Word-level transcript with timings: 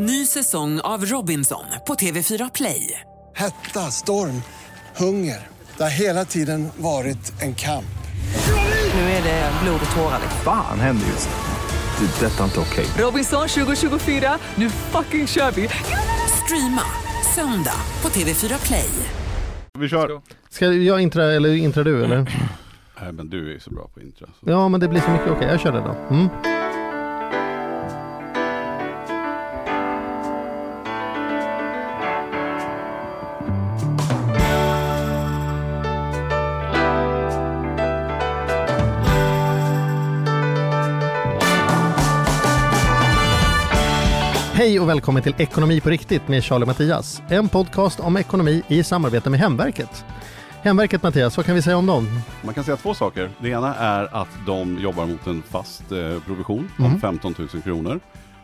Ny 0.00 0.26
säsong 0.26 0.80
av 0.80 1.04
Robinson 1.04 1.64
på 1.86 1.94
TV4 1.94 2.50
Play. 2.54 3.00
Hetta, 3.34 3.80
storm, 3.80 4.42
hunger. 4.96 5.46
Det 5.76 5.82
har 5.82 5.90
hela 5.90 6.24
tiden 6.24 6.68
varit 6.76 7.42
en 7.42 7.54
kamp. 7.54 7.98
Nu 8.94 9.00
är 9.00 9.22
det 9.22 9.52
blod 9.62 9.80
och 9.90 9.96
tårar. 9.96 10.20
Fan 10.44 10.80
händer 10.80 11.06
just 11.06 11.28
nu. 11.28 12.06
Det. 12.06 12.26
är 12.26 12.30
Detta 12.30 12.40
är 12.40 12.44
inte 12.44 12.60
okej. 12.60 12.86
Robinson 12.98 13.48
2024, 13.48 14.38
nu 14.54 14.70
fucking 14.70 15.26
kör 15.26 15.50
vi! 15.50 15.68
Streama 16.44 16.82
söndag 17.34 17.80
på 18.02 18.08
TV4 18.08 18.66
Play. 18.66 18.90
Vi 19.78 19.88
kör. 19.88 20.20
Ska 20.50 20.72
jag 20.72 21.00
intra 21.00 21.32
eller 21.32 21.54
intrar 21.54 21.84
du 21.84 22.04
eller? 22.04 22.16
Nej 23.02 23.12
men 23.12 23.30
du 23.30 23.48
är 23.48 23.52
ju 23.52 23.60
så 23.60 23.70
bra 23.70 23.88
på 23.94 24.00
intro. 24.00 24.26
Så. 24.26 24.50
Ja 24.50 24.68
men 24.68 24.80
det 24.80 24.88
blir 24.88 25.00
så 25.00 25.10
mycket, 25.10 25.30
okej 25.30 25.48
jag 25.48 25.60
kör 25.60 25.72
det 25.72 25.80
då. 25.80 26.14
Mm. 26.14 26.28
Och 44.88 44.92
välkommen 44.94 45.22
till 45.22 45.34
Ekonomi 45.38 45.80
på 45.80 45.90
riktigt 45.90 46.28
med 46.28 46.44
Charlie 46.44 46.62
och 46.62 46.68
Mattias. 46.68 47.22
En 47.28 47.48
podcast 47.48 48.00
om 48.00 48.16
ekonomi 48.16 48.62
i 48.68 48.82
samarbete 48.82 49.30
med 49.30 49.40
Hemverket. 49.40 50.04
Hemverket 50.62 51.02
Mattias, 51.02 51.36
vad 51.36 51.46
kan 51.46 51.54
vi 51.54 51.62
säga 51.62 51.76
om 51.76 51.86
dem? 51.86 52.08
Man 52.44 52.54
kan 52.54 52.64
säga 52.64 52.76
två 52.76 52.94
saker. 52.94 53.30
Det 53.40 53.48
ena 53.48 53.74
är 53.74 54.16
att 54.16 54.28
de 54.46 54.78
jobbar 54.78 55.06
mot 55.06 55.26
en 55.26 55.42
fast 55.42 55.92
eh, 55.92 56.20
provision 56.26 56.70
om 56.78 56.84
Mm. 56.84 57.00
15 57.00 57.34
000 57.38 57.48
kronor. 57.48 58.00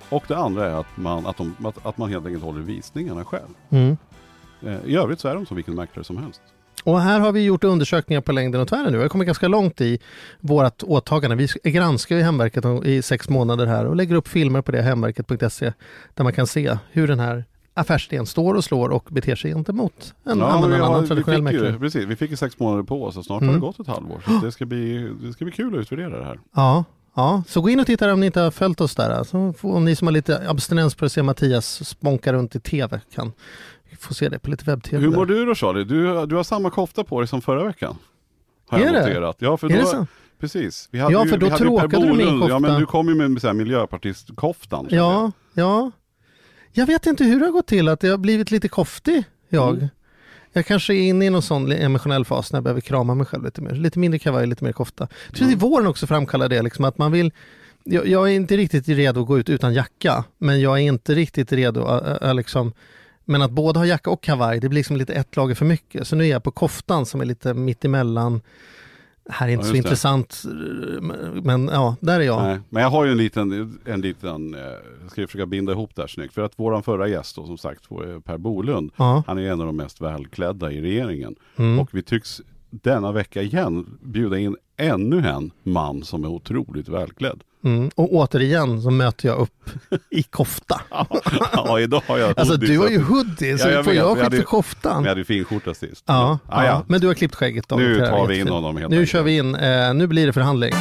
Och 0.09 0.25
det 0.29 0.37
andra 0.37 0.67
är 0.70 0.80
att 0.80 0.97
man, 0.97 1.27
att, 1.27 1.37
de, 1.37 1.57
att, 1.65 1.87
att 1.87 1.98
man 1.98 2.11
helt 2.11 2.27
enkelt 2.27 2.45
håller 2.45 2.61
visningarna 2.61 3.25
själv. 3.25 3.48
Mm. 3.70 3.97
Eh, 4.67 4.84
I 4.84 4.97
övrigt 4.97 5.20
så 5.20 5.29
är 5.29 5.34
de 5.34 5.47
som 5.47 5.56
vilken 5.56 5.75
mäklare 5.75 6.05
som 6.05 6.17
helst. 6.17 6.42
Och 6.84 7.00
här 7.00 7.20
har 7.20 7.33
vi 7.33 7.44
gjort 7.44 7.64
undersökningar 7.64 8.20
på 8.20 8.33
längden 8.33 8.61
och 8.61 8.69
tvären 8.69 8.92
nu. 8.92 8.97
Vi 8.98 9.03
har 9.03 9.08
kommit 9.08 9.27
ganska 9.27 9.48
långt 9.48 9.80
i 9.80 9.98
vårt 10.41 10.83
åtagande. 10.83 11.36
Vi 11.36 11.70
granskar 11.70 12.17
ju 12.17 12.22
Hemverket 12.22 12.64
i 12.84 13.03
sex 13.03 13.28
månader 13.28 13.67
här 13.67 13.84
och 13.86 13.97
lägger 13.97 14.14
upp 14.14 14.28
filmer 14.28 14.62
på 14.62 14.72
det, 14.72 14.83
hemverket.se, 14.83 15.72
där 16.14 16.25
man 16.25 16.33
kan 16.33 16.47
se 16.47 16.78
hur 16.91 17.08
den 17.08 17.20
här 17.20 17.45
affärsidén 17.75 18.27
står 18.27 18.55
och 18.55 18.64
slår 18.64 18.89
och 18.89 19.08
beter 19.11 19.36
sig 19.36 19.52
gentemot 19.55 20.14
en, 20.25 20.39
Ja, 20.39 20.47
annan, 20.47 20.72
annan 20.72 20.80
har, 20.92 21.00
vi, 21.02 21.08
traditionell 21.08 21.42
mäklare. 21.42 21.78
precis, 21.78 22.05
vi 22.05 22.17
fick 22.17 22.30
ju 22.30 22.36
sex 22.36 22.58
månader 22.58 22.83
på 22.83 23.05
oss 23.05 23.17
och 23.17 23.25
snart 23.25 23.42
Mm. 23.42 23.48
har 23.55 23.61
det 23.61 23.67
gått 23.67 23.80
ett 23.80 23.86
halvår. 23.86 24.20
Så 24.27 24.47
det, 24.47 24.52
ska 24.52 24.64
bli, 24.67 25.11
det 25.22 25.33
ska 25.33 25.45
bli 25.45 25.52
kul 25.52 25.75
att 25.75 25.80
utvärdera 25.80 26.19
det 26.19 26.25
här. 26.25 26.41
Ja, 26.55 26.84
ja, 27.14 27.42
så 27.48 27.61
gå 27.61 27.69
in 27.70 27.80
och 27.80 27.86
titta 27.86 28.12
om 28.12 28.20
ni 28.20 28.27
inte 28.27 28.41
har 28.41 28.50
följt 28.50 28.80
oss 28.80 28.95
där. 28.95 29.11
Alltså, 29.11 29.55
om 29.61 29.84
ni 29.84 29.97
som 29.97 30.06
har 30.06 30.12
lite 30.12 30.48
abstinens 30.50 30.95
på 30.95 31.05
att 31.05 31.12
se 31.12 31.22
Mattias 31.22 31.89
spånka 31.89 32.33
runt 32.33 32.55
i 32.56 32.61
tv 32.61 33.00
kan 33.14 33.33
få 34.05 34.14
se 34.14 34.28
det 34.28 34.38
på 34.38 34.50
lite 34.50 34.64
webb-tv. 34.64 35.02
Hur 35.02 35.10
mår 35.10 35.27
du 35.27 35.44
då 35.44 35.55
Charlie? 35.55 35.84
Du, 35.84 36.27
du 36.27 36.36
har 36.36 36.42
samma 36.44 36.70
kofta 36.70 37.05
på 37.05 37.20
dig 37.20 37.28
som 37.28 37.42
förra 37.42 37.64
veckan. 37.64 37.97
Har 38.69 38.78
jag 38.78 38.88
Är 38.88 38.92
det? 38.92 39.00
noterat. 39.00 39.36
Ja, 39.38 39.56
för 39.56 39.66
Är 39.70 39.74
då, 39.74 39.80
det 39.80 39.86
så? 39.86 40.06
Precis. 40.41 40.88
Vi 40.91 40.98
Ja, 40.98 41.11
ju- 41.24 41.30
för 41.30 41.38
då 41.38 41.46
hade 41.48 41.64
ju 41.64 41.69
tråkade 41.70 42.06
du 42.06 42.12
min 42.12 42.27
Bolund. 42.27 42.42
Ja, 42.50 42.58
men 42.58 42.70
kofta. 42.70 42.78
du 42.80 42.86
kom 42.86 43.08
ju 43.08 43.14
med 43.28 43.41
så 43.41 43.46
här 43.46 43.55
miljöpartistkoftan. 43.55 44.86
jag. 44.91 44.98
Ja, 44.98 45.33
ja. 45.55 45.91
Jag 46.72 46.86
vet 46.86 47.06
inte 47.06 47.24
hur 47.24 47.41
det 47.41 47.46
har 47.46 47.52
gått 47.52 47.66
till 47.66 47.88
att 47.88 48.02
jag 48.02 48.11
har 48.11 48.19
blivit 48.19 48.50
lite 48.50 48.69
koftig, 48.69 49.24
jag. 49.48 49.74
Mm. 49.77 49.88
Jag 50.52 50.66
kanske 50.66 50.94
är 50.94 50.98
inne 51.02 51.24
i 51.27 51.30
någon 51.30 51.42
sån 51.42 51.72
emotionell 51.72 52.24
fas 52.24 52.52
när 52.52 52.56
jag 52.56 52.64
behöver 52.64 52.80
krama 52.80 53.14
mig 53.14 53.27
själv 53.27 53.44
lite 53.44 53.61
mer. 53.62 53.70
Lite 53.74 53.98
mindre 53.98 54.18
kavaj, 54.18 54.46
lite 54.46 54.64
mer 54.64 54.72
kofta. 54.72 55.08
Jag 55.27 55.36
tror 55.36 55.46
Mm. 55.46 55.56
att 55.58 55.62
våren 55.62 55.86
också 55.86 56.06
framkallar 56.06 56.48
det, 56.48 56.62
liksom 56.62 56.84
att 56.84 56.98
man 56.98 57.12
vill 57.12 57.33
jag, 57.84 58.06
jag 58.06 58.28
är 58.30 58.33
inte 58.34 58.56
riktigt 58.56 58.89
redo 58.89 59.20
att 59.20 59.27
gå 59.27 59.39
ut 59.39 59.48
utan 59.48 59.74
jacka, 59.74 60.24
men 60.39 60.61
jag 60.61 60.74
är 60.78 60.83
inte 60.83 61.14
riktigt 61.14 61.52
redo 61.52 61.84
att 61.84 62.36
liksom 62.36 62.72
men 63.25 63.42
att 63.42 63.50
både 63.50 63.78
ha 63.78 63.86
jacka 63.86 64.11
och 64.11 64.22
kavaj, 64.22 64.61
det 64.61 64.69
blir 64.69 64.78
liksom 64.78 64.97
lite 64.97 65.12
ett 65.14 65.36
lager 65.36 65.55
för 65.55 65.64
mycket. 65.64 66.06
Så 66.06 66.17
nu 66.17 66.25
är 66.25 66.28
jag 66.30 66.42
på 66.42 66.50
koftan 66.50 67.06
som 67.06 67.20
är 67.20 67.25
lite 67.25 67.55
mittemellan. 67.55 68.41
Här 69.29 69.48
är 69.48 69.52
inte 69.52 69.67
Ja, 69.67 69.70
så 69.70 69.77
intressant, 69.77 70.42
men 71.42 71.68
ja, 71.73 71.96
där 72.01 72.20
är 72.20 72.24
jag. 72.24 72.42
Nej, 72.42 72.61
men 72.68 72.83
jag 72.83 72.90
har 72.90 73.05
ju 73.05 73.11
en 73.11 73.17
liten, 73.18 73.79
en 73.85 74.01
liten, 74.01 74.55
eh, 74.55 74.61
jag 75.02 75.11
ska 75.11 75.27
försöka 75.27 75.46
binda 75.46 75.73
ihop 75.73 75.90
det 75.95 76.02
här 76.02 76.07
snyggt. 76.07 76.35
För 76.35 76.42
att 76.42 76.58
våran 76.58 76.83
förra 76.83 77.08
gäst 77.08 77.36
då, 77.36 77.46
som 77.46 77.58
sagt 77.58 77.90
var 77.90 78.20
Per 78.20 78.39
Bolund, 78.39 78.90
Ja. 78.96 79.23
han 79.27 79.39
är 79.39 79.42
en 79.42 79.61
av 79.61 79.67
de 79.67 79.77
mest 79.77 80.01
välklädda 80.01 80.73
i 80.73 80.80
regeringen. 80.80 81.35
Mm. 81.56 81.79
Och 81.79 81.89
vi 81.92 82.02
tycks 82.02 82.41
denna 82.70 83.12
vecka 83.12 83.42
igen 83.42 83.98
bjuda 84.02 84.39
in 84.39 84.56
ännu 84.77 85.29
en 85.29 85.51
man 85.62 86.02
som 86.05 86.24
är 86.24 86.29
otroligt 86.29 86.89
välklädd. 86.89 87.40
Mm. 87.64 87.90
Och 87.95 88.12
återigen 88.14 88.83
så 88.83 88.90
möter 88.90 89.29
jag 89.29 89.39
upp 89.39 89.70
i 90.11 90.23
kofta. 90.23 90.80
ja, 91.52 91.80
idag 91.80 92.02
har 92.07 92.18
jag 92.18 92.39
Alltså 92.39 92.55
hoodie, 92.55 92.67
du 92.68 92.77
så 92.77 92.83
har 92.83 92.89
ju 92.90 93.02
hoodie, 93.02 93.58
så 93.58 93.68
Ja, 93.68 93.73
jag 93.73 93.85
får 93.85 93.95
jag 93.95 94.18
skit 94.18 94.35
för 94.35 94.42
koftan. 94.42 95.02
Vi 95.02 95.08
hade 95.08 95.20
ju 95.20 95.24
finskjorta 95.24 95.74
sist. 95.74 96.05
Ja, 96.07 96.39
Ah, 96.48 96.62
ja, 96.62 96.67
ja. 96.68 96.83
men 96.86 97.01
du 97.01 97.07
har 97.07 97.14
klippt 97.14 97.35
skägget 97.35 97.68
då. 97.68 97.77
Nu 97.77 97.98
tar 98.07 98.27
vi 98.27 98.39
in 98.39 98.48
honom 98.48 98.77
helt 98.77 98.90
Nu 98.90 98.96
enkelt. 98.96 99.11
kör 99.11 99.23
vi 99.23 99.36
in, 99.36 99.55
eh, 99.55 99.95
nu 99.95 100.07
blir 100.07 100.27
det 100.27 100.33
förhandling. 100.33 100.73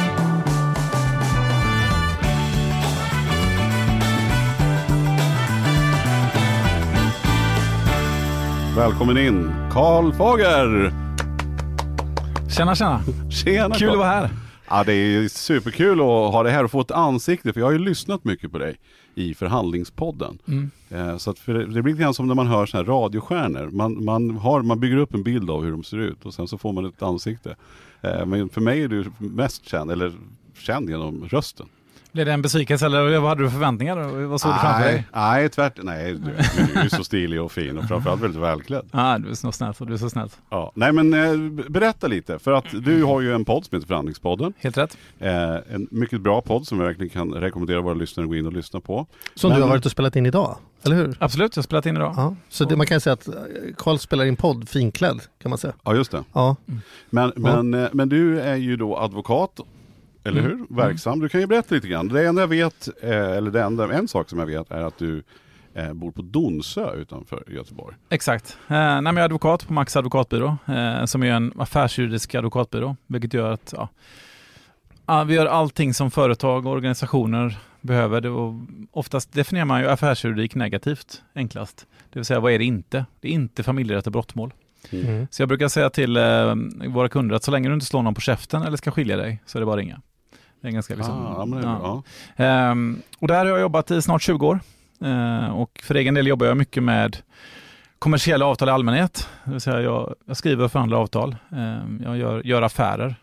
Välkommen 8.76 9.18
in, 9.18 9.52
Karl 9.72 10.12
Fager! 10.12 10.92
Tjena 12.56 12.74
tjena! 12.74 13.00
Tjena 13.30 13.74
Kul 13.74 13.90
att 13.90 13.96
vara 13.98 14.08
här. 14.08 14.30
Ja, 14.68 14.84
det 14.84 14.92
är 14.92 15.28
superkul 15.28 16.00
att 16.00 16.06
ha 16.06 16.42
dig 16.42 16.52
här 16.52 16.64
och 16.64 16.70
få 16.70 16.80
ett 16.80 16.90
ansikte, 16.90 17.52
för 17.52 17.60
jag 17.60 17.66
har 17.66 17.72
ju 17.72 17.78
lyssnat 17.78 18.24
mycket 18.24 18.52
på 18.52 18.58
dig 18.58 18.76
i 19.14 19.34
förhandlingspodden. 19.34 20.38
Mm. 20.48 20.70
Eh, 20.90 21.16
Så 21.16 21.30
att 21.30 21.38
för 21.38 21.54
det 21.54 21.66
det 21.66 21.82
blir 21.82 21.92
lite 21.94 22.02
grann 22.02 22.14
som 22.14 22.26
när 22.26 22.34
man 22.34 22.46
hör 22.46 22.66
såna 22.66 22.82
här 22.82 22.90
radiostjärnor. 22.90 23.70
Man, 23.70 24.04
man, 24.04 24.30
har, 24.36 24.62
man 24.62 24.80
bygger 24.80 24.96
upp 24.96 25.14
en 25.14 25.22
bild 25.22 25.50
av 25.50 25.64
hur 25.64 25.70
de 25.70 25.84
ser 25.84 25.96
ut 25.98 26.26
och 26.26 26.34
sen 26.34 26.48
så 26.48 26.58
får 26.58 26.72
man 26.72 26.86
ett 26.86 27.02
ansikte. 27.02 27.56
Eh, 28.02 28.26
Men 28.26 28.48
för 28.48 28.60
mig 28.60 28.82
är 28.82 28.88
du 28.88 29.04
mest 29.18 29.68
känd, 29.68 29.90
eller 29.90 30.12
känd 30.58 30.90
genom 30.90 31.24
rösten. 31.28 31.66
Blev 32.14 32.26
det 32.26 32.32
en 32.32 32.42
besvikelse 32.42 32.86
eller 32.86 33.18
vad 33.18 33.28
hade 33.28 33.42
du 33.42 33.48
för 33.48 33.52
förväntningar? 33.54 34.26
Vad 34.26 34.40
såg 34.40 34.52
du 34.52 34.58
framför 34.58 34.80
nej, 34.80 34.92
dig? 34.92 35.04
nej, 35.12 35.48
tvärt, 35.48 35.78
nej, 35.82 36.12
du, 36.14 36.20
du 36.74 36.78
är 36.78 36.82
ju 36.82 36.90
så 36.90 37.04
stilig 37.04 37.42
och 37.42 37.52
fin 37.52 37.78
och 37.78 37.84
framförallt 37.84 38.20
väldigt 38.22 38.42
välklädd. 38.42 38.84
Ah, 38.90 39.18
du 39.18 39.30
är 39.30 39.34
så 39.34 39.52
snäll, 39.52 39.74
du 39.78 39.92
är 39.92 39.96
så 39.96 40.10
snäll. 40.10 40.28
Ja. 40.50 40.72
Nej 40.74 40.92
men 40.92 41.14
eh, 41.14 41.64
berätta 41.70 42.06
lite, 42.06 42.38
för 42.38 42.52
att 42.52 42.64
du 42.84 43.04
har 43.04 43.20
ju 43.20 43.34
en 43.34 43.44
podd 43.44 43.64
som 43.64 43.76
heter 43.76 43.86
Förhandlingspodden. 43.86 44.52
Helt 44.58 44.78
rätt. 44.78 44.96
Eh, 45.18 45.32
en 45.54 45.86
mycket 45.90 46.20
bra 46.20 46.40
podd 46.40 46.66
som 46.66 46.78
jag 46.80 46.86
verkligen 46.86 47.10
kan 47.10 47.32
rekommendera 47.34 47.80
våra 47.80 47.94
lyssnare 47.94 48.24
att 48.24 48.30
gå 48.30 48.36
in 48.36 48.46
och 48.46 48.52
lyssna 48.52 48.80
på. 48.80 49.06
Som 49.34 49.48
Men- 49.50 49.58
du 49.58 49.62
har 49.62 49.70
varit 49.70 49.84
och 49.86 49.92
spelat 49.92 50.16
in 50.16 50.26
idag, 50.26 50.56
eller 50.84 50.96
hur? 50.96 51.16
Absolut, 51.20 51.56
jag 51.56 51.60
har 51.60 51.64
spelat 51.64 51.86
in 51.86 51.96
idag. 51.96 52.14
Ja. 52.16 52.36
Så 52.48 52.64
det, 52.64 52.76
man 52.76 52.86
kan 52.86 53.00
säga 53.00 53.14
att 53.14 53.28
eh, 53.28 53.34
Karl 53.76 53.98
spelar 53.98 54.24
in 54.24 54.36
podd 54.36 54.68
finklädd, 54.68 55.20
kan 55.42 55.50
man 55.50 55.58
säga. 55.58 55.72
Ja 55.84 55.94
just 55.94 56.10
det. 56.10 56.24
Ja. 56.32 56.56
Men, 57.10 57.32
men, 57.36 57.74
eh, 57.74 57.88
men 57.92 58.08
du 58.08 58.40
är 58.40 58.56
ju 58.56 58.76
då 58.76 58.96
advokat, 58.98 59.60
eller 60.24 60.40
Mm. 60.40 60.66
hur? 60.68 60.76
Verksam. 60.76 61.20
Du 61.20 61.28
kan 61.28 61.40
ju 61.40 61.46
berätta 61.46 61.74
lite 61.74 61.88
grann. 61.88 62.08
Det 62.08 62.26
enda 62.26 62.40
jag 62.42 62.48
vet, 62.48 62.88
eh, 63.02 63.10
eller 63.10 63.50
det 63.50 63.62
enda, 63.62 63.92
en 63.92 64.08
sak 64.08 64.28
som 64.30 64.38
jag 64.38 64.46
vet 64.46 64.70
är 64.70 64.82
att 64.82 64.98
du 64.98 65.22
eh, 65.74 65.92
bor 65.92 66.10
på 66.12 66.22
Donsö 66.22 66.94
utanför 66.94 67.44
Göteborg. 67.48 67.96
Exakt. 68.10 68.58
Eh, 68.68 68.74
nej, 68.76 69.02
men 69.02 69.16
jag 69.16 69.20
är 69.20 69.24
advokat 69.24 69.66
på 69.66 69.72
Max 69.72 69.96
advokatbyrå, 69.96 70.56
eh, 70.68 71.04
som 71.04 71.22
är 71.22 71.30
en 71.30 71.52
affärsjuridisk 71.58 72.34
advokatbyrå, 72.34 72.96
vilket 73.06 73.34
gör 73.34 73.52
att 73.52 73.74
ja, 73.76 73.88
ja, 75.06 75.24
vi 75.24 75.34
gör 75.34 75.46
allting 75.46 75.94
som 75.94 76.10
företag 76.10 76.66
och 76.66 76.72
organisationer 76.72 77.58
behöver. 77.80 78.20
Det, 78.20 78.28
och 78.28 78.54
oftast 78.90 79.32
definierar 79.32 79.66
man 79.66 79.80
ju 79.80 79.88
affärsjuridik 79.88 80.54
negativt, 80.54 81.22
enklast. 81.34 81.86
Det 82.12 82.18
vill 82.18 82.24
säga, 82.24 82.40
vad 82.40 82.52
är 82.52 82.58
det 82.58 82.64
inte? 82.64 83.06
Det 83.20 83.28
är 83.28 83.32
inte 83.32 83.62
familjerätt 83.62 84.06
och 84.06 84.12
brottmål. 84.12 84.52
Mm. 84.90 85.26
Så 85.30 85.42
jag 85.42 85.48
brukar 85.48 85.68
säga 85.68 85.90
till 85.90 86.16
eh, 86.16 86.54
våra 86.88 87.08
kunder 87.08 87.36
att 87.36 87.42
så 87.42 87.50
länge 87.50 87.68
du 87.68 87.74
inte 87.74 87.86
slår 87.86 88.02
någon 88.02 88.14
på 88.14 88.20
käften 88.20 88.62
eller 88.62 88.76
ska 88.76 88.90
skilja 88.90 89.16
dig 89.16 89.42
så 89.46 89.58
är 89.58 89.60
det 89.60 89.66
bara 89.66 89.72
att 89.72 89.78
ringa. 89.78 90.00
Det 90.64 90.70
är 90.70 90.72
ganska 90.72 90.94
liksom, 90.94 91.26
ah, 91.26 91.36
ja, 91.38 91.44
men 91.44 91.62
ja. 91.62 91.78
bra. 91.78 92.02
Ehm, 92.36 93.02
och 93.18 93.28
där 93.28 93.38
har 93.38 93.46
jag 93.46 93.60
jobbat 93.60 93.90
i 93.90 94.02
snart 94.02 94.22
20 94.22 94.46
år. 94.46 94.60
Ehm, 95.00 95.52
och 95.52 95.80
för 95.82 95.94
egen 95.94 96.14
del 96.14 96.26
jobbar 96.26 96.46
jag 96.46 96.56
mycket 96.56 96.82
med 96.82 97.16
kommersiella 97.98 98.46
avtal 98.46 98.68
i 98.68 98.70
allmänhet. 98.70 99.28
Det 99.44 99.50
vill 99.50 99.60
säga 99.60 99.80
jag, 99.80 100.14
jag 100.26 100.36
skriver 100.36 100.64
och 100.64 100.72
förhandlar 100.72 100.98
avtal. 100.98 101.36
Ehm, 101.52 102.00
jag 102.04 102.16
gör, 102.18 102.42
gör 102.46 102.62
affärer. 102.62 103.16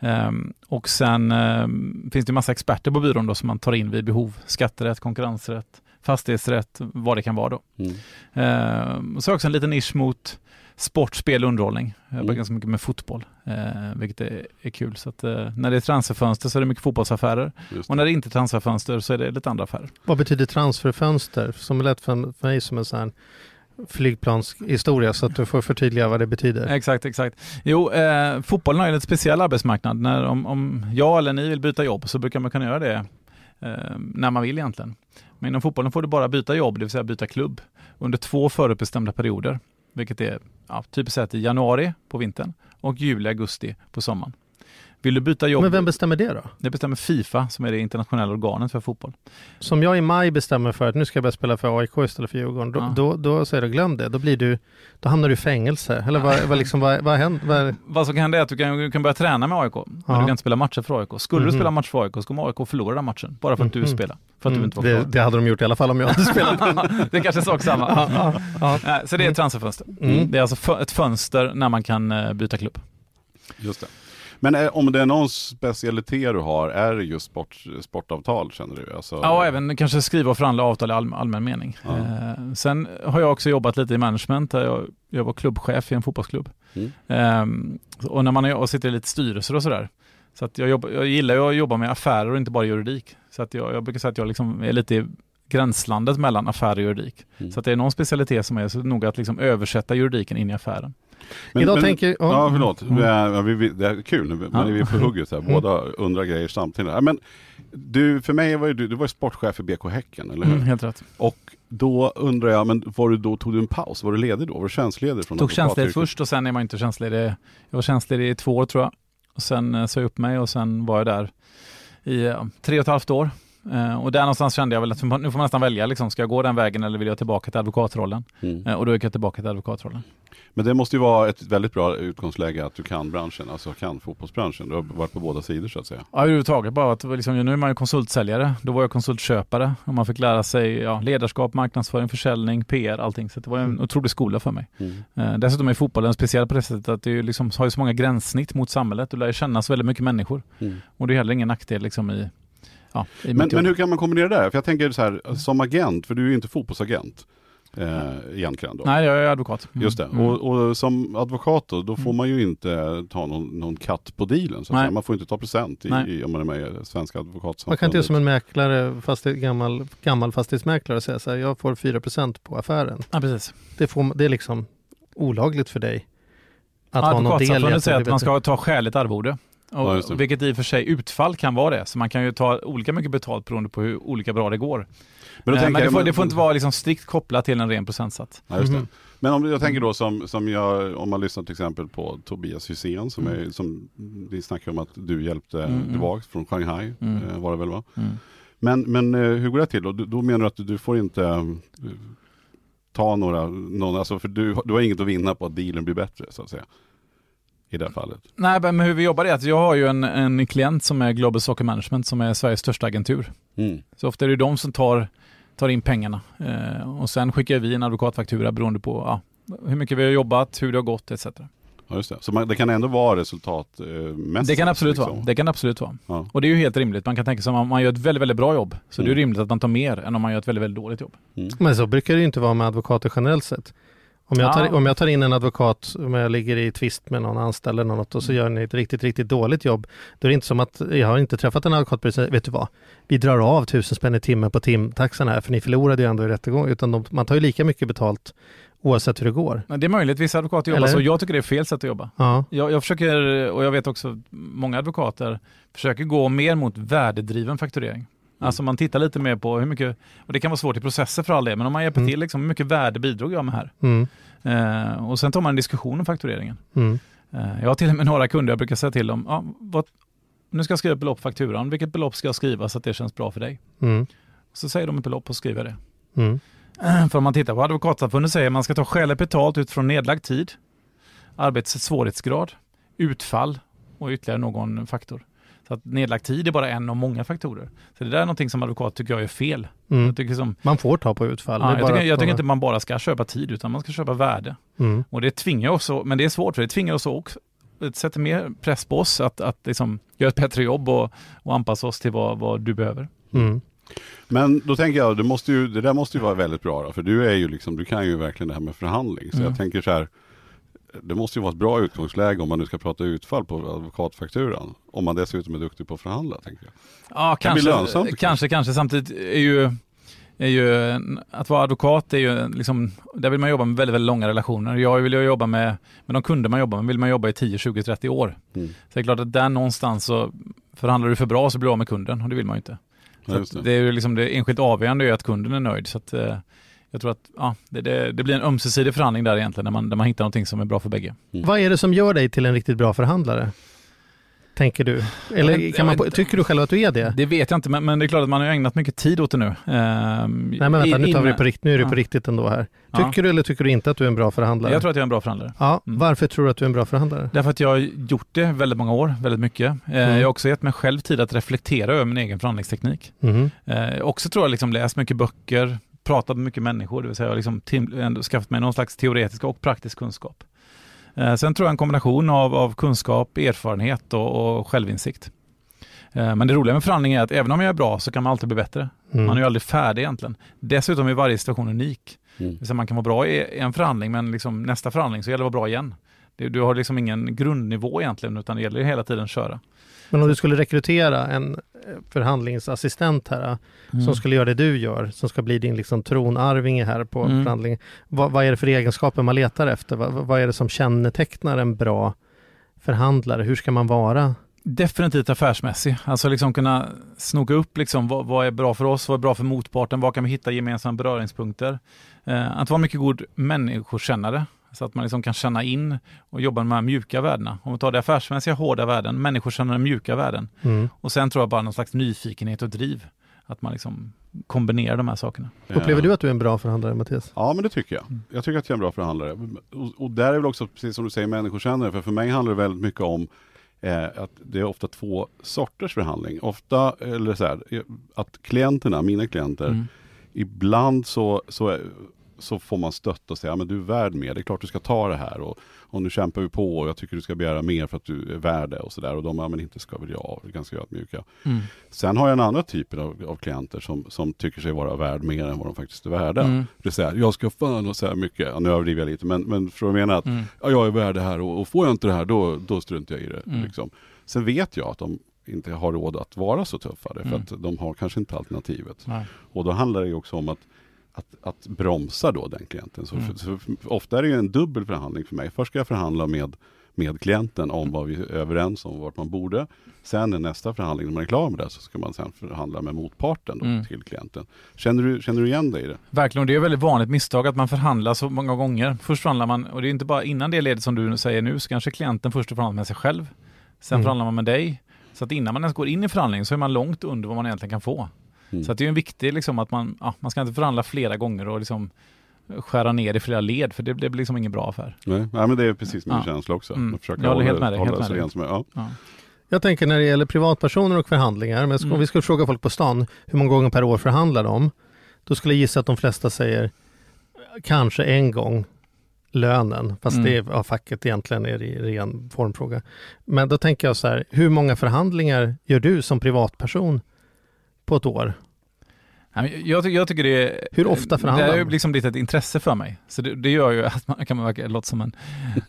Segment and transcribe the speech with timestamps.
[0.00, 3.90] Ehm, och sen ehm, finns det massa experter på byrån då som man tar in
[3.90, 4.38] vid behov.
[4.46, 7.60] Skatterätt, konkurrensrätt, fastighetsrätt, vad det kan vara då.
[7.78, 7.92] Mm.
[8.32, 10.38] Ehm, så har jag också en liten nisch mot
[10.78, 11.94] sport, spel och underhållning.
[12.08, 12.36] Jag jobbar Mm.
[12.36, 13.54] ganska mycket med fotboll, eh,
[13.96, 14.96] vilket är, är kul.
[14.96, 17.52] Så att, eh, när det är transferfönster så är det mycket fotbollsaffärer.
[17.88, 19.88] Och när det inte är transferfönster så är det lite andra affärer.
[20.04, 21.52] Vad betyder transferfönster?
[21.56, 23.12] Som är lätt för, för mig som en sån här
[23.88, 26.66] flygplanshistoria så att du får förtydliga vad det betyder.
[26.66, 27.40] Exakt, exakt.
[27.64, 29.96] Jo, eh, fotbollen har ju en speciell arbetsmarknad.
[29.96, 33.04] När, om, om jag eller ni vill byta jobb så brukar man kunna göra det
[33.60, 34.94] eh, när man vill egentligen.
[35.38, 37.60] Men inom fotbollen får du bara byta jobb, det vill säga byta klubb,
[37.98, 39.58] under två förutbestämda perioder.
[39.98, 44.32] Vilket är ja, typiskt sett i januari på vintern och juli, augusti på sommaren.
[45.02, 45.62] Vill du byta jobb?
[45.62, 46.40] Men vem bestämmer det då?
[46.58, 49.12] Det bestämmer Fifa som är det internationella organet för fotboll.
[49.58, 52.30] Som jag i maj bestämmer för att nu ska jag börja spela för AIK istället
[52.30, 52.92] för Djurgården, då, Ja.
[52.96, 54.58] då, då säger du glöm det, då, blir du,
[55.00, 56.04] då hamnar du i fängelse.
[56.08, 57.46] Eller vad, vad, liksom, vad, vad händer?
[57.46, 59.74] Vad, Vad som kan hända är att du kan, du kan börja träna med AIK,
[59.74, 60.14] men Ja.
[60.14, 61.08] du kan inte spela matcher för AIK.
[61.20, 61.50] Skulle Mhm.
[61.52, 63.78] du spela match för AIK så kommer AIK förlora den matchen, bara för att du
[63.78, 63.88] Mhm.
[63.88, 64.16] spelar.
[64.40, 65.04] För att du inte var det, kvar.
[65.12, 66.58] det hade de gjort i alla fall om jag hade spelat.
[67.10, 67.88] det kanske är sak samma.
[67.88, 69.00] ja, ja, ja.
[69.06, 69.86] Så det är ett transferfönster.
[70.00, 70.30] Mm.
[70.30, 72.78] Det är alltså ett fönster när man kan eh, byta klubb.
[73.58, 73.86] Just det.
[74.40, 78.76] Men eh, om det är någon specialitet du har, är det just sport, sportavtal känner
[78.76, 78.96] du?
[78.96, 81.76] Alltså, Ja, även kanske skriva och förhandla avtal i all, allmän mening.
[81.84, 81.98] Ja.
[81.98, 84.50] Eh, sen har jag också jobbat lite i management.
[84.50, 86.50] Där jag, jag var klubbchef i en fotbollsklubb.
[86.74, 86.92] Mm.
[87.08, 89.88] Ehm, och när man är, och sitter i lite styrelser och sådär.
[90.34, 93.16] Så att jag, jobbar, jag gillar ju att jobba med affärer och inte bara juridik.
[93.30, 95.06] Så att jag, jag brukar säga att jag liksom är lite i
[95.48, 97.24] gränslandet mellan affär och juridik.
[97.38, 97.52] Mm.
[97.52, 100.50] Så att det är någon specialitet som är så noga att liksom översätta juridiken in
[100.50, 100.94] i affären.
[101.52, 102.16] Men- Idag men- tänker...
[102.18, 102.82] Ja, förlåt.
[102.82, 103.02] Mm.
[103.02, 104.62] Ja, vi, vi, det är kul nu, men Ja.
[104.62, 105.40] vi är på hugget här.
[105.40, 106.92] Båda undrar grejer samtidigt.
[106.92, 107.18] Ja, men
[107.72, 110.54] du, för mig var du, du var sportchef för BK Häcken, eller hur?
[110.54, 111.02] Mm, helt rätt.
[111.16, 111.36] Och
[111.68, 114.02] då undrar jag, men var du då, tog du en paus?
[114.02, 114.54] Var du ledig då?
[114.54, 115.24] Var du tjänstledig?
[115.24, 117.24] Från Tog tjänstledigt först och sen är man inte tjänstledig.
[117.70, 118.92] Jag var tjänstledig i två år tror jag.
[119.34, 121.30] Och sen eh, sa jag upp mig och sen var jag där
[122.04, 123.30] i ja, tre och ett halvt år.
[123.72, 126.22] Eh, och där någonstans kände jag väl att nu får man nästan välja, liksom, ska
[126.22, 128.24] jag gå den vägen eller vill jag tillbaka till advokatrollen?
[128.40, 128.66] Mm.
[128.66, 130.02] Eh, och då gick jag tillbaka till advokatrollen.
[130.54, 134.00] Men det måste ju vara ett väldigt bra utgångsläge att du kan branschen, alltså kan
[134.00, 134.68] fotbollsbranschen.
[134.68, 136.04] Du har varit på båda sidor så att säga.
[136.12, 138.54] Ja, överhuvudtaget bara att liksom, nu är man ju konsultsäljare.
[138.62, 143.30] Då var jag konsultköpare och man fick lära sig ja, ledarskap, marknadsföring, försäljning, PR, allting.
[143.30, 144.66] Så det var en otrolig skola för mig.
[144.78, 145.02] Mm.
[145.14, 147.92] Eh, dessutom är fotbollen speciell på det sättet att det liksom, har ju så många
[147.92, 149.10] gränssnitt mot samhället.
[149.10, 150.42] Du lär känna så väldigt mycket människor.
[150.58, 150.76] Mm.
[150.96, 152.28] Och det är heller ingen nackdel liksom i,
[152.92, 154.50] ja, Men, men hur kan man kombinera det?
[154.50, 157.26] För jag tänker så här, som agent, för du är ju inte fotbollsagent
[157.76, 158.84] eh, egentligen då.
[158.84, 159.68] Nej, jag är advokat.
[159.74, 159.84] Mm.
[159.84, 160.04] Just det.
[160.04, 160.20] Mm.
[160.20, 164.24] Och, och som advokat då, då får man ju inte ta någon, någon katt på
[164.24, 164.64] dealen.
[164.64, 164.72] Så.
[164.72, 167.66] Man får inte ta procent i, i, om man är med i Svenska advokatsamfundet.
[167.66, 171.58] Man kan inte som en mäklare, fast gammal, gammal fastighetsmäklare och säga så här, jag
[171.58, 173.02] får 4% på affären.
[173.10, 173.54] Ja, precis.
[173.78, 174.66] Det, får, det är liksom
[175.14, 176.06] olagligt för dig.
[176.90, 179.38] Att ha någon del i Advokatsamfundet att säger att man ska ta skäligt arvode.
[179.72, 179.78] Och,
[180.10, 181.86] Ja, vilket i och för sig utfall kan vara det.
[181.86, 184.86] Så man kan ju ta olika mycket betalt beroende på hur olika bra det går.
[185.44, 187.60] Men, då Eh, men det jag- får, det får inte vara liksom strikt kopplat till
[187.60, 188.42] en ren procentsats.
[188.46, 188.78] Ja, just det.
[188.78, 188.88] Mhm.
[189.20, 192.70] Men om jag tänker då som, som jag, om man lyssnar till exempel på Tobias
[192.70, 193.40] Hysén som Mm.
[193.46, 193.88] är, som
[194.30, 195.88] vi snackade om att du hjälpte Mm, mm.
[195.88, 197.22] tillbaka från Shanghai, Mm.
[197.28, 197.82] eh, var det väl va?
[197.96, 198.08] Mm.
[198.58, 199.92] Men, men eh, hur går det till då?
[199.92, 201.46] Du, då menar du att du, får inte
[202.92, 205.94] ta några, någon, alltså för du, du har inget att vinna på att dealen blir
[205.94, 206.64] bättre så att säga.
[207.70, 208.18] I det fallet.
[208.36, 211.12] Nej, men hur vi jobbar är att jag har ju en, en klient som är
[211.12, 213.32] Global Soccer Management som är Sveriges största agentur.
[213.56, 213.82] Mm.
[213.96, 215.08] Så ofta är det de som tar,
[215.56, 216.20] tar in pengarna.
[216.38, 219.20] Eh, och sen skickar vi en advokatfaktura beroende på ja,
[219.66, 221.26] hur mycket vi har jobbat, hur det har gått etc.
[221.90, 222.16] Ja, just det.
[222.20, 224.46] Så man, det kan ändå vara resultatmässigt?
[224.48, 225.14] Det kan absolut liksom.
[225.14, 225.24] vara.
[225.24, 225.98] Det kan absolut vara.
[226.06, 226.26] Ja.
[226.32, 227.06] Och det är ju helt rimligt.
[227.06, 229.12] Man kan tänka sig om man gör ett väldigt, väldigt bra jobb så det är
[229.12, 229.16] Mm.
[229.18, 231.16] rimligt att man tar mer än om man gör ett väldigt, väldigt dåligt jobb.
[231.58, 233.74] Men så brukar det ju inte vara med advokater generellt sett.
[234.30, 234.74] Om jag, tar, Ja.
[234.76, 237.94] om jag tar in en advokat, om jag ligger i tvist med någon anställd eller
[237.94, 239.86] något och så gör ni ett riktigt, riktigt dåligt jobb,
[240.18, 242.44] då är det inte som att, jag har inte träffat en advokat och säger, vet
[242.44, 242.68] du vad,
[243.08, 246.24] vi drar av tusen spänn i timmen på timtaxan här, för ni förlorade ju ändå
[246.24, 248.34] i rättegång, utan de, man tar ju lika mycket betalt
[248.82, 249.62] oavsett hur det går.
[249.66, 250.96] Men det är möjligt, vissa advokater jobbar Eller?
[250.98, 251.00] så.
[251.00, 252.10] Jag tycker det är fel sätt att jobba.
[252.16, 255.40] Ja, Jag, jag försöker, och jag vet också många advokater
[255.74, 258.06] försöker gå mer mot värdedriven fakturering.
[258.38, 261.22] Alltså man tittar lite mer på hur mycket, och det kan vara svårt i processer
[261.22, 262.10] för all del, men om man hjälper Mm.
[262.10, 263.72] till, liksom, hur mycket värde bidrog jag med här?
[263.82, 264.06] mm,
[264.42, 266.56] Eh, och sen tar man en diskussion om faktureringen.
[266.74, 266.98] mm,
[267.30, 269.84] Eh, jag har till och med några kunder, jag brukar säga till dem, ja, vad,
[270.50, 272.94] nu ska jag skriva belopp på fakturan, vilket belopp ska jag skriva så att det
[272.94, 273.60] känns bra för dig?
[273.82, 274.06] mm,
[274.52, 275.76] Så säger de ett belopp och skriver det.
[276.22, 276.40] mm,
[277.10, 280.52] För om man tittar på Advokatsamfundet säger man ska ta skäligt betalt utifrån nedlagd tid,
[281.36, 282.52] arbetets svårighetsgrad,
[282.96, 283.58] utfall
[283.98, 285.22] och ytterligare någon faktor.
[285.68, 287.70] Så att nedlagd tid är bara en av många faktorer.
[287.98, 289.66] Så det där är någonting som advokat tycker jag är fel.
[289.90, 290.06] mm.
[290.06, 291.60] Jag tycker, som, Man får ta på utfall.
[291.60, 293.80] ja, jag, bara tycker, att jag tycker inte man bara ska köpa tid utan man
[293.80, 294.56] ska köpa värde.
[294.78, 297.38] Mm, Och det tvingar oss, men det är svårt för det tvingar oss också
[297.80, 301.54] det sätter mer press på oss att, att liksom göra ett bättre jobb och, och
[301.54, 303.08] anpassa oss till vad, vad du behöver.
[303.34, 303.60] mm,
[304.28, 306.92] Men då tänker jag, det, måste ju, det där måste ju vara väldigt bra då,
[306.92, 309.30] för du är ju liksom, du kan ju verkligen det här med förhandling.
[309.30, 309.48] Så Mm.
[309.48, 310.08] jag tänker så här,
[311.02, 314.74] det måste ju vara ett bra utgångsläge om man nu ska prata utfall på advokatfakturan.
[314.92, 316.72] Om man dessutom är duktig på att förhandla, tänker jag.
[317.10, 318.72] Ja, kanske, lönsamt, kanske, kanske.
[318.72, 319.70] Samtidigt är ju,
[320.38, 320.96] är ju
[321.30, 324.76] att vara advokat är ju liksom, där vill man jobba med väldigt, väldigt långa relationer.
[324.76, 325.76] Jag vill ju jobba med,
[326.06, 328.38] med de kunder man jobbar med, vill man jobba i 10, 20, 30 år.
[328.54, 328.68] Mm.
[328.68, 330.32] Så det är klart att där någonstans så
[330.76, 332.58] förhandlar du för bra så blir du av med kunden och det vill man ju
[332.58, 332.78] inte.
[333.24, 333.70] Ja, Så att det.
[333.70, 335.86] det är ju liksom det enskilt avgörande är att kunden är nöjd.
[335.86, 336.36] Så att, eh,
[336.90, 339.88] jag tror att ja, det, det, det blir en ömsesidig förhandling där egentligen, när man,
[339.88, 341.14] när man hittar någonting som är bra för bägge.
[341.30, 343.50] Vad är det som gör dig till en riktigt bra förhandlare?
[344.56, 345.02] Tänker du?
[345.34, 347.14] Eller kan man, tycker du själv att du är det?
[347.16, 349.20] Det vet jag inte, men, men det är klart att man har ägnat mycket tid
[349.20, 349.46] åt det nu.
[349.46, 351.96] Ehm, Nej men vänta, nu tar vi det på rikt, nu är det på Ja.
[351.96, 352.66] riktigt ändå här.
[352.90, 352.98] Ja.
[352.98, 354.72] Tycker du eller tycker du inte att du är en bra förhandlare?
[354.72, 355.52] Jag tror att jag är en bra förhandlare.
[355.58, 355.98] Ja, Mm.
[355.98, 357.30] varför tror du att du är en bra förhandlare?
[357.32, 357.76] Därför att jag har
[358.10, 359.66] gjort det väldigt många år, väldigt mycket.
[359.86, 360.16] Eh, Mm.
[360.16, 363.12] Jag har också gett mig själv tid att reflektera över min egen förhandlingsteknik.
[363.20, 363.50] Mhm.
[363.66, 367.26] Eh, också tror jag liksom läst mycket böcker, pratat med mycket människor, det vill säga
[367.26, 370.44] jag har liksom tim- skaffat mig någon slags teoretisk och praktisk kunskap.
[371.14, 375.30] Eh, sen tror jag en kombination av, av kunskap, erfarenhet och, och självinsikt.
[376.12, 378.22] Eh, men det roliga med förhandling är att även om jag är bra så kan
[378.22, 378.88] man alltid bli bättre.
[379.12, 379.26] Mm.
[379.26, 380.36] Man är ju aldrig färdig egentligen.
[380.60, 382.18] Dessutom är varje situation unik.
[382.38, 382.58] Mm.
[382.74, 385.54] Man kan vara bra i en förhandling men liksom nästa förhandling så gäller det att
[385.54, 385.94] vara bra igen.
[386.36, 389.60] Du har liksom ingen grundnivå egentligen utan det gäller hela tiden att köra.
[390.10, 391.58] Men om du skulle rekrytera en eh,
[392.10, 393.50] förhandlingsassistent här,
[393.92, 397.24] eh, som skulle göra det du gör, som ska bli din liksom tronarvinge här på
[397.24, 397.44] Mm.
[397.44, 397.78] förhandlingen.
[398.08, 399.96] Vad, vad är det för egenskaper man letar efter?
[399.96, 402.14] Vad, vad är det som kännetecknar en bra
[402.80, 403.42] förhandlare?
[403.42, 404.34] Hur ska man vara?
[404.62, 405.96] Definitivt affärsmässig.
[406.04, 409.34] Alltså liksom kunna snoka upp liksom vad, vad är bra för oss, vad är bra
[409.34, 411.78] för motparten, vad kan vi hitta gemensamma beröringspunkter.
[412.24, 415.98] Eh, att vara mycket god människokännare så att man liksom kan känna in
[416.30, 417.58] och jobba med de här mjuka värdena.
[417.62, 420.48] Om vi tar det affärsmässiga hårda värden, människokännande mjuka värden.
[420.62, 420.88] Mm.
[421.00, 423.06] Och sen tror jag bara någon slags nyfikenhet och driv.
[423.46, 424.12] Att man liksom
[424.46, 425.50] kombinerar de här sakerna.
[425.68, 427.32] Upplever du att du är en bra förhandlare Mattias?
[427.36, 428.04] Ja men det tycker jag.
[428.06, 428.22] Mm.
[428.30, 429.32] Jag tycker att jag är en bra förhandlare.
[429.72, 431.92] Och, och där är väl också, precis som du säger, människokännare.
[431.92, 433.28] För för mig handlar det väldigt mycket om
[433.80, 436.38] eh, att det är ofta två sorters förhandling.
[436.42, 437.60] Ofta, eller så här,
[438.14, 439.86] att klienterna, mina klienter, Mm.
[440.32, 441.80] ibland så, så, är-
[442.38, 444.60] så får man stötta och säga, ja, men du är värd mer, det är klart
[444.60, 445.40] du ska ta det här.
[445.40, 445.58] Och,
[445.90, 448.32] och nu kämpar vi på och jag tycker du ska begära mer för att du
[448.34, 449.16] är värd det och sådär.
[449.16, 451.24] Och de, ja men inte ska väl jag, är ganska ödmjuka.
[451.44, 451.58] Mm.
[451.90, 455.22] Sen har jag en annan typ av, av klienter som, som tycker sig vara värd
[455.22, 456.42] mer än vad de faktiskt är värda.
[456.42, 456.64] Mm.
[456.78, 459.42] Det säga, jag ska fan ha så här mycket, ja, nu överdriver jag lite, men,
[459.42, 460.44] men för att mena att Mm.
[460.62, 462.80] ja, jag är värd det här och, och får jag inte det här då, då
[462.80, 463.42] struntar jag i det.
[463.46, 463.62] Mm.
[463.62, 463.90] Liksom.
[464.26, 467.34] Sen vet jag att de inte har råd att vara så tuffa, för Mm.
[467.34, 468.96] att de har kanske inte alternativet.
[469.06, 469.24] Nej.
[469.52, 470.58] Och då handlar det också om att,
[471.18, 473.06] att, att bromsa då den klienten.
[473.06, 473.26] Så, Mm.
[473.28, 475.50] för, så ofta är det ju en dubbel förhandling för mig.
[475.50, 476.56] Först ska jag förhandla med,
[476.94, 479.66] med klienten om vad vi är överens om, vart man borde.
[480.02, 482.82] Sen i nästa förhandling, när man är klar med det, så ska man sen förhandla
[482.82, 483.84] med motparten då, Mm.
[483.84, 484.46] till klienten.
[484.76, 485.96] Känner du, känner du igen dig i det?
[486.10, 488.96] Verkligen, och det är ett väldigt vanligt misstag att man förhandlar så många gånger.
[489.02, 491.58] Först förhandlar man, och det är inte bara innan det ledet som du säger nu,
[491.58, 493.26] så kanske klienten först förhandlar med sig själv.
[493.80, 494.04] Sen Mm.
[494.04, 494.82] förhandlar man med dig.
[495.12, 497.36] Så att innan man ens går in i förhandlingen så är man långt under vad
[497.36, 498.08] man egentligen kan få.
[498.50, 498.64] Mm.
[498.64, 501.16] Så att det är en viktig liksom att man, ja, man ska inte förhandla flera
[501.16, 501.90] gånger och liksom
[502.58, 504.96] skära ner i flera led, för det, det blir liksom ingen bra affär.
[505.06, 506.22] Nej, ja, men det är precis min Ja.
[506.24, 506.74] känsla också.
[506.74, 506.90] Mm.
[506.92, 508.30] Jag försöker Jag håller helt med dig, helt med dig.
[508.30, 508.40] som.
[508.40, 508.64] Ja.
[508.74, 508.88] Ja.
[509.48, 512.00] Jag tänker när det gäller privatpersoner och förhandlingar, men om Mm.
[512.00, 514.70] vi skulle fråga folk på stan hur många gånger per år förhandlar de?
[515.24, 516.70] Då skulle jag gissa att de flesta säger
[517.62, 518.64] kanske en gång
[519.32, 520.24] lönen, fast Mm.
[520.30, 522.82] det är ja, facket egentligen är i ren formfråga.
[523.24, 527.00] Men då tänker jag så här, hur många förhandlingar gör du som privatperson
[527.88, 528.32] på ett år?
[529.64, 530.68] Jag, jag tycker det är...
[530.72, 531.66] Hur ofta förhandlar Det man?
[531.66, 532.96] ju liksom blivit ett intresse för mig.
[533.08, 535.12] Så det, det gör ju att man kan man verka, låta som en,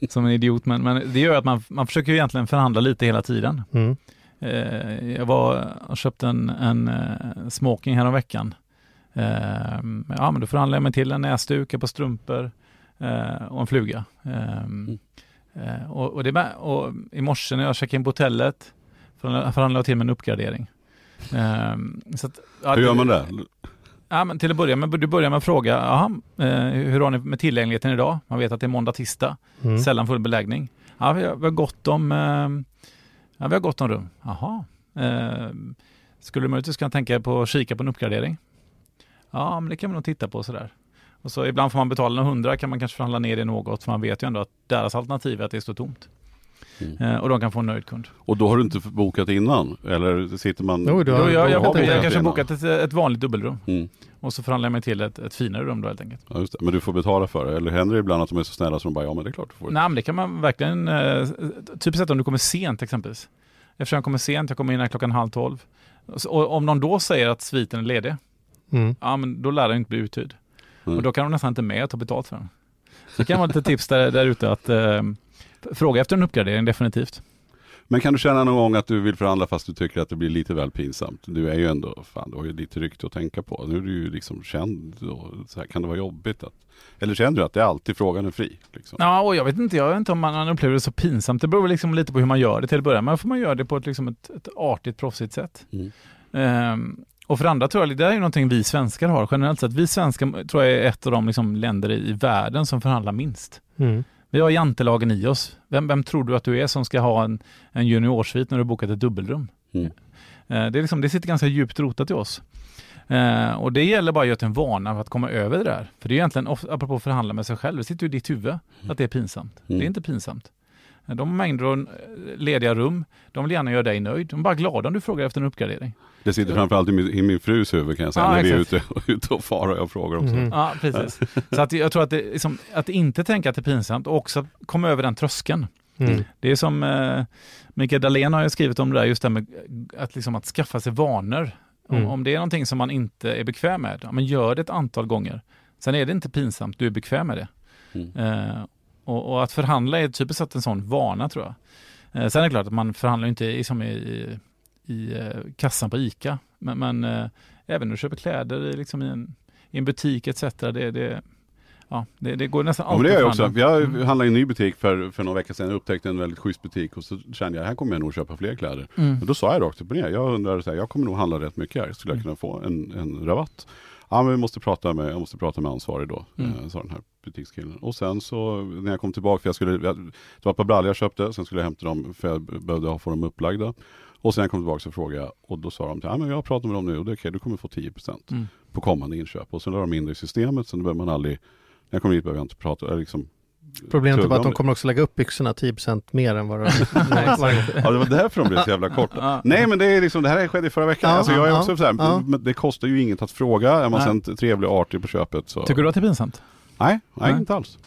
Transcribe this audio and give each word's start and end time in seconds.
som 0.10 0.26
en 0.26 0.32
idiot, 0.32 0.66
men, 0.66 0.82
men 0.82 1.14
det 1.14 1.20
gör 1.20 1.38
att 1.38 1.46
man, 1.46 1.64
man 1.68 1.88
försöker 1.88 2.12
ju 2.12 2.18
egentligen 2.18 2.48
förhandla 2.48 2.82
lite 2.82 3.06
hela 3.06 3.22
tiden. 3.22 3.62
Mm. 3.72 3.98
Eh, 4.40 5.12
jag 5.12 5.26
var 5.26 5.74
och 5.88 5.98
köpte 5.98 6.28
en, 6.28 6.50
en 6.50 6.88
eh, 6.88 7.48
smoking 7.50 7.98
här 7.98 8.06
om 8.06 8.14
veckan. 8.14 8.54
Eh, 9.14 9.24
ja, 10.18 10.32
men 10.32 10.40
då 10.40 10.48
förhandlade 10.48 10.76
jag 10.76 10.84
mig 10.84 10.92
till 10.92 11.12
en 11.12 11.22
näsduk, 11.22 11.74
ett 11.74 11.80
par 11.80 11.88
strumpor 11.88 12.52
och 13.50 13.62
en 13.62 13.68
fluga. 13.68 14.06
Eh, 15.54 15.92
och, 15.92 16.14
och, 16.14 16.24
det, 16.24 16.54
och 16.58 16.94
I 17.12 17.22
morse 17.22 17.56
när 17.56 17.64
jag 17.64 17.76
checkade 17.76 17.96
in 17.96 18.04
på 18.04 18.08
hotellet 18.08 18.74
förhandlade 19.18 19.52
förhandlade 19.52 19.80
jag 19.80 19.86
till 19.86 19.96
mig 19.96 20.06
en 20.06 20.10
uppgradering. 20.10 20.68
Eh, 21.34 21.78
så 22.16 22.28
att, 22.28 22.40
ja, 22.64 22.76
Hur 22.76 22.84
gör 22.84 22.94
man 22.94 23.08
det? 23.08 23.26
Ja, 24.10 24.24
men 24.26 24.40
till 24.40 24.52
att 24.52 24.58
börja 24.58 24.76
med, 24.76 24.90
du 24.90 25.08
börjar 25.08 25.30
med 25.30 25.38
att 25.38 25.44
fråga, 25.44 25.72
jaha, 25.74 26.12
eh, 26.38 26.70
hur 26.70 27.00
har 27.00 27.12
ni 27.12 27.18
med 27.18 27.40
tillgängligheten 27.40 27.92
idag? 27.92 28.20
Man 28.28 28.40
vet 28.40 28.52
att 28.52 28.60
det 28.60 28.66
är 28.66 28.68
måndag, 28.68 28.92
tisdag, 28.92 29.38
Mm. 29.62 29.80
sällan 29.80 30.08
full 30.08 30.20
beläggning. 30.20 30.70
Ja, 30.98 31.14
vi 31.14 31.24
har, 31.26 31.36
vi 31.36 31.44
har 31.44 31.52
gott 31.52 31.88
om, 31.88 32.12
eh, 32.12 32.18
ja, 33.38 33.48
vi 33.48 33.54
har 33.56 33.60
gott 33.60 33.82
om 33.82 33.88
rum. 33.88 34.10
Jaha. 34.22 34.64
Eh, 34.96 35.50
skulle 36.20 36.44
du 36.46 36.50
möjligtvis 36.50 36.78
kunna 36.78 36.90
tänka 36.92 37.20
på 37.20 37.42
att 37.42 37.50
kika 37.50 37.76
på 37.76 37.84
en 37.84 37.88
uppgradering? 37.90 38.38
Ja, 39.32 39.60
men 39.60 39.70
det 39.70 39.76
kan 39.76 39.90
man 39.90 39.94
nog 39.96 40.04
titta 40.06 40.28
på 40.28 40.44
sådär. 40.44 40.74
Och 41.22 41.32
så 41.32 41.46
ibland 41.46 41.72
får 41.72 41.80
man 41.80 41.90
betala 41.90 42.16
några 42.16 42.30
hundra, 42.30 42.58
kan 42.58 42.70
man 42.70 42.80
kanske 42.80 42.96
förhandla 42.98 43.20
ner 43.20 43.36
det 43.38 43.46
något, 43.46 43.84
för 43.84 43.92
man 43.92 44.02
vet 44.02 44.24
ju 44.24 44.28
ändå 44.28 44.40
att 44.40 44.50
deras 44.68 44.96
alternativ 44.96 45.42
är 45.42 45.46
att 45.46 45.52
det 45.52 45.62
står 45.62 45.74
tomt. 45.74 46.10
Mm. 46.82 46.98
Eh, 47.02 47.18
och 47.18 47.30
de 47.30 47.40
kan 47.40 47.52
få 47.52 47.60
en 47.60 47.66
nöjd 47.66 47.86
kund. 47.86 48.08
Och 48.18 48.38
då 48.38 48.48
har 48.48 48.58
du 48.58 48.64
inte 48.64 48.80
bokat 48.90 49.30
innan? 49.30 49.78
Eller 49.88 50.38
sitter 50.38 50.64
man... 50.64 50.86
Jo, 50.90 51.04
du 51.04 51.12
har- 51.12 51.20
jag, 51.20 51.32
jag, 51.32 51.50
jag 51.52 51.64
bokat 51.64 51.86
kanske 51.86 52.12
innan. 52.12 52.24
bokat 52.24 52.52
ett, 52.52 52.64
ett 52.64 52.94
vanligt 52.94 53.20
dubbelrum 53.22 53.58
Mm. 53.68 53.90
och 54.20 54.34
så 54.34 54.44
förhandlar 54.44 54.66
jag 54.68 54.72
mig 54.72 54.82
till 54.82 55.02
ett, 55.02 55.20
ett 55.20 55.34
finare 55.36 55.64
rum 55.64 55.82
då 55.82 55.88
helt 55.88 56.02
enkelt. 56.02 56.22
Ja, 56.30 56.40
just 56.40 56.52
det. 56.54 56.58
Men 56.62 56.74
du 56.74 56.80
får 56.80 56.94
betala 56.94 57.28
för 57.28 57.46
det? 57.46 57.58
Eller 57.58 57.72
händer 57.72 57.96
det 57.96 58.00
ibland 58.00 58.24
att 58.24 58.30
de 58.30 58.38
är 58.38 58.44
så 58.44 58.54
snälla 58.54 58.80
som 58.80 58.90
de 58.90 58.94
bara, 58.94 59.06
ja 59.06 59.14
men 59.14 59.24
det 59.24 59.30
är 59.30 59.32
klart 59.32 59.50
du 59.50 59.56
får. 59.66 59.72
Nej, 59.72 59.84
men 59.84 59.96
det 59.96 60.02
kan 60.02 60.16
man 60.16 60.42
verkligen, 60.42 60.88
eh, 60.88 61.28
typ 61.80 61.96
sett 61.96 62.10
om 62.10 62.18
du 62.18 62.24
kommer 62.24 62.38
sent 62.38 62.82
exempelvis. 62.82 63.30
Eftersom 63.78 63.98
jag 63.98 64.04
kommer 64.04 64.18
sent, 64.18 64.50
jag 64.50 64.58
kommer 64.58 64.74
in 64.74 64.80
här 64.80 64.88
klockan 64.88 65.12
halv 65.12 65.30
tolv. 65.30 65.64
Så- 66.16 66.30
Och 66.30 66.56
om 66.56 66.66
någon 66.66 66.80
då 66.80 67.00
säger 67.00 67.30
att 67.30 67.42
sviten 67.42 67.80
är 67.80 67.84
ledig, 67.84 68.16
Mm. 68.72 68.96
ja 69.02 69.18
men 69.18 69.42
då 69.42 69.52
lär 69.52 69.68
den 69.68 69.78
inte 69.78 69.90
bli 69.90 69.98
uthyrd. 70.00 70.34
Mm. 70.86 70.98
Och 70.98 71.04
då 71.04 71.12
kan 71.12 71.26
de 71.26 71.32
nästan 71.32 71.48
inte 71.48 71.62
med 71.62 71.84
och 71.84 71.90
ta 71.90 71.98
betalt 71.98 72.28
för 72.28 72.36
den. 72.36 72.50
Så 73.08 73.22
det 73.22 73.26
kan 73.26 73.38
vara 73.40 73.48
lite 73.48 73.62
tips 73.62 73.88
där, 73.88 74.12
där 74.12 74.26
ute 74.26 74.52
att 74.52 74.70
eh, 74.70 75.02
fråga 75.74 76.02
efter 76.02 76.16
en 76.16 76.24
uppgradering 76.24 76.66
definitivt. 76.66 77.22
Men 77.92 78.02
kan 78.02 78.14
du 78.14 78.20
känna 78.20 78.44
någon 78.44 78.56
gång 78.56 78.76
att 78.76 78.88
du 78.88 79.00
vill 79.00 79.16
förhandla 79.16 79.48
fast 79.48 79.66
du 79.66 79.74
tycker 79.74 80.02
att 80.02 80.10
det 80.10 80.16
blir 80.16 80.30
lite 80.30 80.54
väl 80.54 80.72
pinsamt? 80.72 81.22
Du 81.26 81.50
är 81.50 81.56
ju 81.56 81.68
ändå, 81.68 82.04
fan 82.14 82.32
du 82.32 82.38
har 82.38 82.46
ju 82.46 82.54
lite 82.54 82.80
rykte 82.80 83.08
att 83.08 83.14
tänka 83.14 83.44
på. 83.44 83.66
Nu 83.68 83.78
är 83.78 83.82
du 83.82 83.92
ju 83.92 84.12
liksom 84.12 84.44
känd 84.44 84.96
och 85.02 85.34
så 85.48 85.60
här, 85.60 85.68
kan 85.68 85.82
det 85.82 85.88
vara 85.88 85.98
jobbigt 85.98 86.44
att... 86.44 86.54
Eller 87.00 87.16
känner 87.16 87.38
du 87.38 87.44
att 87.44 87.54
det 87.54 87.60
är 87.60 87.66
alltid 87.66 87.98
frågan 87.98 88.26
är 88.26 88.32
fri? 88.32 88.60
Liksom? 88.74 88.98
Ja, 89.02 89.22
och 89.22 89.36
jag 89.36 89.46
vet 89.46 89.58
inte, 89.58 89.78
jag 89.78 89.90
vet 89.90 89.98
inte 89.98 90.12
om 90.12 90.20
man, 90.20 90.50
upplever 90.50 90.74
det 90.74 90.80
så 90.80 90.92
pinsamt. 90.92 91.42
Det 91.42 91.48
beror 91.48 91.62
väl 91.62 91.72
liksom 91.72 91.94
lite 91.94 92.14
på 92.14 92.20
hur 92.20 92.26
man 92.26 92.40
gör 92.40 92.62
det 92.62 92.68
till 92.68 92.78
att 92.78 92.84
börja 92.84 93.02
med. 93.02 93.20
får 93.20 93.30
man 93.30 93.40
göra 93.40 93.56
det 93.56 93.66
på 93.66 93.78
ett, 93.78 93.86
liksom 93.86 94.08
ett, 94.08 94.30
ett 94.30 94.48
artigt, 94.56 94.98
proffsigt 94.98 95.34
sätt. 95.34 95.66
Mm. 95.72 95.92
Ehm, 96.34 97.06
och 97.28 97.40
för 97.40 97.46
andra 97.46 97.68
tror 97.68 97.88
jag, 97.88 97.98
det 97.98 98.06
är 98.06 98.12
ju 98.12 98.20
någonting 98.20 98.50
vi 98.50 98.64
svenskar 98.64 99.10
har 99.10 99.28
generellt 99.32 99.60
sett. 99.60 99.74
Vi 99.74 99.88
svenskar 99.88 100.48
tror 100.48 100.64
jag 100.64 100.74
är 100.74 100.82
ett 100.82 101.06
av 101.06 101.12
de 101.12 101.28
liksom 101.28 101.56
länder 101.56 101.92
i, 101.92 102.10
i 102.10 102.14
världen 102.14 102.66
som 102.66 102.82
förhandlar 102.82 103.12
minst. 103.12 103.62
Mm. 103.78 104.04
Vi 104.30 104.40
har 104.40 104.50
jantelagen 104.50 105.12
i 105.12 105.26
oss. 105.28 105.58
Vem, 105.68 105.88
vem 105.88 106.04
tror 106.04 106.24
du 106.24 106.36
att 106.36 106.44
du 106.44 106.62
är 106.62 106.68
som 106.68 106.86
ska 106.86 107.00
ha 107.00 107.24
en, 107.24 107.40
en 107.72 107.88
juniorsvit 107.88 108.52
när 108.52 108.58
du 108.58 108.64
bokat 108.64 108.90
ett 108.90 109.00
dubbelrum? 109.00 109.48
Mm. 109.72 109.86
Eh, 110.48 110.72
det, 110.72 110.80
är 110.80 110.82
liksom, 110.82 111.02
det 111.02 111.10
sitter 111.10 111.28
ganska 111.28 111.48
djupt 111.48 111.80
rotat 111.80 112.12
i 112.12 112.14
oss. 112.14 112.42
Eh, 113.08 113.52
och 113.52 113.74
det 113.74 113.84
gäller 113.84 114.12
bara 114.12 114.22
att 114.22 114.28
göra 114.28 114.36
till 114.36 114.46
en 114.46 114.54
vana 114.54 114.94
för 114.94 115.02
att 115.02 115.10
komma 115.10 115.30
över 115.30 115.58
det 115.58 115.64
där. 115.64 115.92
För 116.00 116.10
det 116.10 116.14
är 116.14 116.16
egentligen, 116.16 116.48
apropå 116.48 116.96
att 116.96 117.04
förhandla 117.04 117.34
med 117.34 117.46
sig 117.46 117.58
själv, 117.58 117.78
det 117.78 117.84
sitter 117.84 118.04
ju 118.04 118.08
i 118.08 118.12
ditt 118.12 118.30
huvud 118.30 118.54
att 118.90 118.98
det 118.98 119.04
är 119.04 119.08
pinsamt. 119.08 119.62
Mm. 119.68 119.80
Det 119.80 119.86
är 119.86 119.88
inte 119.88 120.02
pinsamt. 120.02 120.52
Eh, 121.08 121.16
De 121.16 121.30
har 121.30 121.36
mängder 121.36 121.66
av 121.66 121.80
eh, 121.80 121.86
lediga 122.38 122.76
rum, 122.76 123.06
de 123.32 123.44
vill 123.44 123.52
gärna 123.52 123.72
göra 123.72 123.84
dig 123.84 124.00
nöjd. 124.00 124.28
De 124.28 124.40
är 124.40 124.44
bara 124.44 124.56
glada 124.56 124.88
om 124.88 124.94
du 124.94 125.02
frågar 125.02 125.26
efter 125.26 125.42
en 125.42 125.48
uppgradering. 125.48 125.94
Det 126.24 126.34
sitter 126.34 126.54
framförallt 126.54 126.90
i 126.90 126.92
min, 126.92 127.10
i 127.10 127.22
min 127.22 127.40
frus 127.40 127.74
huvud 127.74 127.98
kan 127.98 128.04
jag 128.04 128.14
säga, 128.14 128.26
Ja, 128.26 128.32
när 128.32 128.44
vi 128.44 128.52
är 128.52 128.62
exakt. 128.62 128.92
ute, 128.98 129.12
ute 129.12 129.34
och 129.34 129.44
far 129.44 129.68
och 129.68 129.78
jag 129.78 129.92
frågar 129.92 130.18
också. 130.18 130.36
Mhm. 130.36 130.50
Ja, 130.52 130.74
precis. 130.82 131.20
Så 131.52 131.62
att 131.62 131.72
jag 131.72 131.92
tror 131.92 132.04
att 132.04 132.10
det, 132.10 132.18
liksom, 132.32 132.58
att 132.74 132.90
inte 132.90 133.24
tänka 133.24 133.50
att 133.50 133.56
det 133.56 133.62
är 133.62 133.64
pinsamt 133.64 134.08
och 134.08 134.16
också 134.16 134.48
komma 134.66 134.90
över 134.90 135.04
den 135.04 135.16
tröskeln. 135.16 135.68
Mm. 135.98 136.24
Det 136.40 136.52
är 136.52 136.56
som 136.56 136.84
eh, 136.84 137.24
Mikael 137.70 138.02
Dahlén 138.02 138.34
har 138.34 138.44
ju 138.44 138.50
skrivit 138.50 138.80
om 138.80 138.94
det 138.94 139.00
där, 139.00 139.06
just 139.06 139.22
det 139.22 139.26
här 139.28 139.34
med 139.34 139.46
att, 139.98 140.16
liksom, 140.16 140.36
att 140.36 140.46
skaffa 140.46 140.80
sig 140.80 140.92
vanor. 140.94 141.52
Om, 141.90 141.98
Mm. 141.98 142.10
om 142.10 142.24
det 142.24 142.32
är 142.32 142.36
någonting 142.36 142.66
som 142.66 142.78
man 142.78 142.92
inte 142.92 143.34
är 143.34 143.44
bekväm 143.44 143.82
med, 143.82 144.00
ja, 144.04 144.12
men 144.12 144.26
gör 144.26 144.56
det 144.56 144.62
ett 144.62 144.70
antal 144.70 145.06
gånger. 145.06 145.42
Sen 145.80 145.96
är 145.96 146.06
det 146.06 146.12
inte 146.12 146.30
pinsamt, 146.30 146.80
du 146.80 146.86
är 146.86 146.90
bekväm 146.90 147.28
med 147.28 147.38
det. 147.38 147.48
Mm. 148.00 148.16
Eh, 148.50 148.64
och, 149.04 149.32
och 149.34 149.44
att 149.44 149.52
förhandla 149.52 150.00
är 150.00 150.08
typiskt 150.08 150.38
sett 150.38 150.56
en 150.56 150.62
sån 150.62 150.90
vana 150.90 151.30
tror 151.30 151.46
jag. 151.46 151.54
Eh, 152.24 152.28
sen 152.30 152.40
är 152.40 152.44
det 152.44 152.50
klart 152.50 152.68
att 152.68 152.74
man 152.74 152.94
förhandlar 152.94 153.28
inte 153.28 153.46
i, 153.46 153.64
som 153.64 153.82
i, 153.82 153.86
i, 153.92 154.40
i 154.90 155.14
eh, 155.20 155.52
kassan 155.56 155.90
på 155.90 155.98
ICA, 155.98 156.40
men, 156.60 156.80
men 156.80 157.04
eh, 157.04 157.26
även 157.66 157.88
när 157.88 157.94
du 157.94 157.98
köper 157.98 158.16
kläder 158.16 158.62
i, 158.66 158.74
liksom 158.74 159.02
i, 159.02 159.08
en, 159.08 159.36
i 159.72 159.78
en 159.78 159.86
butik 159.86 160.28
etc. 160.28 160.44
Det, 160.60 160.92
det, 160.92 161.22
ja, 161.88 162.06
det, 162.20 162.36
det 162.36 162.48
går 162.48 162.64
nästan 162.64 162.86
Ja, 162.86 162.92
alltid 162.94 163.06
det 163.06 163.14
gör 163.14 163.20
jag 163.20 163.28
också. 163.30 163.52
Jag 163.56 163.82
Mm. 163.84 164.06
handlade 164.06 164.26
i 164.26 164.28
en 164.28 164.34
ny 164.34 164.46
butik 164.46 164.76
för, 164.76 165.12
för 165.12 165.24
några 165.24 165.36
veckor 165.36 165.54
sedan 165.54 165.70
och 165.70 165.76
upptäckte 165.76 166.10
en 166.10 166.18
väldigt 166.20 166.40
schysst 166.40 166.62
butik 166.62 166.98
och 166.98 167.04
så 167.04 167.20
kände 167.34 167.58
jag 167.58 167.66
här 167.66 167.76
kommer 167.76 167.92
jag 167.94 168.00
nog 168.00 168.14
köpa 168.14 168.38
fler 168.38 168.56
kläder. 168.56 168.88
Mm. 168.96 169.20
Och 169.22 169.26
då 169.26 169.34
sa 169.34 169.54
jag 169.54 169.62
rakt 169.62 169.82
upp 169.82 169.90
och 169.90 169.96
ner, 169.96 170.10
jag 170.10 170.34
undrar 170.36 170.62
så 170.62 170.70
här, 170.70 170.78
jag 170.78 170.90
kommer 170.90 171.06
nog 171.06 171.16
handla 171.16 171.40
rätt 171.40 171.58
mycket 171.58 171.86
här, 171.86 171.94
skulle 171.94 172.12
jag 172.12 172.16
Mm. 172.16 172.24
kunna 172.24 172.36
få 172.36 172.60
en, 172.68 172.92
en 172.92 173.26
rabatt? 173.26 173.68
Ja 174.12 174.24
men 174.24 174.32
vi 174.32 174.38
måste 174.38 174.60
prata 174.60 174.94
med, 174.94 175.12
jag 175.12 175.20
måste 175.20 175.38
prata 175.38 175.62
med 175.62 175.72
ansvarig 175.72 176.08
då, 176.08 176.26
Mm. 176.38 176.52
eh, 176.60 176.68
sa 176.68 176.82
den 176.82 176.90
här 176.92 177.02
butikskillen. 177.26 177.78
Och 177.78 177.96
sen 177.96 178.22
så 178.22 178.62
när 178.62 178.92
jag 178.92 179.00
kom 179.00 179.14
tillbaka, 179.14 179.42
för 179.42 179.48
jag 179.48 179.56
skulle, 179.56 179.72
jag, 179.72 179.98
det 179.98 180.12
var 180.44 180.52
ett 180.52 180.58
par 180.58 180.64
brallor 180.64 180.88
jag 180.88 180.96
köpte, 180.96 181.34
sen 181.34 181.46
skulle 181.46 181.62
jag 181.62 181.66
hämta 181.66 181.86
dem 181.86 182.14
för 182.14 182.28
jag 182.28 182.42
behövde 182.42 182.88
ha- 182.90 183.00
få 183.00 183.10
dem 183.10 183.24
upplagda. 183.24 183.74
Och 184.22 184.34
sen 184.34 184.42
när 184.42 184.44
jag 184.44 184.52
kom 184.52 184.60
tillbaka 184.60 184.80
så 184.80 184.92
frågade 184.92 185.32
och 185.48 185.60
då 185.60 185.72
sa 185.72 185.88
de, 185.88 186.00
ja 186.04 186.18
men 186.18 186.28
jag 186.28 186.36
har 186.36 186.42
pratat 186.42 186.66
med 186.66 186.76
dem 186.76 186.86
nu 186.86 186.98
och 186.98 187.06
det 187.06 187.12
är 187.12 187.16
okej, 187.16 187.32
du 187.32 187.40
kommer 187.40 187.58
få 187.58 187.68
10% 187.68 188.32
Mm. 188.32 188.48
på 188.72 188.82
kommande 188.82 189.18
inköp. 189.18 189.48
Och 189.50 189.62
sen 189.62 189.74
la 189.74 189.80
de 189.80 189.94
in 189.94 190.06
det 190.06 190.12
i 190.12 190.16
systemet, 190.16 190.68
sen 190.68 190.84
behöver 190.84 190.98
man 190.98 191.10
aldrig, 191.10 191.34
när 191.34 191.40
jag 191.98 192.02
kommer 192.02 192.16
dit 192.16 192.24
behöver 192.24 192.40
jag 192.40 192.46
inte 192.46 192.56
prata, 192.56 192.88
eller 192.88 192.98
liksom 192.98 193.28
Problemet 193.92 194.26
är 194.26 194.28
bara 194.28 194.40
att 194.40 194.44
de 194.44 194.54
kommer 194.54 194.72
också 194.72 194.88
lägga 194.88 195.02
upp 195.02 195.16
byxorna 195.16 195.54
10% 195.54 196.02
mer 196.12 196.36
än 196.36 196.48
vad 196.48 196.60
de... 196.60 196.66
Ja 196.94 197.92
det 197.92 197.98
var 197.98 198.10
därför 198.10 198.42
de 198.42 198.50
blev 198.50 198.64
så 198.64 198.70
jävla 198.70 198.90
korta. 198.90 199.42
Nej 199.44 199.68
men 199.68 199.80
det 199.80 199.86
är 199.86 200.02
liksom, 200.02 200.24
det 200.24 200.30
här 200.30 200.48
skedde 200.48 200.68
i 200.68 200.70
förra 200.70 200.86
veckan. 200.86 201.10
Ja, 201.12 201.18
alltså 201.18 201.34
jag 201.34 201.46
är 201.46 201.50
ja, 201.50 201.60
också 201.60 201.78
så 201.78 201.84
här, 201.84 201.96
ja. 202.00 202.24
men 202.26 202.44
det 202.44 202.54
kostar 202.54 202.88
ju 202.88 203.02
inget 203.02 203.22
att 203.22 203.32
fråga. 203.32 203.72
Är 203.74 203.90
man 203.90 204.00
Nej. 204.14 204.22
sen 204.24 204.36
trevlig 204.36 204.70
och 204.70 204.78
artig 204.82 205.02
på 205.02 205.08
köpet 205.08 205.50
så... 205.50 205.64
Tycker 205.66 205.82
du 205.84 205.90
att 205.90 205.96
det 205.96 206.00
är 206.00 206.02
pinsamt? 206.02 206.42
Nej, 206.78 207.00
nej, 207.14 207.32
Nej. 207.32 207.40
inte 207.40 207.56
alls. 207.56 207.78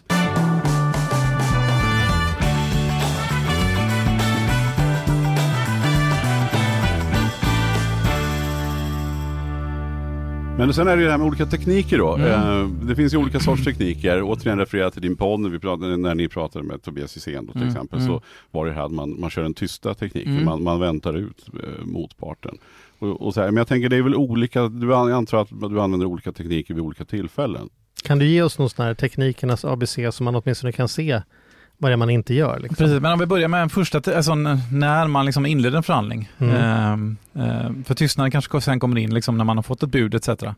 Men 10.59 10.75
sen 10.75 10.89
är 10.89 10.97
det 10.97 11.01
ju 11.03 11.05
det 11.07 11.11
här 11.11 11.19
med 11.19 11.27
olika 11.27 11.47
tekniker 11.47 11.99
då. 11.99 12.15
Mm. 12.17 12.61
Eh, 12.61 12.69
det 12.87 12.97
finns 12.97 13.15
ju 13.15 13.19
olika 13.19 13.41
sorts 13.41 13.65
tekniker. 13.65 14.23
Återigen 14.23 14.59
referera 14.59 14.91
till 14.91 15.03
din 15.03 15.17
podd 15.17 15.41
när, 15.41 15.49
vi 15.49 15.59
pratade, 15.59 15.97
när 15.97 16.15
ni 16.15 16.29
pratade 16.29 16.65
med 16.65 16.83
Tobias 16.83 17.17
Hysén 17.17 17.47
till 17.47 17.57
Mm, 17.57 17.69
exempel. 17.69 17.99
mm. 17.99 18.11
Så 18.13 18.23
var 18.51 18.67
det 18.67 18.73
här 18.73 18.83
att 18.85 18.93
man, 18.93 19.21
man 19.21 19.31
kör 19.31 19.43
den 19.43 19.55
tysta 19.55 19.95
tekniken. 19.95 20.33
Mm. 20.33 20.45
Man, 20.45 20.63
man 20.63 20.81
väntar 20.81 21.17
ut 21.17 21.47
eh, 21.55 21.85
motparten. 21.85 22.59
Och, 22.99 23.27
och 23.27 23.35
så 23.35 23.41
här, 23.41 23.47
men 23.47 23.57
jag 23.57 23.67
tänker 23.69 23.89
det 23.89 23.97
är 23.97 24.03
väl 24.03 24.15
olika, 24.15 24.69
du 24.69 24.87
jag 24.89 25.11
antar 25.11 25.39
att 25.43 25.49
du 25.71 25.81
använder 25.81 26.07
olika 26.07 26.33
tekniker 26.33 26.75
vid 26.75 26.83
olika 26.83 27.05
tillfällen. 27.05 27.69
Kan 28.05 28.19
du 28.19 28.27
ge 28.27 28.43
oss 28.43 28.59
någon 28.59 28.71
sån 28.71 28.85
här 28.85 28.95
teknikernas 28.95 29.65
ABC 29.65 29.99
så 30.13 30.23
man 30.25 30.35
åtminstone 30.37 30.73
kan 30.73 30.89
se 30.89 31.23
vad 31.83 31.91
det 31.91 31.93
är 31.95 31.97
man 31.97 32.11
inte 32.11 32.35
gör? 32.35 32.59
Liksom? 32.59 32.77
Precis, 32.77 33.01
men 33.01 33.13
om 33.13 33.19
vi 33.19 33.27
börjar 33.27 33.49
med 33.49 33.63
en 33.63 33.69
första, 33.71 34.17
alltså 34.17 34.35
när 34.35 35.07
man 35.07 35.27
liksom 35.27 35.47
inleder 35.47 35.77
en 35.77 35.83
förhandling. 35.83 36.31
Mm. 36.39 37.17
Ehm, 37.35 37.85
för 37.85 37.95
tystnaden 37.95 38.31
kanske 38.31 38.61
sen 38.61 38.81
kommer 38.81 38.99
in 39.01 39.15
liksom 39.15 39.39
när 39.39 39.45
man 39.45 39.57
har 39.59 39.63
fått 39.63 39.83
ett 39.83 39.89
bud 39.91 40.15
etc. 40.15 40.29
Ehm, 40.29 40.55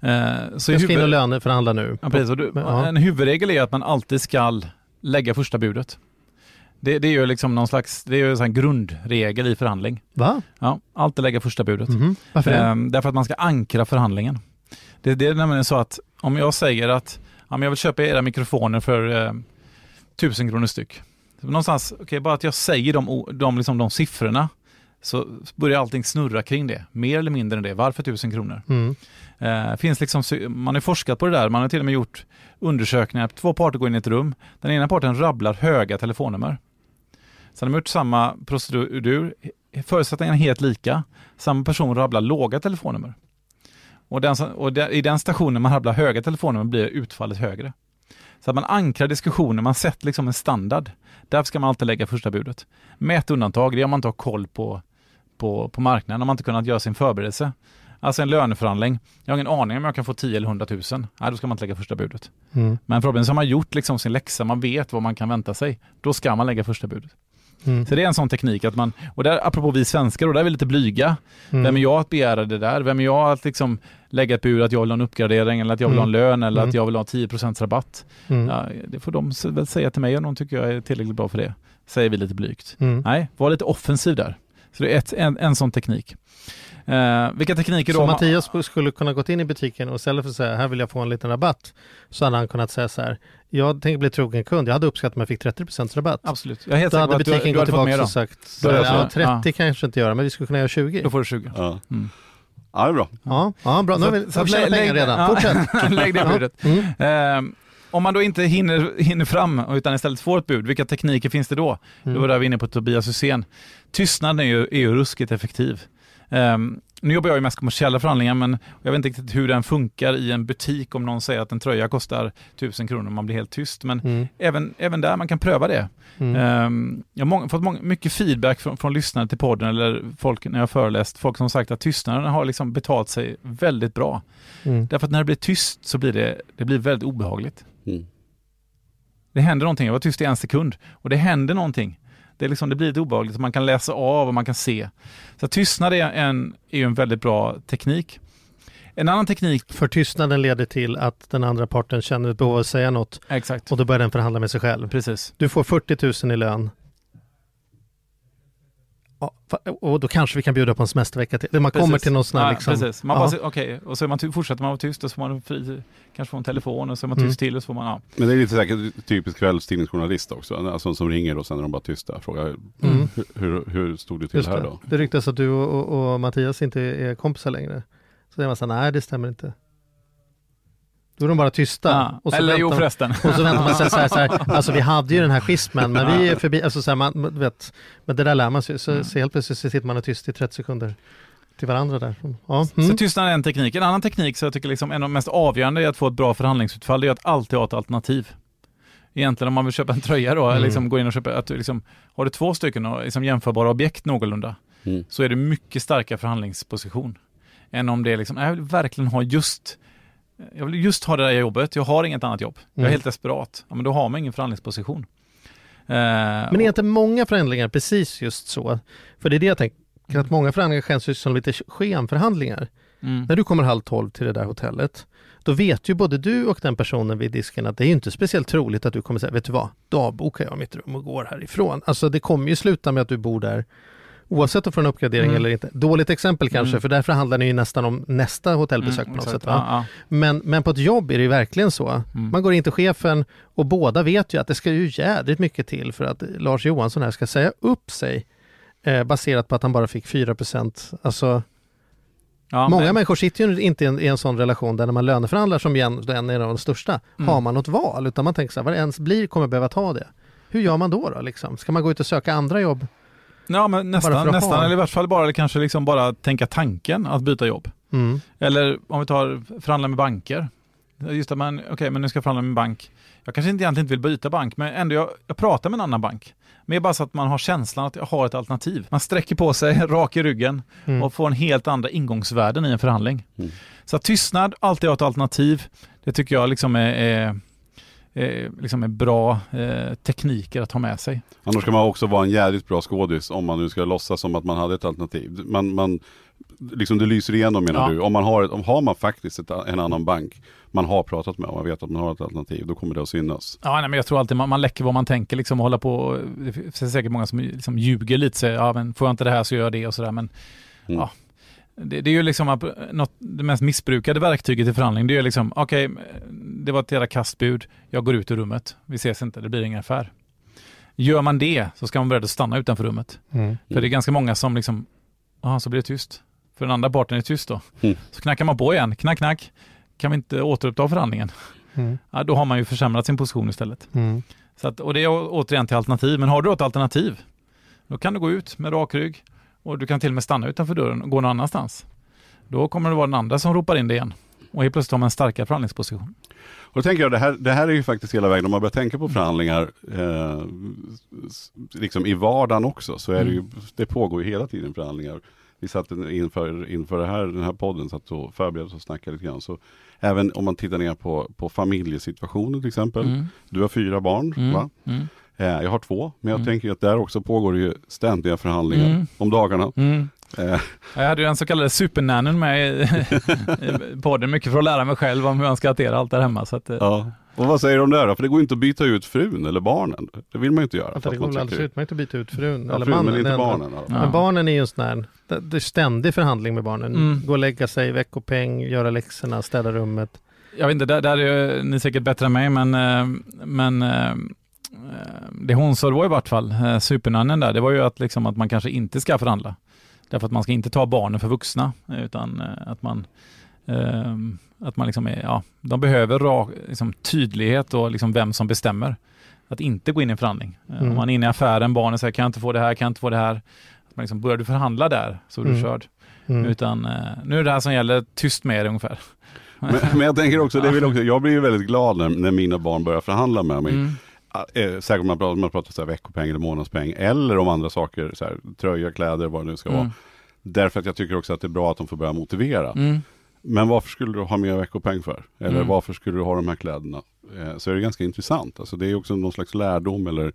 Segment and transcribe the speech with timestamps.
[0.00, 1.98] så Jag ska in och huvud- löneförhandla nu.
[2.02, 2.36] Ja, precis.
[2.36, 2.86] Du, ja.
[2.86, 4.60] En huvudregel är att man alltid ska
[5.00, 5.98] lägga första budet.
[6.80, 10.02] Det, det är ju liksom någon slags, det är ju en grundregel i förhandling.
[10.14, 10.42] Va?
[10.58, 11.88] Ja, alltid lägga första budet.
[11.88, 12.16] Mhm.
[12.32, 12.56] Varför det?
[12.56, 14.38] Ehm, därför att man ska ankra förhandlingen.
[15.02, 18.02] Det, det är nämligen så att om jag säger att ja, men jag vill köpa
[18.02, 19.32] era mikrofoner för eh,
[20.20, 21.02] tusen kronor styck.
[21.40, 24.48] Någonstans, okej, bara att jag säger de, de, liksom de siffrorna
[25.02, 26.84] så börjar allting snurra kring det.
[26.92, 27.74] Mer eller mindre än det.
[27.74, 28.62] Varför tusen kronor?
[28.68, 28.94] Mm.
[29.38, 31.48] Eh, finns liksom, man har forskat på det där.
[31.48, 32.26] Man har till och med gjort
[32.58, 33.28] undersökningar.
[33.28, 34.34] Två parter går in i ett rum.
[34.60, 36.58] Den ena parten rabblar höga telefonnummer.
[37.54, 39.34] Sen har de gjort samma procedur.
[39.86, 41.04] Förutsättningarna är helt lika.
[41.36, 43.14] Samma person rabblar låga telefonnummer.
[44.08, 47.72] Och, den, och där- i den stationen man rabblar höga telefonnummer blir utfallet högre.
[48.40, 50.90] Så att man ankrar diskussionen, man sätter liksom en standard.
[51.28, 52.66] Därför ska man alltid lägga första budet.
[52.98, 54.82] Med ett undantag, det är om man inte har koll på,
[55.38, 57.52] på, på marknaden, om man inte kunnat göra sin förberedelse.
[58.00, 58.98] Alltså en löneförhandling.
[59.24, 60.80] Jag har ingen aning om jag kan få 10 eller 100 000.
[61.20, 62.30] Nej, då ska man inte lägga första budet.
[62.52, 62.78] Mm.
[62.86, 65.80] Men förhoppningsvis har man gjort liksom sin läxa, man vet vad man kan vänta sig.
[66.00, 67.10] Då ska man lägga första budet.
[67.64, 67.86] Mm.
[67.86, 70.40] Så det är en sån teknik att man, och där apropå vi svenskar, och där
[70.40, 71.16] är vi lite blyga.
[71.50, 71.62] Mm.
[71.64, 72.80] Vem är jag att begära det där?
[72.80, 73.78] Vem är jag att liksom
[74.10, 76.12] lägga ett bud att jag vill ha en uppgradering eller att jag vill ha en
[76.12, 76.68] lön eller Mm.
[76.68, 78.04] att jag vill ha 10% rabatt?
[78.28, 78.48] Mm.
[78.48, 81.28] Ja, det får de väl säga till mig om de tycker jag är tillräckligt bra
[81.28, 81.54] för det.
[81.86, 82.76] Säger vi lite blygt.
[82.78, 83.00] Mm.
[83.00, 84.36] Nej, var lite offensiv där.
[84.72, 86.14] Så det är ett, en, en sån teknik.
[86.88, 87.98] Eh, vilka tekniker då?
[87.98, 90.78] Så Mattias skulle kunna gått in i butiken och istället för att säga här vill
[90.80, 91.74] jag få en liten rabatt
[92.10, 93.18] så hade han kunnat säga så här
[93.50, 96.20] jag tänker bli trogen kund, jag hade uppskattat om jag fick 30% rabatt.
[96.22, 96.66] Absolut.
[96.66, 99.08] Jag är helt Då hade du, butiken du gått tillbaka och sagt Då ja, så.
[99.14, 99.52] 30 Ja.
[99.56, 101.02] kanske inte göra men vi skulle kunna göra 20.
[101.02, 101.50] Då får du 20.
[101.56, 102.10] Ja, Mm.
[102.72, 103.08] ja det är bra.
[103.22, 103.96] Ja, ja bra.
[103.96, 105.20] Nu har vi Så så lä- pengar lägg- redan.
[105.20, 105.26] ja.
[105.28, 105.56] Fortsätt.
[105.92, 106.64] Lägg det budet.
[106.64, 107.46] Mm.
[107.48, 107.52] Eh,
[107.90, 111.48] om man då inte hinner, hinner fram utan istället får ett bud, vilka tekniker finns
[111.48, 111.78] det då?
[112.04, 112.20] Mm.
[112.22, 113.44] Då var vi inne på Tobias Hysén.
[113.90, 115.82] Tystnaden är ju, är ju ruskigt effektiv.
[116.30, 119.62] Ehm, nu jobbar jag ju mest kommersiella förhandlingar, men jag vet inte riktigt hur den
[119.62, 123.26] funkar i en butik om någon säger att en tröja kostar 1000 kronor och man
[123.26, 123.84] blir helt tyst.
[123.84, 124.28] Men Mm.
[124.38, 125.88] även, även där man kan pröva det.
[126.18, 126.36] Mm.
[126.36, 130.44] Ehm, jag har många, fått många, mycket feedback från, från lyssnare till podden eller folk
[130.44, 134.22] när jag har föreläst, folk som sagt att tystnaden har liksom betalt sig väldigt bra.
[134.62, 134.86] Mm.
[134.86, 137.64] Därför att när det blir tyst så blir det, det blir väldigt obehagligt.
[137.86, 138.06] Mm.
[139.32, 141.98] Det händer någonting, jag var tyst i en sekund och det händer någonting.
[142.38, 144.88] Det, är liksom, det blir lite obehagligt, man kan läsa av och man kan se.
[145.40, 148.20] Så tystnad är, en, är en väldigt bra teknik.
[148.94, 152.60] En annan teknik, För tystnaden leder till att den andra parten känner ett behov av
[152.60, 154.88] att säga något exakt, och då börjar den förhandla med sig själv.
[154.88, 155.34] precis.
[155.36, 156.70] Du får 40 000 i lön.
[159.80, 161.60] Och då kanske vi kan bjuda på en semestervecka till.
[161.60, 162.02] Man kommer Precis.
[162.02, 162.72] till någon sån här ja, liksom.
[162.74, 163.04] Precis.
[163.04, 163.30] Man Ja.
[163.30, 165.82] bara, okej, och så är man, fortsätter man vara tyst och så får man fri,
[166.16, 167.30] kanske få en telefon och så är man Mm.
[167.30, 168.00] tyst till och så får man, ja.
[168.16, 170.54] Men det är lite säkert typiskt kvällstidningsjournalist också.
[170.56, 172.20] Alltså som ringer och sen är de bara tysta.
[172.20, 173.08] Frågar Mm.
[173.14, 174.62] hur, hur, hur stod det till Just här det.
[174.62, 174.80] då?
[174.84, 177.82] det ryktas att du och, och, och Mattias inte är kompisar längre.
[178.28, 179.52] Så säger man så här, nej det stämmer inte.
[181.18, 181.88] Då är de bara tysta.
[181.90, 182.20] ja.
[182.24, 183.10] Och så Eller väntar jo man- förresten.
[183.10, 185.40] Och så väntar man sig så här, så här, alltså vi hade ju den här
[185.40, 187.72] schismen men vi är förbi, alltså så här, man, vet,
[188.04, 189.04] men det där lär man sig, så, Mm.
[189.04, 190.94] så helt plötsligt så sitter man och tyst i 30 sekunder
[191.58, 192.14] till varandra där.
[192.48, 192.96] Ja, Så mm.
[192.96, 193.74] tystnad är en teknik.
[193.74, 196.06] En annan teknik som jag tycker liksom en av de mest avgörande i att få
[196.06, 198.28] ett bra förhandlingsutfall, det är att alltid ha ett alternativ.
[199.14, 200.56] Egentligen om man vill köpa en tröja då, Mm.
[200.56, 201.82] eller liksom gå in och köpa, att du liksom,
[202.16, 204.54] har du två stycken och liksom jämförbara objekt någorlunda,
[204.84, 205.04] Mm.
[205.08, 207.18] så är det mycket starkare förhandlingsposition.
[207.70, 209.78] Än om det är liksom, "Nej, jag vill verkligen ha just,
[210.54, 212.58] jag vill just ha det där jobbet, jag har inget annat jobb.
[212.74, 212.90] Jag är Mm.
[212.92, 213.64] helt desperat.
[213.68, 215.06] Ja, men då har man ingen förhandlingsposition.
[215.86, 215.94] Eh,
[216.52, 218.78] Men är inte många förändringar precis just så?
[219.18, 219.76] För det är det jag tänker,
[220.18, 222.68] att många förändringar känns som lite skenförhandlingar.
[223.00, 223.26] mm.
[223.28, 225.06] När du kommer halv tolv till det där hotellet,
[225.42, 228.48] då vet ju både du och den personen vid disken att det är inte speciellt
[228.48, 231.24] troligt att du kommer säga, vet du vad, då avbokar jag mitt rum och går
[231.30, 231.82] härifrån.
[231.86, 233.64] Alltså det kommer ju sluta med att du bor där
[234.28, 235.36] oavsett om du får en uppgradering Mm.
[235.36, 235.70] eller inte.
[235.72, 236.80] Dåligt exempel kanske, Mm.
[236.80, 239.42] för därför handlar det ju nästan om nästa hotellbesök på något sätt.
[239.46, 239.84] Ja, ja.
[240.08, 241.88] Men, men på ett jobb är det ju verkligen så.
[241.88, 242.30] Mm.
[242.30, 245.66] Man går in till chefen och båda vet ju att det ska ju jädrigt mycket
[245.66, 248.26] till för att Lars Johansson här ska säga upp sig
[248.82, 250.34] eh, baserat på att han bara fick 4
[251.02, 251.42] Alltså,
[252.50, 254.92] Ja, många men- människor sitter ju inte i en, i en sån relation där när
[254.92, 257.28] man löneförhandlar som igen, är en av de största, Mm.
[257.28, 258.06] har man något val?
[258.06, 260.06] Utan man tänker så här, vad det ens blir kommer behöva ta det.
[260.50, 261.10] Hur gör man då?
[261.10, 261.56] då liksom?
[261.56, 262.86] Ska man gå ut och söka andra jobb?
[263.48, 267.06] Ja, men nästan, nästan eller i vart fall bara, eller kanske liksom bara tänka tanken
[267.06, 267.70] att byta jobb.
[267.92, 268.20] Mm.
[268.38, 270.48] Eller om vi tar förhandla med banker.
[271.10, 272.90] Just att man, okej, men nu ska jag förhandla med en bank.
[273.24, 275.80] Jag kanske inte egentligen inte vill byta bank, men ändå jag, jag pratar med en
[275.80, 276.34] annan bank.
[276.66, 278.86] Men bara så att man har känslan att jag har ett alternativ.
[278.90, 281.02] Man sträcker på sig, rak i ryggen Mm.
[281.02, 283.26] och får en helt andra ingångsvärden i en förhandling.
[283.38, 283.50] Mm.
[283.84, 285.62] Så att tystnad, alltid ha ett alternativ.
[286.04, 287.40] Det tycker jag liksom är, är,
[288.18, 291.22] är, liksom är bra eh, tekniker att ha med sig.
[291.44, 294.34] Annars ska man också vara en jävligt bra skådis om man nu ska låtsas som
[294.34, 295.40] att man hade ett alternativ.
[295.44, 295.98] Man, man,
[296.72, 297.88] liksom det lyser igenom menar Ja.
[297.94, 298.00] du.
[298.00, 301.48] Om man har, om har man faktiskt ett, en annan bank man har pratat med
[301.48, 303.58] och man vet att man har ett alternativ, då kommer det att synas.
[303.62, 305.78] Ja, nej, men jag tror alltid man, man läcker vad man tänker liksom och hålla
[305.78, 306.18] på.
[306.38, 309.30] Det finns säkert många som liksom ljuger lite, säger ja men får jag inte det
[309.30, 310.12] här så gör jag det och sådär.
[310.12, 310.28] Men
[310.88, 311.00] Mm.
[311.00, 311.10] ja,
[311.84, 312.62] det, det är ju liksom att
[312.92, 315.06] något, det mest missbrukade verktyget i förhandling.
[315.06, 315.88] Det är ju liksom, okej,
[316.64, 319.62] det var ett jävla kastbud, jag går ut ur rummet, vi ses inte, det blir
[319.62, 320.12] ingen affär.
[320.96, 323.18] Gör man det så ska man vara beredd att stanna utanför rummet.
[323.30, 323.58] Mm.
[323.68, 324.86] För det är ganska många som liksom,
[325.42, 326.22] ja så blir det tyst.
[326.56, 327.60] För den andra parten är tyst då.
[327.80, 327.96] Mm.
[328.10, 329.52] Så knackar man på igen, knack knack.
[329.96, 331.30] Kan vi inte återuppta förhandlingen?
[331.74, 331.98] Mm.
[332.10, 333.88] Ja, då har man ju försämrat sin position istället.
[333.92, 334.22] Mm.
[334.56, 336.20] Så att, och det är återigen till alternativ.
[336.20, 337.20] Men har du ett alternativ,
[337.86, 339.24] då kan du gå ut med rak rygg
[339.68, 341.86] och du kan till och med stanna utanför dörren och gå någon annanstans.
[342.48, 344.14] Då kommer det vara den andra som ropar in det igen.
[344.50, 346.14] Och helt plötsligt har man en starkare förhandlingsposition.
[346.60, 348.60] Och då tänker jag, det här, det här är ju faktiskt hela vägen, om man
[348.60, 350.42] börjar tänka på förhandlingar eh,
[351.74, 353.44] liksom i vardagen också, så är det ju,
[353.76, 355.20] det pågår ju hela tiden förhandlingar.
[355.60, 359.16] Vi satt inför, inför det här, den här podden, satt och förberedde oss och snackade
[359.16, 359.40] lite grann.
[359.40, 359.58] Så
[360.00, 363.06] även om man tittar ner på, på familjesituationen till exempel.
[363.06, 363.26] Mm.
[363.50, 364.52] Du har fyra barn, Mm.
[364.52, 364.70] va?
[364.84, 365.08] Mm.
[365.40, 366.46] Eh, jag har två, men jag Mm.
[366.46, 369.06] tänker att där också pågår det ju ständiga förhandlingar Mm.
[369.18, 369.72] om dagarna.
[369.76, 370.08] Mm.
[370.38, 370.60] Eh,
[370.96, 372.80] Jag hade ju den så kallade supernannen med
[373.96, 376.20] i, podden, mycket för att lära mig själv om hur man ska hantera allt där
[376.20, 376.46] hemma.
[376.46, 377.10] Så att, eh, ja.
[377.34, 378.16] Och vad säger du om det då?
[378.16, 380.08] För det går inte att byta ut frun eller barnen.
[380.32, 380.94] Det vill man ju inte göra.
[381.10, 383.12] Det går väl alldeles utmärkt att byta ut frun Ja, eller frun, mannen.
[383.12, 383.70] men inte barnen.
[383.74, 383.82] Ja.
[383.88, 385.04] Men barnen är ju en sån här,
[385.40, 386.94] det, är ständig förhandling med barnen.
[386.96, 387.22] Mm.
[387.26, 390.10] Gå och lägga sig, veckopeng, göra läxorna, städa rummet.
[390.58, 392.70] Jag vet inte, där, där är ni säkert bättre än mig, men,
[393.44, 393.84] men
[395.32, 398.26] det hon sa då i vart fall, eh, supernannen där, det var ju att, liksom,
[398.26, 399.54] att man kanske inte ska förhandla.
[400.10, 403.06] Därför att man ska inte ta barnen för vuxna, utan eh, att man
[403.66, 404.14] eh,
[404.60, 408.96] att man liksom är, ja, de behöver rak, liksom, tydlighet och liksom vem som bestämmer.
[409.48, 410.58] Att inte gå in i en förhandling.
[410.68, 410.90] Eh, Mm.
[410.90, 412.86] Om man är inne i affären, barnen säger kan jag inte få det här, kan
[412.86, 413.34] jag inte få det här.
[413.88, 415.62] Att man liksom, börjar du förhandla där så är du Mm.
[415.62, 415.84] körd.
[416.26, 416.44] Mm.
[416.46, 416.92] Utan eh,
[417.24, 418.98] nu är det här som gäller, tyst med er ungefär.
[419.58, 422.30] Men, men jag tänker också, det vill också, jag blir ju väldigt glad när, när
[422.30, 423.72] mina barn börjar förhandla med mig.
[423.72, 423.92] Mm.
[424.54, 427.70] Eh, säkert om man pratar, man pratar så här veckopeng eller månadspeng eller om andra
[427.70, 429.80] saker, så här, tröja, kläder, vad det nu ska Mm.
[429.80, 429.90] vara.
[430.42, 432.72] Därför att jag tycker också att det är bra att de får börja motivera.
[432.72, 432.98] Mm.
[433.42, 435.24] Men varför skulle du ha mer veckopeng för?
[435.38, 435.66] Eller Mm.
[435.68, 437.02] varför skulle du ha de här kläderna?
[437.38, 438.60] Eh, så är det ganska intressant.
[438.60, 440.32] Alltså det är också någon slags lärdom eller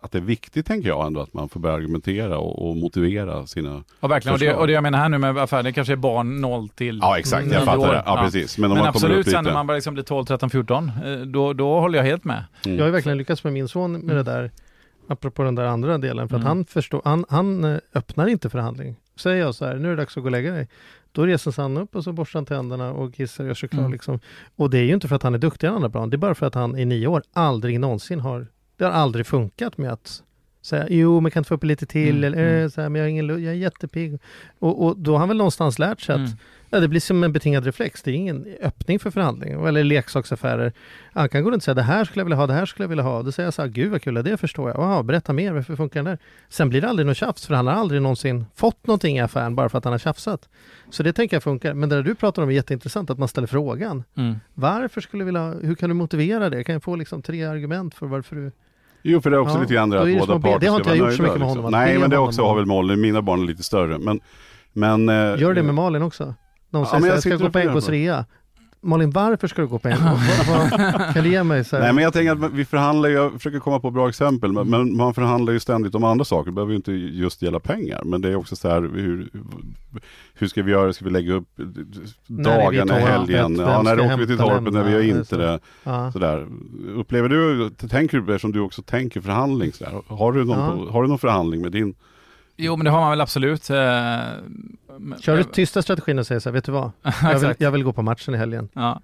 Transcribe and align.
att 0.00 0.12
det 0.12 0.18
är 0.18 0.22
viktigt 0.22 0.66
tänker 0.66 0.88
jag 0.88 1.06
ändå 1.06 1.20
att 1.20 1.34
man 1.34 1.48
får 1.48 1.60
börja 1.60 1.74
argumentera 1.76 2.38
och, 2.38 2.68
och 2.68 2.76
motivera 2.76 3.46
sina... 3.46 3.84
Ja, 4.00 4.08
verkligen. 4.08 4.32
Och 4.34 4.38
det, 4.40 4.54
och 4.54 4.66
det 4.66 4.72
jag 4.72 4.82
menar 4.82 4.98
här 4.98 5.08
nu 5.08 5.18
med 5.18 5.38
affären, 5.38 5.64
det 5.64 5.72
kanske 5.72 5.92
är 5.92 5.96
barn 5.96 6.40
0 6.40 6.68
till 6.68 6.98
Ja 7.02 7.18
exakt, 7.18 7.52
jag 7.52 7.64
fattar 7.64 7.78
år. 7.78 7.86
det. 7.92 8.02
Ja, 8.06 8.16
precis. 8.22 8.58
Men 8.58 8.70
om 8.70 8.74
Men 8.76 8.78
man 8.84 8.88
absolut, 8.88 9.30
sen 9.30 9.44
när 9.44 9.52
man 9.52 9.66
börjar 9.66 9.76
liksom 9.78 9.94
bli 9.94 10.02
12, 10.02 10.24
13, 10.24 10.50
14, 10.50 10.90
eh, 11.04 11.12
då, 11.18 11.52
då 11.52 11.80
håller 11.80 11.98
jag 11.98 12.04
helt 12.04 12.24
med. 12.24 12.44
Mm. 12.64 12.78
Jag 12.78 12.84
har 12.84 12.90
verkligen 12.92 13.18
lyckats 13.18 13.44
med 13.44 13.52
min 13.52 13.68
son 13.68 13.92
med 13.92 14.16
det 14.16 14.22
där, 14.22 14.50
apropå 15.08 15.42
den 15.42 15.54
där 15.54 15.64
andra 15.64 15.98
delen, 15.98 16.28
för 16.28 16.36
att 16.36 16.42
Mm. 16.42 16.56
han 16.56 16.64
förstår, 16.64 17.02
han, 17.04 17.24
han 17.28 17.64
eh, 17.64 17.78
öppnar 17.94 18.26
inte 18.26 18.50
förhandling. 18.50 18.96
Säger 19.16 19.40
jag 19.40 19.54
så 19.54 19.64
här, 19.64 19.74
nu 19.74 19.86
är 19.86 19.90
det 19.90 19.96
dags 19.96 20.16
att 20.16 20.22
gå 20.22 20.26
och 20.26 20.30
lägga 20.32 20.52
dig. 20.52 20.68
Då 21.12 21.26
reser 21.26 21.50
sig 21.50 21.62
han 21.62 21.76
upp 21.76 21.96
och 21.96 22.04
så 22.04 22.12
borstar 22.12 22.38
han 22.38 22.46
tänderna 22.46 22.92
och 22.92 23.14
kissar 23.14 23.44
och 23.44 23.48
gör 23.48 23.54
sig 23.54 23.68
klar. 23.68 23.80
Mm. 23.80 23.92
Liksom. 23.92 24.20
Och 24.56 24.70
det 24.70 24.78
är 24.78 24.82
ju 24.82 24.94
inte 24.94 25.08
för 25.08 25.16
att 25.16 25.22
han 25.22 25.34
är 25.34 25.38
duktigare 25.38 25.72
än 25.72 25.76
andra 25.76 25.88
barn, 25.88 26.10
det 26.10 26.16
är 26.16 26.18
bara 26.18 26.34
för 26.34 26.46
att 26.46 26.54
han 26.54 26.78
i 26.78 26.84
nio 26.84 27.06
år 27.06 27.22
aldrig 27.32 27.80
någonsin 27.80 28.20
har, 28.20 28.46
det 28.78 28.84
har 28.84 28.92
aldrig 28.92 29.26
funkat 29.26 29.78
med 29.78 29.92
att 29.92 30.22
säga, 30.62 30.86
jo 30.90 31.20
men 31.20 31.30
kan 31.30 31.40
inte 31.40 31.48
få 31.48 31.54
upp 31.54 31.64
lite 31.64 31.86
till, 31.86 32.24
Mm, 32.24 32.24
eller 32.24 32.48
mm. 32.48 32.64
eh, 32.64 32.68
så 32.68 32.80
här, 32.80 32.88
men 32.88 32.98
jag, 32.98 33.06
har 33.06 33.10
ingen, 33.10 33.28
jag 33.28 33.52
är 33.52 33.52
jättepigg. 33.52 34.18
Och, 34.58 34.84
och 34.84 34.98
då 34.98 35.12
har 35.12 35.18
han 35.18 35.28
väl 35.28 35.36
någonstans 35.36 35.78
lärt 35.78 36.00
sig 36.00 36.14
att 36.14 36.18
Mm. 36.18 36.30
Ja, 36.70 36.80
det 36.80 36.88
blir 36.88 37.00
som 37.00 37.24
en 37.24 37.32
betingad 37.32 37.64
reflex. 37.64 38.02
Det 38.02 38.10
är 38.10 38.14
ingen 38.14 38.46
öppning 38.60 38.98
för 38.98 39.10
förhandling. 39.10 39.66
Eller 39.66 39.84
leksaksaffärer. 39.84 40.72
Han 41.12 41.28
kan 41.28 41.44
gå 41.44 41.50
runt 41.50 41.56
och 41.60 41.62
säga 41.62 41.74
det 41.74 41.82
här 41.82 42.04
skulle 42.04 42.20
jag 42.20 42.24
vilja 42.24 42.36
ha, 42.36 42.46
det 42.46 42.52
här 42.52 42.66
skulle 42.66 42.84
jag 42.84 42.88
vilja 42.88 43.04
ha. 43.04 43.22
Då 43.22 43.32
säger 43.32 43.46
jag 43.46 43.54
så 43.54 43.62
här, 43.62 43.68
gud 43.68 43.90
vad 43.90 44.02
kul, 44.02 44.14
det 44.14 44.36
förstår 44.36 44.70
jag. 44.70 44.76
Wow, 44.76 45.04
berätta 45.04 45.32
mer, 45.32 45.52
varför 45.52 45.76
funkar 45.76 46.02
den 46.02 46.04
där? 46.04 46.18
Sen 46.48 46.68
blir 46.68 46.80
det 46.80 46.88
aldrig 46.88 47.06
något 47.06 47.16
tjafs, 47.16 47.46
för 47.46 47.54
han 47.54 47.66
har 47.66 47.74
aldrig 47.74 48.02
någonsin 48.02 48.46
fått 48.54 48.86
någonting 48.86 49.16
i 49.16 49.20
affären 49.20 49.54
bara 49.54 49.68
för 49.68 49.78
att 49.78 49.84
han 49.84 49.92
har 49.92 49.98
tjafsat. 49.98 50.48
Så 50.90 51.02
det 51.02 51.12
tänker 51.12 51.36
jag 51.36 51.42
funkar. 51.42 51.74
Men 51.74 51.88
det 51.88 51.96
där 51.96 52.02
du 52.02 52.14
pratar 52.14 52.42
om 52.42 52.48
är 52.48 52.52
jätteintressant, 52.52 53.10
att 53.10 53.18
man 53.18 53.28
ställer 53.28 53.46
frågan. 53.48 54.04
Mm. 54.16 54.36
Varför 54.54 55.00
skulle 55.00 55.20
du 55.20 55.26
vilja, 55.26 55.54
hur 55.62 55.74
kan 55.74 55.88
du 55.88 55.94
motivera 55.94 56.50
det? 56.50 56.64
Kan 56.64 56.72
jag 56.72 56.82
få 56.82 56.96
liksom 56.96 57.22
tre 57.22 57.44
argument 57.44 57.94
för 57.94 58.06
varför 58.06 58.36
du... 58.36 58.52
Jo, 59.10 59.20
för 59.20 59.30
det 59.30 59.36
är 59.36 59.40
också 59.40 59.54
Ja, 59.54 59.60
lite 59.60 59.74
grann 59.74 59.90
det 59.90 60.00
att 60.00 60.18
båda 60.18 60.40
parter 60.40 60.58
det 60.60 60.66
har 60.66 60.76
inte 60.76 60.90
jag 60.90 60.98
gjort 60.98 61.12
så 61.16 61.22
mycket 61.22 61.38
med 61.38 61.48
honom, 61.48 61.64
att 61.64 61.70
Nej, 61.70 61.98
men 61.98 62.10
det 62.10 62.18
också 62.18 62.42
har 62.42 62.56
väl 62.56 62.66
Molly. 62.66 62.96
Mina 62.96 63.22
barn 63.22 63.42
är 63.42 63.46
lite 63.46 63.62
större. 63.62 63.98
Men, 63.98 64.20
men, 64.72 65.08
eh, 65.08 65.14
Gör 65.14 65.54
det 65.54 65.62
med 65.62 65.74
Malin 65.74 66.02
också? 66.02 66.34
De 66.70 66.82
Ja, 66.82 66.86
säger 66.86 67.06
jag 67.06 67.14
jag 67.14 67.22
ska 67.22 67.36
gå 67.36 67.50
på 67.50 67.58
NKs 67.58 67.88
rea. 67.88 68.24
Malin, 68.80 69.10
varför 69.10 69.48
ska 69.48 69.62
du 69.62 69.68
gå 69.68 69.78
på? 69.78 69.88
Vad- 69.88 70.70
vad- 70.70 71.14
kan 71.14 71.24
du 71.24 71.30
ge 71.30 71.42
mig 71.42 71.64
så 71.64 71.76
här? 71.76 71.82
Nej 71.82 71.92
men 71.92 72.04
jag 72.04 72.12
tänker 72.12 72.32
att 72.46 72.52
vi 72.52 72.64
förhandlar, 72.64 73.08
jag 73.08 73.32
försöker 73.32 73.58
komma 73.58 73.80
på 73.80 73.90
bra 73.90 74.08
exempel, 74.08 74.52
men, 74.52 74.70
men 74.70 74.96
man 74.96 75.14
förhandlar 75.14 75.52
ju 75.52 75.60
ständigt 75.60 75.94
om 75.94 76.04
andra 76.04 76.24
saker. 76.24 76.50
Det 76.50 76.54
behöver 76.54 76.72
ju 76.72 76.76
inte 76.76 76.92
just 76.92 77.42
gälla 77.42 77.60
pengar. 77.60 78.02
Men 78.04 78.20
det 78.20 78.28
är 78.28 78.36
också 78.36 78.56
så 78.56 78.68
här, 78.68 78.80
hur, 78.80 79.28
hur 80.34 80.46
ska 80.48 80.62
vi 80.62 80.72
göra? 80.72 80.92
Ska 80.92 81.04
vi 81.04 81.10
lägga 81.10 81.32
upp 81.32 81.48
dagarna 82.26 82.94
helgen? 82.94 83.56
Ja, 83.58 83.82
när 83.82 84.00
åker 84.00 84.16
vi 84.16 84.26
till 84.26 84.38
torpet? 84.38 84.72
När 84.72 84.84
vi 84.84 84.90
gör 84.92 85.02
inte 85.18 85.36
det? 85.36 85.60
Ja. 85.84 86.12
Sådär. 86.12 86.46
Upplever 86.96 87.28
du, 87.28 87.70
tänker 87.70 88.18
du, 88.18 88.22
eftersom 88.34 88.52
du 88.52 88.60
också 88.60 88.82
tänker 88.82 89.20
förhandling, 89.20 89.72
sådär, 89.72 90.02
har, 90.06 90.32
du 90.32 90.44
någon, 90.44 90.78
Ja. 90.86 90.92
har 90.92 91.02
du 91.02 91.08
någon 91.08 91.18
förhandling 91.18 91.62
med 91.62 91.72
din? 91.72 91.94
Jo, 92.56 92.76
men 92.76 92.84
det 92.84 92.90
har 92.90 93.00
man 93.00 93.10
väl 93.10 93.20
absolut. 93.20 93.70
Eh, 94.98 95.02
men- 95.02 95.18
Kör 95.20 95.36
du 95.36 95.44
tysta 95.44 95.82
strategin 95.82 96.18
och 96.18 96.26
säger 96.26 96.40
så 96.40 96.48
här, 96.48 96.54
vet 96.54 96.64
du 96.64 96.72
vad? 96.72 96.90
Jag 97.22 97.38
vill, 97.38 97.54
jag 97.58 97.70
vill 97.70 97.84
gå 97.84 97.92
på 97.92 98.02
matchen 98.02 98.34
i 98.34 98.36
helgen. 98.36 98.68
Ja. 98.72 99.00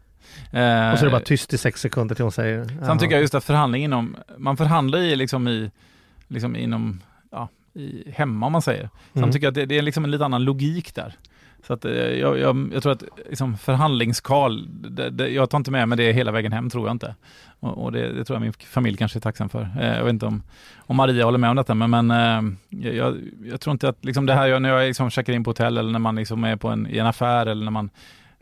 Eh, 0.52 0.92
Och 0.92 0.98
så 0.98 1.04
är 1.04 1.04
det 1.04 1.10
bara 1.10 1.20
tyst 1.20 1.52
i 1.52 1.58
sex 1.58 1.80
sekunder 1.80 2.14
till 2.14 2.24
hon 2.24 2.32
säger 2.32 2.64
Sen 2.86 2.98
tycker 2.98 3.14
jag 3.14 3.22
just 3.22 3.34
att 3.34 3.44
förhandling 3.44 3.84
inom, 3.84 4.16
man 4.38 4.56
förhandlar 4.56 4.98
i 4.98 5.16
liksom 5.16 5.48
i, 5.48 5.70
liksom 6.28 6.56
inom, 6.56 7.00
ja, 7.30 7.48
i, 7.74 8.10
hemma 8.10 8.46
om 8.46 8.52
man 8.52 8.62
säger. 8.62 8.88
Sen 9.12 9.22
Mm. 9.22 9.32
tycker 9.32 9.46
jag 9.46 9.50
att 9.50 9.54
det, 9.54 9.66
det 9.66 9.78
är 9.78 9.82
liksom 9.82 10.04
en 10.04 10.10
lite 10.10 10.24
annan 10.24 10.44
logik 10.44 10.94
där. 10.94 11.14
Så 11.66 11.72
att 11.72 11.84
eh, 11.84 11.92
jag, 11.92 12.38
jag, 12.38 12.70
jag 12.74 12.82
tror 12.82 12.92
att 12.92 13.04
liksom 13.28 13.56
förhandlingskal, 13.56 14.66
det, 14.68 15.10
det, 15.10 15.28
jag 15.28 15.50
tar 15.50 15.58
inte 15.58 15.70
med 15.70 15.88
mig 15.88 15.98
det 15.98 16.12
hela 16.12 16.32
vägen 16.32 16.52
hem 16.52 16.70
tror 16.70 16.86
jag 16.86 16.94
inte. 16.94 17.14
Och, 17.60 17.84
och 17.84 17.92
det, 17.92 18.12
det 18.12 18.24
tror 18.24 18.36
jag 18.36 18.42
min 18.42 18.52
familj 18.52 18.96
kanske 18.96 19.18
är 19.18 19.20
tacksam 19.20 19.48
för. 19.48 19.68
Eh, 19.80 19.96
jag 19.96 20.04
vet 20.04 20.12
inte 20.12 20.26
om, 20.26 20.42
om 20.76 20.96
Maria 20.96 21.24
håller 21.24 21.38
med 21.38 21.50
om 21.50 21.56
detta, 21.56 21.74
men, 21.74 21.90
men 21.90 22.10
eh, 22.10 22.56
jag, 22.90 23.20
jag 23.44 23.60
tror 23.60 23.72
inte 23.72 23.88
att 23.88 24.04
liksom 24.04 24.26
det 24.26 24.34
här, 24.34 24.60
när 24.60 24.68
jag 24.68 24.86
liksom 24.86 25.10
checkar 25.10 25.32
in 25.32 25.44
på 25.44 25.50
hotell 25.50 25.78
eller 25.78 25.92
när 25.92 25.98
man 25.98 26.16
liksom 26.16 26.44
är 26.44 26.56
på 26.56 26.68
en, 26.68 26.86
i 26.86 26.98
en 26.98 27.06
affär 27.06 27.46
eller 27.46 27.64
när 27.64 27.72
man 27.72 27.90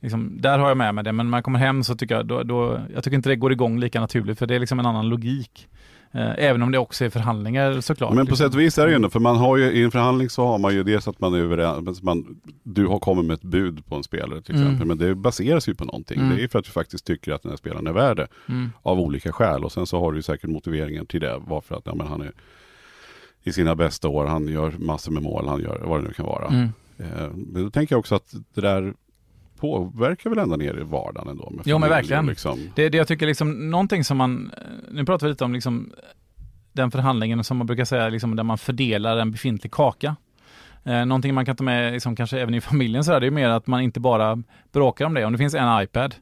Liksom, 0.02 0.40
där 0.40 0.58
har 0.58 0.68
jag 0.68 0.76
med 0.76 0.94
mig 0.94 1.04
det, 1.04 1.12
men 1.12 1.26
när 1.26 1.30
man 1.30 1.42
kommer 1.42 1.58
hem 1.58 1.84
så 1.84 1.94
tycker 1.94 2.14
jag, 2.14 2.26
då, 2.26 2.42
då, 2.42 2.80
jag 2.94 3.04
tycker 3.04 3.16
inte 3.16 3.28
det 3.28 3.36
går 3.36 3.52
igång 3.52 3.78
lika 3.78 4.00
naturligt, 4.00 4.38
för 4.38 4.46
det 4.46 4.54
är 4.54 4.58
liksom 4.58 4.78
en 4.78 4.86
annan 4.86 5.08
logik. 5.08 5.68
Eh, 6.14 6.30
även 6.38 6.62
om 6.62 6.72
det 6.72 6.78
också 6.78 7.04
är 7.04 7.10
förhandlingar 7.10 7.80
såklart. 7.80 8.14
Men 8.14 8.26
på 8.26 8.30
liksom. 8.30 8.46
sätt 8.46 8.54
och 8.54 8.60
vis 8.60 8.78
är 8.78 8.84
det 8.86 8.90
ju 8.90 8.96
ändå, 8.96 9.10
för 9.10 9.20
man 9.20 9.36
har 9.36 9.56
ju 9.56 9.64
i 9.72 9.82
en 9.82 9.90
förhandling 9.90 10.30
så 10.30 10.46
har 10.46 10.58
man 10.58 10.74
ju 10.74 10.82
dels 10.82 11.08
att 11.08 11.20
man 11.20 11.34
är 11.34 11.38
överens, 11.38 12.02
man, 12.02 12.40
du 12.62 12.86
har 12.86 12.98
kommit 12.98 13.24
med 13.24 13.34
ett 13.34 13.42
bud 13.42 13.86
på 13.86 13.94
en 13.94 14.02
spelare 14.02 14.42
till 14.42 14.54
Mm. 14.54 14.66
exempel, 14.66 14.86
men 14.88 14.98
det 14.98 15.14
baseras 15.14 15.68
ju 15.68 15.74
på 15.74 15.84
någonting. 15.84 16.20
Mm. 16.20 16.36
Det 16.36 16.44
är 16.44 16.48
för 16.48 16.58
att 16.58 16.64
du 16.64 16.70
faktiskt 16.70 17.04
tycker 17.06 17.32
att 17.32 17.42
den 17.42 17.50
här 17.50 17.56
spelaren 17.56 17.86
är 17.86 17.92
värd 17.92 18.16
det, 18.16 18.28
Mm. 18.48 18.70
av 18.82 19.00
olika 19.00 19.32
skäl. 19.32 19.64
Och 19.64 19.72
sen 19.72 19.86
så 19.86 20.00
har 20.00 20.12
du 20.12 20.18
ju 20.18 20.22
säkert 20.22 20.50
motiveringen 20.50 21.06
till 21.06 21.20
det, 21.20 21.40
varför 21.46 21.74
att 21.74 21.82
ja, 21.84 21.94
men 21.94 22.06
han 22.06 22.20
är 22.20 22.32
i 23.44 23.52
sina 23.52 23.74
bästa 23.74 24.08
år, 24.08 24.26
han 24.26 24.48
gör 24.48 24.72
massor 24.78 25.12
med 25.12 25.22
mål, 25.22 25.48
han 25.48 25.60
gör 25.62 25.82
vad 25.84 26.00
det 26.00 26.06
nu 26.08 26.12
kan 26.12 26.26
vara. 26.26 26.46
Mm. 26.48 26.68
Eh, 26.98 27.28
men 27.34 27.62
då 27.64 27.70
tänker 27.70 27.94
jag 27.94 27.98
också 28.00 28.14
att 28.14 28.34
det 28.54 28.60
där 28.60 28.94
påverkar 29.62 30.30
väl 30.30 30.38
ända 30.38 30.56
ner 30.56 30.78
i 30.80 30.82
vardagen 30.84 31.28
ändå. 31.28 31.50
Med 31.50 31.62
Jo, 31.66 31.78
men 31.78 31.88
verkligen. 31.88 32.26
Liksom. 32.26 32.58
Det, 32.74 32.88
det 32.88 32.98
jag 32.98 33.08
tycker 33.08 33.26
liksom, 33.26 33.70
någonting 33.70 34.04
som 34.04 34.16
man, 34.16 34.50
nu 34.90 35.04
pratar 35.04 35.26
vi 35.26 35.30
lite 35.30 35.44
om 35.44 35.52
liksom 35.52 35.92
den 36.72 36.90
förhandlingen 36.90 37.44
som 37.44 37.56
man 37.56 37.66
brukar 37.66 37.84
säga, 37.84 38.08
liksom, 38.08 38.36
där 38.36 38.42
man 38.44 38.58
fördelar 38.58 39.16
en 39.16 39.30
befintlig 39.30 39.72
kaka. 39.72 40.16
Eh, 40.84 41.04
någonting 41.04 41.34
man 41.34 41.46
kan 41.46 41.56
ta 41.56 41.64
med, 41.64 41.92
liksom, 41.92 42.16
kanske 42.16 42.40
även 42.40 42.54
i 42.54 42.60
familjen, 42.60 43.04
så 43.04 43.12
här, 43.12 43.20
det 43.20 43.26
är 43.26 43.30
mer 43.30 43.48
att 43.48 43.66
man 43.66 43.80
inte 43.80 44.00
bara 44.00 44.42
bråkar 44.72 45.04
om 45.06 45.14
det. 45.14 45.24
Om 45.24 45.32
det 45.32 45.38
finns 45.38 45.54
en 45.54 45.82
iPad, 45.82 46.14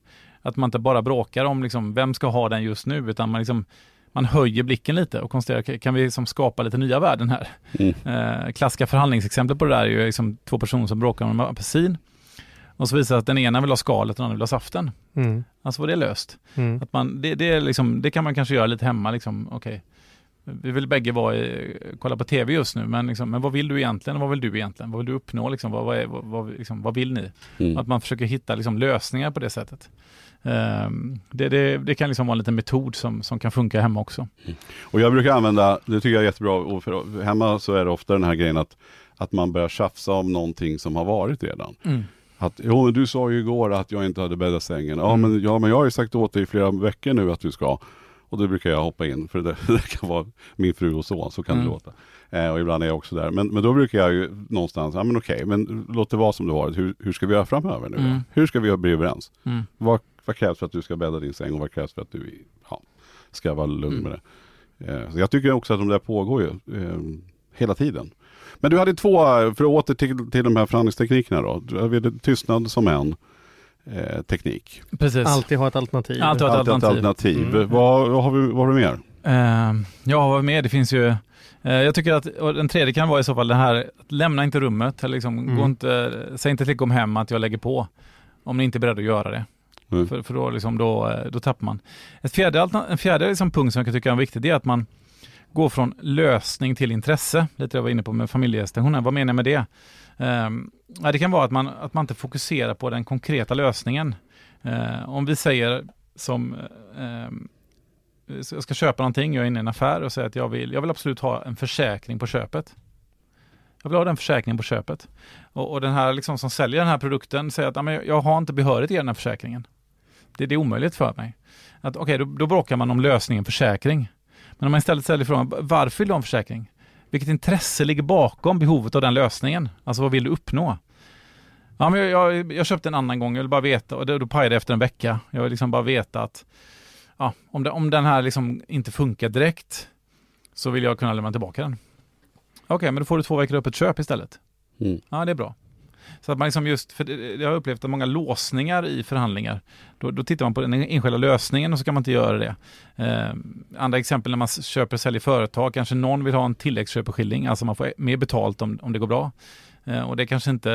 att 0.42 0.56
man 0.56 0.68
inte 0.68 0.78
bara 0.78 1.02
bråkar 1.02 1.44
om 1.44 1.62
liksom, 1.62 1.94
vem 1.94 2.14
ska 2.14 2.26
ha 2.26 2.48
den 2.48 2.62
just 2.62 2.86
nu, 2.86 3.10
utan 3.10 3.30
man, 3.30 3.38
liksom, 3.40 3.64
man 4.12 4.24
höjer 4.24 4.62
blicken 4.62 4.94
lite 4.94 5.20
och 5.20 5.30
konstaterar, 5.30 5.62
kan- 5.62 5.78
kan 5.78 5.94
vi 5.94 6.04
liksom 6.04 6.26
skapa 6.26 6.62
lite 6.62 6.78
nya 6.78 7.00
värden 7.00 7.30
här? 7.30 7.48
Mm. 7.78 7.94
Eh, 8.04 8.52
klassiska 8.52 8.86
förhandlingsexempel 8.86 9.56
på 9.56 9.64
det 9.64 9.70
där 9.74 9.82
är 9.82 9.86
ju 9.86 10.04
liksom 10.06 10.36
två 10.44 10.58
personer 10.58 10.86
som 10.86 10.98
bråkar 11.00 11.24
om 11.24 11.30
en 11.40 11.46
apelsin. 11.46 11.98
Och 12.80 12.88
så 12.88 12.96
visar 12.96 13.14
det 13.14 13.18
att 13.18 13.26
den 13.26 13.38
ena 13.38 13.60
vill 13.60 13.70
ha 13.70 13.76
skalet 13.76 14.10
och 14.10 14.16
den 14.16 14.24
andra 14.24 14.34
vill 14.34 14.42
ha 14.42 14.46
saften. 14.46 14.90
Mm. 15.14 15.44
Alltså 15.62 15.82
var 15.82 15.86
det 15.86 15.96
löst. 15.96 16.38
Mm. 16.54 16.82
Att 16.82 16.92
man, 16.92 17.22
det, 17.22 17.34
det, 17.34 17.48
är 17.48 17.60
liksom, 17.60 18.02
det 18.02 18.10
kan 18.10 18.24
man 18.24 18.34
kanske 18.34 18.54
göra 18.54 18.66
lite 18.66 18.84
hemma. 18.84 19.10
Liksom. 19.10 19.48
Okej, 19.52 19.82
Vi 20.44 20.70
vill 20.70 20.86
bägge 20.86 21.12
vara 21.12 21.36
i, 21.36 21.76
kolla 21.98 22.16
på 22.16 22.24
tv 22.24 22.52
just 22.52 22.76
nu, 22.76 22.86
men, 22.86 23.06
liksom, 23.06 23.30
men 23.30 23.40
vad 23.40 23.52
vill 23.52 23.68
du 23.68 23.76
egentligen? 23.76 24.20
Vad 24.20 24.30
vill 24.30 24.40
du 24.40 24.56
egentligen? 24.56 24.90
Vad 24.90 24.98
vill 24.98 25.06
du 25.06 25.12
uppnå? 25.12 25.48
Liksom? 25.48 25.72
Vad, 25.72 25.84
vad, 25.84 25.96
är, 25.96 26.06
vad, 26.06 26.24
vad, 26.24 26.50
liksom, 26.50 26.82
vad 26.82 26.94
vill 26.94 27.12
ni? 27.12 27.30
Mm. 27.58 27.76
Att 27.76 27.86
man 27.86 28.00
försöker 28.00 28.24
hitta 28.24 28.54
liksom, 28.54 28.78
lösningar 28.78 29.30
på 29.30 29.40
det 29.40 29.50
sättet. 29.50 29.90
Ehm, 30.42 31.20
det, 31.30 31.48
det, 31.48 31.78
det 31.78 31.94
kan 31.94 32.08
liksom 32.08 32.26
vara 32.26 32.34
en 32.34 32.38
liten 32.38 32.54
metod 32.54 32.94
som, 32.94 33.22
som 33.22 33.38
kan 33.38 33.50
funka 33.50 33.80
hemma 33.80 34.00
också. 34.00 34.28
Och 34.80 35.00
jag 35.00 35.12
brukar 35.12 35.32
använda, 35.32 35.78
det 35.86 36.00
tycker 36.00 36.14
jag 36.14 36.20
är 36.20 36.26
jättebra, 36.26 36.52
och 36.52 36.84
för, 36.84 37.22
hemma 37.22 37.58
så 37.58 37.74
är 37.74 37.84
det 37.84 37.90
ofta 37.90 38.12
den 38.12 38.24
här 38.24 38.34
grejen 38.34 38.56
att, 38.56 38.76
att 39.16 39.32
man 39.32 39.52
börjar 39.52 39.68
tjafsa 39.68 40.12
om 40.12 40.32
någonting 40.32 40.78
som 40.78 40.96
har 40.96 41.04
varit 41.04 41.42
redan. 41.42 41.74
Att, 42.42 42.60
jo 42.64 42.84
men 42.84 42.94
du 42.94 43.06
sa 43.06 43.30
ju 43.30 43.38
igår 43.38 43.72
att 43.72 43.92
jag 43.92 44.06
inte 44.06 44.20
hade 44.20 44.36
bäddat 44.36 44.62
sängen. 44.62 44.98
Ja, 44.98 45.14
Mm. 45.14 45.30
men, 45.32 45.42
ja 45.42 45.58
men 45.58 45.70
jag 45.70 45.76
har 45.76 45.84
ju 45.84 45.90
sagt 45.90 46.14
åt 46.14 46.32
dig 46.32 46.42
i 46.42 46.46
flera 46.46 46.70
veckor 46.70 47.12
nu 47.14 47.32
att 47.32 47.40
du 47.40 47.52
ska. 47.52 47.78
Och 48.28 48.38
då 48.38 48.46
brukar 48.48 48.70
jag 48.70 48.82
hoppa 48.82 49.06
in, 49.06 49.28
för 49.28 49.40
det, 49.40 49.56
det 49.66 49.88
kan 49.88 50.08
vara 50.08 50.26
min 50.56 50.74
fru 50.74 50.94
och 50.94 51.04
son, 51.04 51.30
så 51.30 51.42
kan 51.42 51.54
Mm. 51.54 51.66
det 51.66 51.72
låta. 51.72 51.92
Eh, 52.30 52.52
och 52.52 52.60
ibland 52.60 52.82
är 52.82 52.86
jag 52.86 52.96
också 52.96 53.14
där. 53.16 53.30
Men, 53.30 53.48
men 53.48 53.62
då 53.62 53.72
brukar 53.72 53.98
jag 53.98 54.12
ju 54.12 54.30
någonstans, 54.48 54.94
ja 54.94 55.04
men 55.04 55.16
okej, 55.16 55.44
men 55.46 55.86
låt 55.88 56.10
det 56.10 56.16
vara 56.16 56.32
som 56.32 56.46
det 56.46 56.52
varit. 56.52 56.78
Hur, 56.78 56.94
hur 56.98 57.12
ska 57.12 57.26
vi 57.26 57.34
göra 57.34 57.46
framöver 57.46 57.88
nu? 57.88 57.96
Mm. 57.96 58.18
Hur 58.30 58.46
ska 58.46 58.60
vi 58.60 58.76
bli 58.76 58.90
överens? 58.92 59.32
Mm. 59.44 59.62
Vad, 59.78 60.00
vad 60.24 60.36
krävs 60.36 60.58
för 60.58 60.66
att 60.66 60.72
du 60.72 60.82
ska 60.82 60.96
bädda 60.96 61.20
din 61.20 61.34
säng 61.34 61.52
och 61.54 61.60
vad 61.60 61.72
krävs 61.72 61.92
för 61.92 62.02
att 62.02 62.12
du 62.12 62.44
ja, 62.70 62.80
ska 63.30 63.54
vara 63.54 63.66
lugn 63.66 63.98
Mm. 63.98 64.02
med 64.02 64.12
det? 64.12 64.20
Eh, 64.92 65.08
jag 65.14 65.30
tycker 65.30 65.52
också 65.52 65.74
att 65.74 65.80
de 65.80 65.88
där 65.88 65.98
pågår 65.98 66.42
ju 66.42 66.48
eh, 66.48 66.98
hela 67.54 67.74
tiden. 67.74 68.10
Men 68.60 68.70
du 68.70 68.78
hade 68.78 68.94
två, 68.94 69.18
för 69.26 69.50
att 69.50 69.60
åter 69.60 69.94
till, 69.94 70.30
till 70.30 70.44
de 70.44 70.56
här 70.56 70.66
förhandlingsteknikerna 70.66 71.42
då. 71.42 71.60
Du 71.64 71.80
hade 71.80 72.18
tystnad 72.18 72.70
som 72.70 72.88
en 72.88 73.14
eh, 73.96 74.22
teknik. 74.22 74.82
Precis. 74.98 75.26
Alltid 75.28 75.58
ha 75.58 75.68
ett 75.68 75.76
alternativ. 75.76 76.22
Alltid 76.22 76.42
ha 76.46 76.48
ett 76.54 76.68
Alltid 76.68 76.74
ett 76.74 76.84
alternativ. 76.84 77.06
alternativ. 77.38 77.54
Mm. 77.56 77.68
Vad, 77.68 78.10
vad, 78.10 78.24
har 78.24 78.30
vi, 78.30 78.46
vad 78.52 78.66
har 78.66 78.74
du 78.74 78.74
mer? 78.74 78.98
Uh, 79.26 79.82
ja, 80.04 80.28
vad 80.28 80.44
med? 80.44 80.64
Det 80.64 80.68
finns 80.68 80.92
ju 80.92 81.06
eh, 81.62 81.72
jag 81.72 81.94
tycker 81.94 82.12
att 82.12 82.26
den 82.38 82.68
tredje 82.68 82.94
kan 82.94 83.08
vara 83.08 83.20
i 83.20 83.24
så 83.24 83.34
fall 83.34 83.48
det 83.48 83.54
här, 83.54 83.74
att 84.00 84.12
lämna 84.12 84.44
inte 84.44 84.60
rummet, 84.60 85.04
eller 85.04 85.14
liksom, 85.14 85.38
Mm. 85.38 85.56
gå 85.56 85.64
inte, 85.64 86.12
säg 86.36 86.50
inte 86.50 86.64
till 86.64 86.76
kom 86.76 86.90
hem 86.90 87.16
att 87.16 87.30
jag 87.30 87.40
lägger 87.40 87.58
på, 87.58 87.86
om 88.44 88.56
ni 88.56 88.64
inte 88.64 88.78
är 88.78 88.80
beredda 88.80 88.98
att 89.00 89.04
göra 89.06 89.30
det. 89.30 89.44
Mm. 89.92 90.06
För, 90.08 90.22
för 90.22 90.34
då, 90.34 90.50
liksom, 90.50 90.78
då, 90.78 91.08
eh, 91.08 91.30
då 91.30 91.40
tappar 91.40 91.64
man. 91.64 91.80
Ett 92.22 92.32
fjärde, 92.32 92.68
en 92.88 92.98
fjärde 92.98 93.28
liksom 93.28 93.50
punkt 93.50 93.72
som 93.72 93.80
jag 93.80 93.86
kan 93.86 93.94
tycka 93.94 94.12
är 94.12 94.16
viktig, 94.16 94.42
det 94.42 94.50
är 94.50 94.54
att 94.54 94.64
man 94.64 94.86
gå 95.52 95.70
från 95.70 95.94
lösning 96.00 96.74
till 96.74 96.92
intresse. 96.92 97.46
Lite 97.56 97.76
det 97.76 97.78
jag 97.78 97.82
var 97.82 97.90
inne 97.90 98.02
på 98.02 98.12
med 98.12 98.30
familjestationen. 98.30 99.04
Vad 99.04 99.14
menar 99.14 99.28
jag 99.28 99.36
med 99.36 99.44
det? 99.44 99.66
Eh, 100.26 100.50
det 101.12 101.18
kan 101.18 101.30
vara 101.30 101.44
att 101.44 101.50
man, 101.50 101.68
att 101.68 101.94
man 101.94 102.02
inte 102.02 102.14
fokuserar 102.14 102.74
på 102.74 102.90
den 102.90 103.04
konkreta 103.04 103.54
lösningen. 103.54 104.14
Eh, 104.62 105.08
om 105.08 105.24
vi 105.26 105.36
säger 105.36 105.84
som 106.14 106.54
eh, 106.98 107.28
jag 108.50 108.62
ska 108.62 108.74
köpa 108.74 109.02
någonting, 109.02 109.34
jag 109.34 109.42
är 109.42 109.46
inne 109.46 109.58
i 109.58 109.60
en 109.60 109.68
affär 109.68 110.00
och 110.00 110.12
säger 110.12 110.28
att 110.28 110.36
jag 110.36 110.48
vill, 110.48 110.72
jag 110.72 110.80
vill 110.80 110.90
absolut 110.90 111.20
ha 111.20 111.42
en 111.44 111.56
försäkring 111.56 112.18
på 112.18 112.26
köpet. 112.26 112.74
Jag 113.82 113.90
vill 113.90 113.96
ha 113.98 114.04
den 114.04 114.16
försäkringen 114.16 114.56
på 114.56 114.62
köpet. 114.62 115.08
Och, 115.52 115.72
och 115.72 115.80
den 115.80 115.92
här 115.92 116.12
liksom 116.12 116.38
som 116.38 116.50
säljer 116.50 116.80
den 116.80 116.88
här 116.88 116.98
produkten 116.98 117.50
säger 117.50 117.68
att 117.68 117.76
"Ja, 117.76 117.82
men 117.82 117.94
jag- 118.06 118.20
har 118.20 118.38
inte 118.38 118.52
behörighet 118.52 118.90
i 118.90 118.96
den 118.96 119.08
här 119.08 119.14
försäkringen. 119.14 119.66
Det, 120.38 120.46
det 120.46 120.54
är 120.54 120.56
omöjligt 120.56 120.94
för 120.94 121.14
mig. 121.16 121.36
Okej, 121.82 122.00
okay, 122.02 122.16
då, 122.18 122.24
då 122.24 122.46
bråkar 122.46 122.76
man 122.76 122.90
om 122.90 123.00
lösningen 123.00 123.44
försäkring. 123.44 124.08
Men 124.60 124.66
om 124.66 124.70
man 124.72 124.78
istället 124.78 125.04
ställer 125.04 125.24
frågan, 125.24 125.52
varför 125.60 125.98
vill 125.98 126.08
du 126.08 126.12
ha 126.12 126.16
en 126.16 126.22
försäkring? 126.22 126.70
Vilket 127.10 127.28
intresse 127.28 127.84
ligger 127.84 128.02
bakom 128.02 128.58
behovet 128.58 128.94
av 128.94 129.00
den 129.00 129.14
lösningen? 129.14 129.68
Alltså 129.84 130.02
vad 130.02 130.10
vill 130.10 130.24
du 130.24 130.30
uppnå? 130.30 130.78
Ja, 131.78 131.90
men 131.90 132.00
jag, 132.00 132.10
jag, 132.10 132.52
jag 132.52 132.66
köpte 132.66 132.88
en 132.88 132.94
annan 132.94 133.18
gång, 133.18 133.36
jag 133.36 133.42
vill 133.42 133.48
bara 133.48 133.60
veta, 133.60 133.96
och 133.96 134.06
det, 134.06 134.18
då 134.18 134.26
pajade 134.26 134.48
det 134.48 134.56
efter 134.56 134.72
en 134.72 134.78
vecka. 134.78 135.20
Jag 135.30 135.42
vill 135.42 135.50
liksom 135.50 135.70
bara 135.70 135.82
veta 135.82 136.22
att 136.22 136.44
ja, 137.16 137.32
om, 137.50 137.62
det, 137.62 137.70
om 137.70 137.90
den 137.90 138.04
här 138.04 138.22
liksom 138.22 138.62
inte 138.68 138.90
funkar 138.90 139.28
direkt 139.28 139.88
så 140.54 140.70
vill 140.70 140.84
jag 140.84 140.98
kunna 140.98 141.12
lämna 141.12 141.30
tillbaka 141.30 141.62
den. 141.62 141.72
Okej, 141.72 142.74
okay, 142.74 142.90
men 142.90 143.00
då 143.00 143.04
får 143.04 143.16
du 143.16 143.22
två 143.22 143.36
veckor 143.36 143.56
upp 143.56 143.66
ett 143.66 143.74
köp 143.74 143.98
istället. 143.98 144.38
Mm. 144.80 145.00
Ja, 145.08 145.24
det 145.24 145.30
är 145.30 145.34
bra. 145.34 145.54
Så 146.30 146.32
att 146.32 146.38
man 146.38 146.46
liksom 146.46 146.66
just, 146.66 146.92
för 146.92 147.10
jag 147.40 147.48
har 147.48 147.56
upplevt 147.56 147.84
att 147.84 147.90
många 147.90 148.06
låsningar 148.06 148.86
i 148.86 149.02
förhandlingar, 149.02 149.60
då, 149.98 150.10
då 150.10 150.24
tittar 150.24 150.44
man 150.44 150.54
på 150.54 150.60
den 150.60 150.74
enskilda 150.74 151.18
lösningen 151.18 151.72
och 151.72 151.78
så 151.78 151.84
kan 151.84 151.94
man 151.94 152.00
inte 152.00 152.12
göra 152.12 152.38
det. 152.38 152.56
Eh, 152.96 153.34
andra 153.78 153.98
exempel 153.98 154.32
när 154.32 154.36
man 154.36 154.48
köper 154.48 154.96
och 154.96 155.00
säljer 155.00 155.20
företag, 155.20 155.74
kanske 155.74 155.94
någon 155.94 156.24
vill 156.24 156.34
ha 156.34 156.44
en 156.44 156.54
tilläggsköpeskilling, 156.54 157.46
alltså 157.46 157.64
man 157.64 157.76
får 157.76 157.92
mer 157.96 158.16
betalt 158.16 158.62
om, 158.62 158.78
om 158.82 158.92
det 158.92 158.98
går 158.98 159.06
bra. 159.06 159.32
Eh, 159.84 160.00
och 160.00 160.16
det 160.16 160.26
kanske 160.26 160.50
inte 160.50 160.74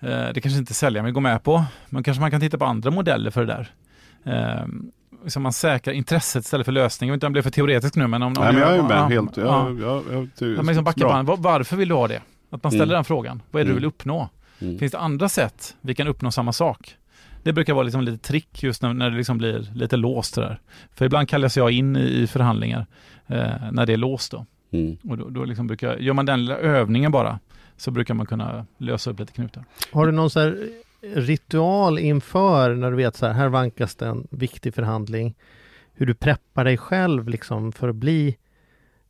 eh, 0.00 0.08
det 0.34 0.40
kanske 0.42 0.58
inte 0.58 0.74
säljaren 0.74 1.04
vill 1.04 1.14
gå 1.14 1.20
med 1.20 1.42
på, 1.42 1.64
men 1.88 2.02
kanske 2.02 2.20
man 2.20 2.30
kan 2.30 2.40
titta 2.40 2.58
på 2.58 2.64
andra 2.64 2.90
modeller 2.90 3.30
för 3.30 3.46
det 3.46 3.52
där. 3.52 3.70
Eh, 4.24 4.66
liksom 5.24 5.42
man 5.42 5.52
säkrar 5.52 5.94
intresset 5.94 6.44
istället 6.44 6.64
för 6.64 6.72
lösningen. 6.72 7.08
Jag 7.10 7.14
vet 7.14 7.16
inte 7.16 7.26
om 7.26 7.32
det 7.32 7.34
blev 7.34 7.42
för 7.42 7.50
teoretiskt 7.50 7.96
nu, 7.96 8.06
men 8.06 8.22
om... 8.22 8.32
Nej, 8.32 8.52
men 8.52 8.62
jag 8.62 8.76
är 8.76 8.82
med 8.82 8.96
ja, 8.96 9.04
helt. 9.04 9.36
Ja. 9.36 9.68
jag, 9.80 10.02
jag, 10.12 10.28
jag, 10.38 10.56
man 10.56 10.66
liksom 10.66 10.84
backar 10.84 11.08
band. 11.08 11.28
Varför 11.38 11.76
vill 11.76 11.88
du 11.88 11.94
ha 11.94 12.08
det? 12.08 12.20
Att 12.50 12.62
man 12.62 12.70
ställer 12.72 12.84
Mm. 12.84 12.94
den 12.94 13.04
frågan. 13.04 13.42
Vad 13.50 13.60
är 13.60 13.64
det 13.64 13.68
du 13.68 13.72
Mm. 13.72 13.80
vill 13.80 13.84
uppnå? 13.88 14.28
Mm. 14.62 14.78
Finns 14.78 14.92
det 14.92 14.98
andra 14.98 15.28
sätt 15.28 15.76
vi 15.80 15.94
kan 15.94 16.08
uppnå 16.08 16.30
samma 16.30 16.52
sak? 16.52 16.96
Det 17.42 17.52
brukar 17.52 17.74
vara 17.74 17.82
liksom 17.82 18.02
lite 18.02 18.18
trick 18.18 18.62
just 18.62 18.82
när, 18.82 18.94
när 18.94 19.10
det 19.10 19.16
liksom 19.16 19.38
blir 19.38 19.66
lite 19.74 19.96
låst 19.96 20.34
där. 20.34 20.60
För 20.94 21.04
ibland 21.04 21.28
kallas 21.28 21.56
jag 21.56 21.70
in 21.70 21.96
i, 21.96 22.00
i 22.00 22.26
förhandlingar 22.26 22.86
eh, 23.26 23.72
när 23.72 23.86
det 23.86 23.92
är 23.92 23.96
låst 23.96 24.32
då. 24.32 24.46
Mm. 24.70 24.96
Och 25.08 25.18
då, 25.18 25.28
då 25.28 25.44
liksom 25.44 25.66
brukar, 25.66 25.96
gör 25.96 26.12
man 26.12 26.26
den 26.26 26.40
lilla 26.40 26.56
övningen 26.56 27.12
bara 27.12 27.38
så 27.76 27.90
brukar 27.90 28.14
man 28.14 28.26
kunna 28.26 28.66
lösa 28.78 29.10
upp 29.10 29.20
lite 29.20 29.32
knutar. 29.32 29.64
Har 29.92 30.06
du 30.06 30.12
någon 30.12 30.30
så 30.30 30.40
här 30.40 30.68
ritual 31.02 31.98
inför 31.98 32.74
när 32.74 32.90
du 32.90 32.96
vet 32.96 33.16
så 33.16 33.26
här, 33.26 33.32
här 33.32 33.48
vankas 33.48 33.96
det 33.96 34.06
en 34.06 34.26
viktig 34.30 34.74
förhandling. 34.74 35.34
Hur 35.94 36.06
du 36.06 36.14
preppar 36.14 36.64
dig 36.64 36.76
själv 36.76 37.28
liksom 37.28 37.72
för 37.72 37.88
att 37.88 37.96
bli 37.96 38.36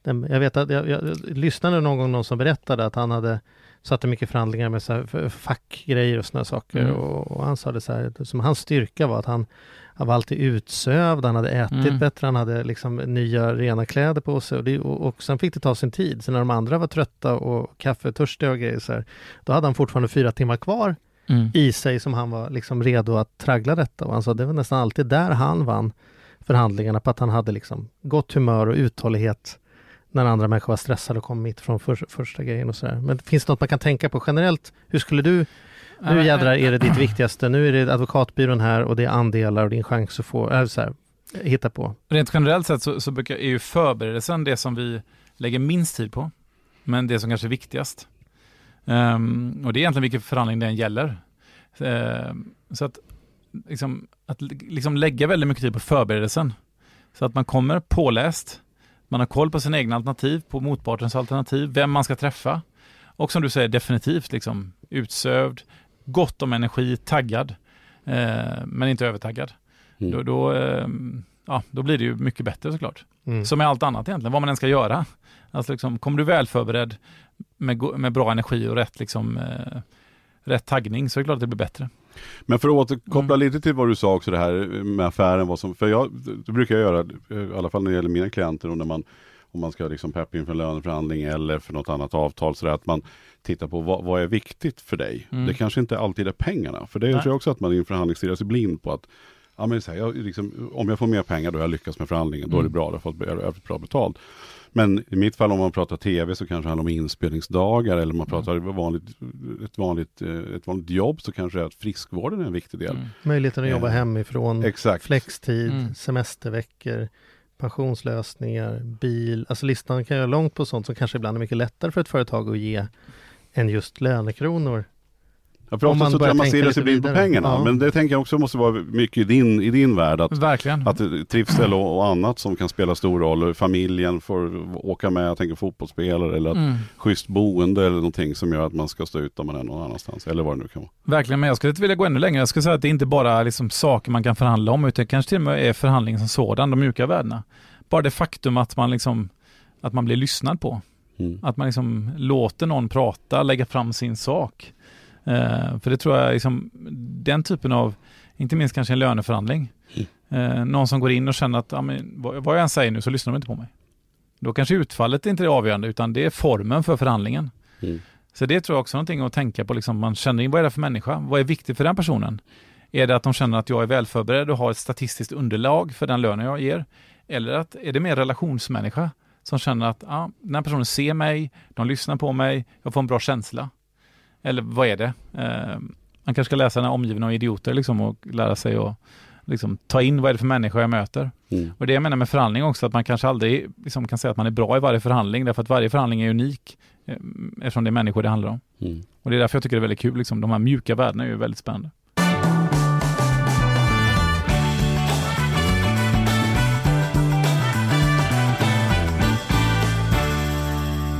den, 0.02 0.26
jag 0.30 0.40
vet 0.40 0.56
att 0.56 0.70
jag, 0.70 0.88
jag, 0.88 1.08
jag 1.08 1.36
lyssnade 1.38 1.80
någon 1.80 1.98
gång 1.98 2.12
någon 2.12 2.24
som 2.24 2.38
berättade 2.38 2.86
att 2.86 2.94
han 2.94 3.10
hade 3.10 3.40
satt 3.82 4.04
i 4.04 4.06
mycket 4.06 4.30
förhandlingar 4.30 4.68
med 4.68 4.82
så 4.82 4.92
här 4.92 5.28
fackgrejer 5.28 6.18
och 6.18 6.24
sådana 6.26 6.44
saker 6.44 6.78
Mm. 6.80 6.94
och, 6.94 7.30
och 7.30 7.44
han 7.44 7.56
sa 7.56 7.72
det 7.72 7.80
så 7.80 7.92
här, 7.92 8.12
som 8.24 8.40
hans 8.40 8.58
styrka 8.58 9.06
var 9.06 9.18
att 9.18 9.26
han, 9.26 9.46
han 9.94 10.06
var 10.06 10.14
alltid 10.14 10.38
utsövd, 10.38 11.24
han 11.24 11.36
hade 11.36 11.50
ätit 11.50 11.72
Mm. 11.86 11.98
bättre, 11.98 12.26
han 12.26 12.36
hade 12.36 12.64
liksom 12.64 12.96
nya 12.96 13.54
rena 13.54 13.86
kläder 13.86 14.20
på 14.20 14.40
sig 14.40 14.58
och, 14.58 14.64
det, 14.64 14.78
och, 14.78 15.00
och 15.08 15.22
sen 15.22 15.38
fick 15.38 15.54
det 15.54 15.60
ta 15.60 15.74
sin 15.74 15.90
tid. 15.90 16.24
Så 16.24 16.32
när 16.32 16.38
de 16.38 16.50
andra 16.50 16.78
var 16.78 16.86
trötta 16.86 17.34
och 17.34 17.78
kaffetörstiga 17.78 18.50
och 18.50 18.58
grejer 18.58 18.78
så 18.78 18.92
här, 18.92 19.04
då 19.44 19.52
hade 19.52 19.66
han 19.66 19.74
fortfarande 19.74 20.08
fyra 20.08 20.32
timmar 20.32 20.56
kvar 20.56 20.96
i 21.54 21.72
sig 21.72 22.00
som 22.00 22.14
han 22.14 22.30
var 22.30 22.50
liksom 22.50 22.82
redo 22.82 23.16
att 23.16 23.38
traggla 23.38 23.74
detta. 23.74 24.04
Och 24.04 24.12
han 24.12 24.22
sa 24.22 24.34
det 24.34 24.44
var 24.46 24.52
nästan 24.52 24.78
alltid 24.78 25.06
där 25.06 25.30
han 25.30 25.64
vann 25.64 25.92
förhandlingarna 26.40 27.00
på 27.00 27.10
att 27.10 27.18
han 27.18 27.28
hade 27.28 27.52
liksom 27.52 27.88
gott 28.02 28.32
humör 28.32 28.66
och 28.66 28.74
uthållighet 28.74 29.58
när 30.14 30.24
andra 30.24 30.48
människor 30.48 30.72
var 30.72 30.76
stressade 30.76 31.18
och 31.18 31.24
kom 31.24 31.42
mitt 31.42 31.60
från 31.60 31.80
för, 31.80 32.04
första 32.08 32.44
grejen 32.44 32.68
och 32.68 32.76
sådär. 32.76 33.00
Men 33.00 33.18
finns 33.18 33.44
det 33.44 33.52
något 33.52 33.60
man 33.60 33.68
kan 33.68 33.78
tänka 33.78 34.08
på 34.08 34.24
generellt? 34.26 34.72
Hur 34.88 34.98
skulle 34.98 35.22
du, 35.22 35.46
nu 36.00 36.24
jädrar 36.24 36.54
är 36.54 36.70
det 36.70 36.78
ditt 36.78 36.96
viktigaste, 36.96 37.48
nu 37.48 37.68
är 37.68 37.72
det 37.72 37.94
advokatbyrån 37.94 38.60
här 38.60 38.82
och 38.82 38.96
det 38.96 39.04
är 39.04 39.08
andelar 39.08 39.64
och 39.64 39.70
din 39.70 39.84
chans 39.84 40.20
att 40.20 40.26
få, 40.26 40.50
äh, 40.50 40.64
så 40.64 40.80
här, 40.80 40.94
hitta 41.42 41.70
på. 41.70 41.94
Rent 42.08 42.30
generellt 42.34 42.66
sett 42.66 42.82
så, 42.82 43.00
så 43.00 43.10
brukar, 43.10 43.34
är 43.34 43.48
ju 43.48 43.58
förberedelsen 43.58 44.44
det 44.44 44.56
som 44.56 44.74
vi 44.74 45.02
lägger 45.36 45.58
minst 45.58 45.96
tid 45.96 46.12
på, 46.12 46.30
men 46.84 47.06
det 47.06 47.20
som 47.20 47.30
kanske 47.30 47.46
är 47.46 47.48
viktigast. 47.48 48.08
Ehm, 48.84 49.62
och 49.66 49.72
det 49.72 49.78
är 49.78 49.80
egentligen 49.80 50.02
vilken 50.02 50.20
förhandling 50.20 50.58
den 50.58 50.74
gäller. 50.74 51.16
Ehm, 51.78 52.54
så 52.70 52.84
att, 52.84 52.98
liksom, 53.68 54.08
att 54.26 54.42
liksom 54.42 54.96
lägga 54.96 55.26
väldigt 55.26 55.48
mycket 55.48 55.62
tid 55.62 55.72
på 55.72 55.80
förberedelsen. 55.80 56.52
Så 57.18 57.24
att 57.24 57.34
man 57.34 57.44
kommer 57.44 57.80
påläst, 57.80 58.62
man 59.12 59.20
har 59.20 59.26
koll 59.26 59.50
på 59.50 59.60
sina 59.60 59.78
egna 59.78 59.96
alternativ, 59.96 60.42
på 60.48 60.60
motpartens 60.60 61.16
alternativ, 61.16 61.68
vem 61.72 61.90
man 61.90 62.04
ska 62.04 62.16
träffa. 62.16 62.62
Och 63.04 63.32
som 63.32 63.42
du 63.42 63.50
säger, 63.50 63.68
definitivt 63.68 64.32
liksom 64.32 64.72
utsövd, 64.90 65.60
gott 66.04 66.42
om 66.42 66.52
energi, 66.52 66.96
taggad, 66.96 67.54
eh, 68.04 68.64
men 68.66 68.88
inte 68.88 69.06
övertaggad. 69.06 69.52
Mm. 69.98 70.12
Då, 70.12 70.22
då, 70.22 70.52
ehm, 70.52 71.24
ja, 71.46 71.62
då 71.70 71.82
blir 71.82 71.98
det 71.98 72.04
ju 72.04 72.16
mycket 72.16 72.44
bättre 72.44 72.72
såklart. 72.72 73.04
Mm. 73.26 73.44
Som 73.44 73.58
med 73.58 73.66
allt 73.66 73.82
annat 73.82 74.08
egentligen, 74.08 74.32
vad 74.32 74.42
man 74.42 74.48
än 74.48 74.56
ska 74.56 74.68
göra. 74.68 75.04
Alltså 75.50 75.72
liksom, 75.72 75.98
kommer 75.98 76.18
du 76.18 76.24
väl 76.24 76.46
förberedd 76.46 76.96
med, 77.56 77.82
med 77.82 78.12
bra 78.12 78.32
energi 78.32 78.68
och 78.68 78.76
rätt, 78.76 79.00
liksom, 79.00 79.36
eh, 79.36 79.80
rätt 80.44 80.66
taggning 80.66 81.10
så 81.10 81.20
är 81.20 81.22
det 81.22 81.24
klart 81.24 81.34
att 81.36 81.40
det 81.40 81.46
blir 81.46 81.56
bättre. 81.58 81.88
Men 82.42 82.58
för 82.58 82.68
att 82.68 82.74
återkoppla 82.74 83.34
Mm. 83.34 83.40
lite 83.40 83.60
till 83.60 83.74
vad 83.74 83.88
du 83.88 83.94
sa 83.94 84.14
också 84.14 84.30
det 84.30 84.38
här 84.38 84.52
med 84.84 85.06
affären. 85.06 85.46
Vad 85.46 85.58
som, 85.58 85.74
för 85.74 85.88
jag, 85.88 86.10
det 86.46 86.52
brukar 86.52 86.74
jag 86.76 86.82
göra, 86.82 87.06
i 87.52 87.56
alla 87.58 87.70
fall 87.70 87.82
när 87.82 87.90
det 87.90 87.94
gäller 87.96 88.08
mina 88.08 88.30
klienter 88.30 88.70
och 88.70 88.78
när 88.78 88.84
man 88.84 89.02
om 89.54 89.60
man 89.60 89.72
ska 89.72 89.88
liksom 89.88 90.12
peppa 90.12 90.38
inför 90.38 90.52
en 90.52 90.58
löneförhandling 90.58 91.22
eller 91.22 91.58
för 91.58 91.72
något 91.72 91.88
annat 91.88 92.14
avtal. 92.14 92.54
Så 92.54 92.68
att 92.68 92.86
man 92.86 93.02
tittar 93.42 93.66
på 93.66 93.80
vad, 93.80 94.04
vad 94.04 94.22
är 94.22 94.26
viktigt 94.26 94.80
för 94.80 94.96
dig. 94.96 95.26
Mm. 95.32 95.46
Det 95.46 95.54
kanske 95.54 95.80
inte 95.80 95.98
alltid 95.98 96.28
är 96.28 96.32
pengarna. 96.32 96.86
För 96.86 97.00
det 97.00 97.06
Nej. 97.06 97.22
tror 97.22 97.30
jag 97.30 97.36
också 97.36 97.50
att 97.50 97.60
man 97.60 97.72
i 97.72 97.76
en 97.76 97.84
förhandling 97.84 98.16
stirrar 98.16 98.34
sig 98.34 98.46
blind 98.46 98.82
på 98.82 98.92
att 98.92 99.06
ja, 99.56 99.66
men 99.66 99.82
så 99.82 99.90
här, 99.90 99.98
jag, 99.98 100.16
liksom, 100.16 100.70
om 100.74 100.88
jag 100.88 100.98
får 100.98 101.06
mer 101.06 101.22
pengar 101.22 101.50
då 101.50 101.58
har 101.58 101.62
jag 101.62 101.70
lyckats 101.70 101.98
med 101.98 102.08
förhandlingen. 102.08 102.50
Då 102.50 102.56
är 102.56 102.60
det 102.62 102.66
Mm. 102.66 102.72
bra, 102.72 102.84
då 102.84 103.26
har 103.30 103.42
jag 103.42 103.54
fått 103.54 103.64
bra 103.64 103.78
betalt. 103.78 104.18
Men 104.72 105.04
i 105.10 105.16
mitt 105.16 105.36
fall 105.36 105.52
om 105.52 105.58
man 105.58 105.72
pratar 105.72 105.96
tv 105.96 106.34
så 106.34 106.46
kanske 106.46 106.64
det 106.66 106.68
handlar 106.68 106.82
om 106.82 106.88
inspelningsdagar 106.88 107.96
eller 107.96 108.12
om 108.12 108.18
man 108.18 108.26
pratar 108.26 108.58
vanligt, 108.58 109.02
ett, 109.64 109.78
vanligt, 109.78 110.22
eh, 110.22 110.54
ett 110.56 110.66
vanligt 110.66 110.90
jobb 110.90 111.20
så 111.22 111.32
kanske 111.32 111.58
det 111.58 111.62
är 111.62 111.66
att 111.66 111.74
friskvården 111.74 112.40
är 112.40 112.44
en 112.44 112.52
viktig 112.52 112.80
del. 112.80 112.96
Mm. 112.96 113.08
Möjligheten 113.22 113.64
att 113.64 113.70
jobba 113.70 113.86
Eh, 113.86 113.92
hemifrån, 113.92 114.64
Exakt. 114.64 115.04
flextid, 115.04 115.70
Mm. 115.72 115.94
semesterveckor, 115.94 117.08
pensionslösningar, 117.58 118.80
bil. 119.00 119.46
Alltså 119.48 119.66
listan 119.66 120.04
kan 120.04 120.16
göra 120.16 120.26
långt 120.26 120.54
på 120.54 120.64
sånt 120.64 120.86
som 120.86 120.94
kanske 120.94 121.18
ibland 121.18 121.36
är 121.36 121.40
mycket 121.40 121.56
lättare 121.56 121.90
för 121.90 122.00
ett 122.00 122.08
företag 122.08 122.50
att 122.50 122.58
ge 122.58 122.86
än 123.54 123.68
just 123.68 124.00
lönekronor. 124.00 124.84
Ja, 125.72 125.78
för 125.78 125.86
ofta 125.86 125.98
man 125.98 126.10
så 126.50 126.56
lite 126.56 126.74
sig 126.74 126.82
blind 126.82 127.02
på 127.02 127.08
pengarna. 127.14 127.48
Ja. 127.48 127.64
Men 127.64 127.78
det 127.78 127.90
tänker 127.90 128.14
jag 128.14 128.20
också 128.20 128.38
måste 128.38 128.58
vara 128.58 128.72
mycket 128.72 129.16
i 129.16 129.24
din, 129.24 129.62
i 129.62 129.70
din 129.70 129.96
värld. 129.96 130.20
Att, 130.20 130.38
Verkligen. 130.38 130.88
att 130.88 130.98
det- 130.98 131.24
trivsel 131.24 131.74
och, 131.74 131.96
och 131.96 132.06
annat 132.06 132.38
som 132.38 132.56
kan 132.56 132.68
spela 132.68 132.94
stor 132.94 133.20
roll. 133.20 133.54
Familjen 133.54 134.20
får 134.20 134.50
åka 134.86 135.10
med, 135.10 135.24
jag 135.28 135.38
tänker 135.38 135.54
fotbollsspelare 135.54 136.36
eller 136.36 136.50
Mm. 136.50 136.74
schysst 136.96 137.28
boende 137.28 137.86
eller 137.86 137.96
någonting 137.96 138.34
som 138.34 138.52
gör 138.52 138.66
att 138.66 138.72
man 138.72 138.88
ska 138.88 139.06
stå 139.06 139.18
ut 139.18 139.38
om 139.38 139.46
man 139.46 139.56
är 139.56 139.62
någon 139.64 139.82
annanstans. 139.82 140.26
Eller 140.26 140.42
vad 140.42 140.56
det 140.58 140.62
nu 140.62 140.68
kan 140.68 140.82
vara. 140.82 140.90
Verkligen, 141.04 141.40
men 141.40 141.46
jag 141.48 141.56
skulle 141.56 141.68
inte 141.70 141.80
vilja 141.82 141.96
gå 141.96 142.04
ännu 142.06 142.18
längre. 142.20 142.38
Jag 142.38 142.48
skulle 142.48 142.62
säga 142.62 142.74
att 142.74 142.82
det 142.82 142.88
inte 142.88 143.06
bara 143.06 143.32
är 143.32 143.44
liksom 143.44 143.70
saker 143.70 144.10
man 144.10 144.22
kan 144.22 144.36
förhandla 144.36 144.72
om, 144.72 144.84
utan 144.84 145.06
kanske 145.06 145.28
till 145.28 145.36
och 145.36 145.42
med 145.42 145.68
är 145.68 145.72
förhandling 145.72 146.18
som 146.18 146.28
sådan, 146.28 146.70
de 146.70 146.80
mjuka 146.80 147.06
värdena. 147.06 147.42
Bara 147.88 148.02
det 148.02 148.10
faktum 148.10 148.56
att 148.56 148.76
man, 148.76 148.90
liksom, 148.90 149.28
att 149.80 149.92
man 149.92 150.04
blir 150.04 150.16
lyssnad 150.16 150.60
på. 150.60 150.80
Mm. 151.18 151.38
Att 151.42 151.56
man 151.56 151.66
liksom 151.66 152.10
låter 152.16 152.66
någon 152.66 152.88
prata, 152.88 153.42
lägga 153.42 153.66
fram 153.66 153.92
sin 153.92 154.16
sak. 154.16 154.72
Eh, 155.24 155.78
för 155.78 155.90
det 155.90 155.96
tror 155.96 156.16
jag, 156.16 156.32
liksom, 156.32 156.70
den 157.24 157.42
typen 157.42 157.72
av, 157.72 157.94
inte 158.36 158.56
minst 158.56 158.74
kanske 158.74 158.92
en 158.92 158.98
löneförhandling, 158.98 159.72
eh, 160.28 160.64
någon 160.64 160.88
som 160.88 161.00
går 161.00 161.10
in 161.10 161.28
och 161.28 161.34
känner 161.34 161.58
att 161.58 161.72
ja, 161.72 161.82
men, 161.82 162.12
vad, 162.16 162.44
vad 162.44 162.56
jag 162.56 162.62
än 162.62 162.68
säger 162.68 162.90
nu 162.90 163.00
så 163.00 163.10
lyssnar 163.10 163.32
de 163.32 163.36
inte 163.36 163.46
på 163.46 163.54
mig. 163.54 163.66
Då 164.40 164.52
kanske 164.52 164.74
utfallet 164.74 165.26
inte 165.26 165.44
är 165.44 165.48
avgörande, 165.48 165.88
utan 165.88 166.12
det 166.12 166.24
är 166.24 166.30
formen 166.30 166.82
för 166.82 166.96
förhandlingen. 166.96 167.50
Mm. 167.80 168.00
Så 168.32 168.46
det 168.46 168.60
tror 168.60 168.76
jag 168.76 168.80
också 168.80 168.96
är 168.96 168.98
någonting 168.98 169.20
att 169.20 169.32
tänka 169.32 169.64
på, 169.64 169.74
liksom, 169.74 169.98
man 169.98 170.14
känner 170.14 170.42
in 170.42 170.50
vad 170.50 170.58
är 170.58 170.62
det 170.62 170.70
för 170.70 170.80
människa? 170.80 171.18
Vad 171.18 171.40
är 171.40 171.44
viktigt 171.44 171.76
för 171.76 171.84
den 171.84 171.96
personen? 171.96 172.40
Är 172.92 173.06
det 173.06 173.16
att 173.16 173.22
de 173.22 173.32
känner 173.32 173.58
att 173.58 173.68
jag 173.68 173.82
är 173.82 173.86
välförberedd 173.86 174.50
och 174.50 174.58
har 174.58 174.70
ett 174.70 174.76
statistiskt 174.76 175.32
underlag 175.32 175.94
för 175.94 176.06
den 176.06 176.20
lönen 176.20 176.46
jag 176.46 176.60
ger? 176.60 176.84
Eller 177.28 177.52
att, 177.52 177.74
är 177.74 177.92
det 177.92 178.00
mer 178.00 178.16
relationsmänniska 178.16 179.10
som 179.42 179.58
känner 179.58 179.86
att 179.86 180.04
ja, 180.06 180.30
den 180.40 180.54
här 180.54 180.62
personen 180.62 180.84
ser 180.84 181.14
mig, 181.14 181.50
de 181.68 181.86
lyssnar 181.86 182.16
på 182.16 182.32
mig, 182.32 182.66
jag 182.82 182.94
får 182.94 183.00
en 183.00 183.06
bra 183.06 183.20
känsla? 183.20 183.70
Eller 184.42 184.62
vad 184.62 184.88
är 184.88 184.96
det? 184.96 185.12
Eh, 185.32 185.78
man 186.24 186.34
kanske 186.34 186.44
ska 186.44 186.56
läsa 186.56 186.80
den 186.80 186.84
här 186.84 186.94
omgiven 186.94 187.22
av 187.22 187.32
idioter 187.32 187.74
liksom, 187.74 188.00
och 188.00 188.26
lära 188.26 188.56
sig 188.56 188.76
att 188.76 188.94
liksom, 189.44 189.78
ta 189.86 190.02
in 190.02 190.22
vad 190.22 190.28
är 190.28 190.32
det 190.32 190.38
för 190.38 190.46
människa 190.46 190.80
jag 190.80 190.90
möter. 190.90 191.30
Mm. 191.50 191.70
Och 191.78 191.86
det 191.86 191.92
jag 191.92 192.02
menar 192.02 192.16
med 192.16 192.28
förhandling 192.28 192.64
också, 192.64 192.86
att 192.86 192.92
man 192.92 193.04
kanske 193.04 193.28
aldrig 193.28 193.70
liksom, 193.84 194.08
kan 194.08 194.18
säga 194.18 194.30
att 194.30 194.36
man 194.36 194.46
är 194.46 194.50
bra 194.50 194.76
i 194.76 194.80
varje 194.80 195.00
förhandling, 195.00 195.44
därför 195.44 195.62
att 195.62 195.68
varje 195.68 195.90
förhandling 195.90 196.22
är 196.22 196.30
unik, 196.30 196.78
eh, 197.06 197.16
eftersom 197.56 197.84
det 197.84 197.88
är 197.88 197.92
människor 197.92 198.22
det 198.22 198.28
handlar 198.28 198.48
om. 198.48 198.60
Mm. 198.80 199.02
Och 199.22 199.30
det 199.30 199.36
är 199.36 199.40
därför 199.40 199.56
jag 199.56 199.62
tycker 199.62 199.76
det 199.76 199.78
är 199.78 199.80
väldigt 199.80 200.00
kul, 200.00 200.16
liksom. 200.16 200.40
de 200.40 200.50
här 200.50 200.58
mjuka 200.58 200.94
värdena 200.94 201.24
är 201.24 201.28
ju 201.28 201.36
väldigt 201.36 201.58
spännande. 201.58 201.90